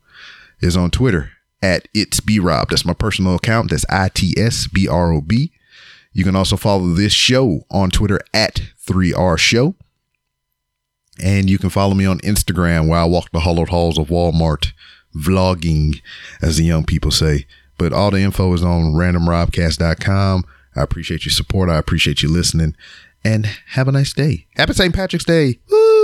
is 0.60 0.76
on 0.76 0.90
Twitter 0.90 1.30
at 1.62 1.88
it's 1.94 2.20
B 2.20 2.38
Rob. 2.38 2.70
That's 2.70 2.84
my 2.84 2.94
personal 2.94 3.34
account. 3.36 3.70
That's 3.70 3.84
I 3.88 4.08
T 4.08 4.34
S 4.36 4.66
B 4.66 4.88
R 4.88 5.12
O 5.12 5.20
B. 5.20 5.52
You 6.16 6.24
can 6.24 6.34
also 6.34 6.56
follow 6.56 6.94
this 6.94 7.12
show 7.12 7.66
on 7.70 7.90
Twitter 7.90 8.18
at 8.32 8.62
3R 8.86 9.36
Show. 9.38 9.74
And 11.22 11.48
you 11.48 11.58
can 11.58 11.70
follow 11.70 11.94
me 11.94 12.04
on 12.06 12.18
Instagram 12.20 12.88
where 12.88 13.00
I 13.00 13.04
walk 13.04 13.30
the 13.30 13.40
hollowed 13.40 13.70
halls 13.70 13.98
of 13.98 14.08
Walmart, 14.08 14.72
vlogging, 15.14 16.00
as 16.42 16.58
the 16.58 16.64
young 16.64 16.84
people 16.84 17.10
say. 17.10 17.46
But 17.78 17.92
all 17.92 18.10
the 18.10 18.20
info 18.20 18.52
is 18.52 18.62
on 18.62 18.92
randomrobcast.com. 18.92 20.44
I 20.74 20.82
appreciate 20.82 21.24
your 21.24 21.32
support. 21.32 21.70
I 21.70 21.78
appreciate 21.78 22.22
you 22.22 22.28
listening. 22.28 22.76
And 23.24 23.46
have 23.68 23.88
a 23.88 23.92
nice 23.92 24.12
day. 24.12 24.46
Happy 24.56 24.74
St. 24.74 24.94
Patrick's 24.94 25.24
Day. 25.24 25.58
Woo! 25.70 25.95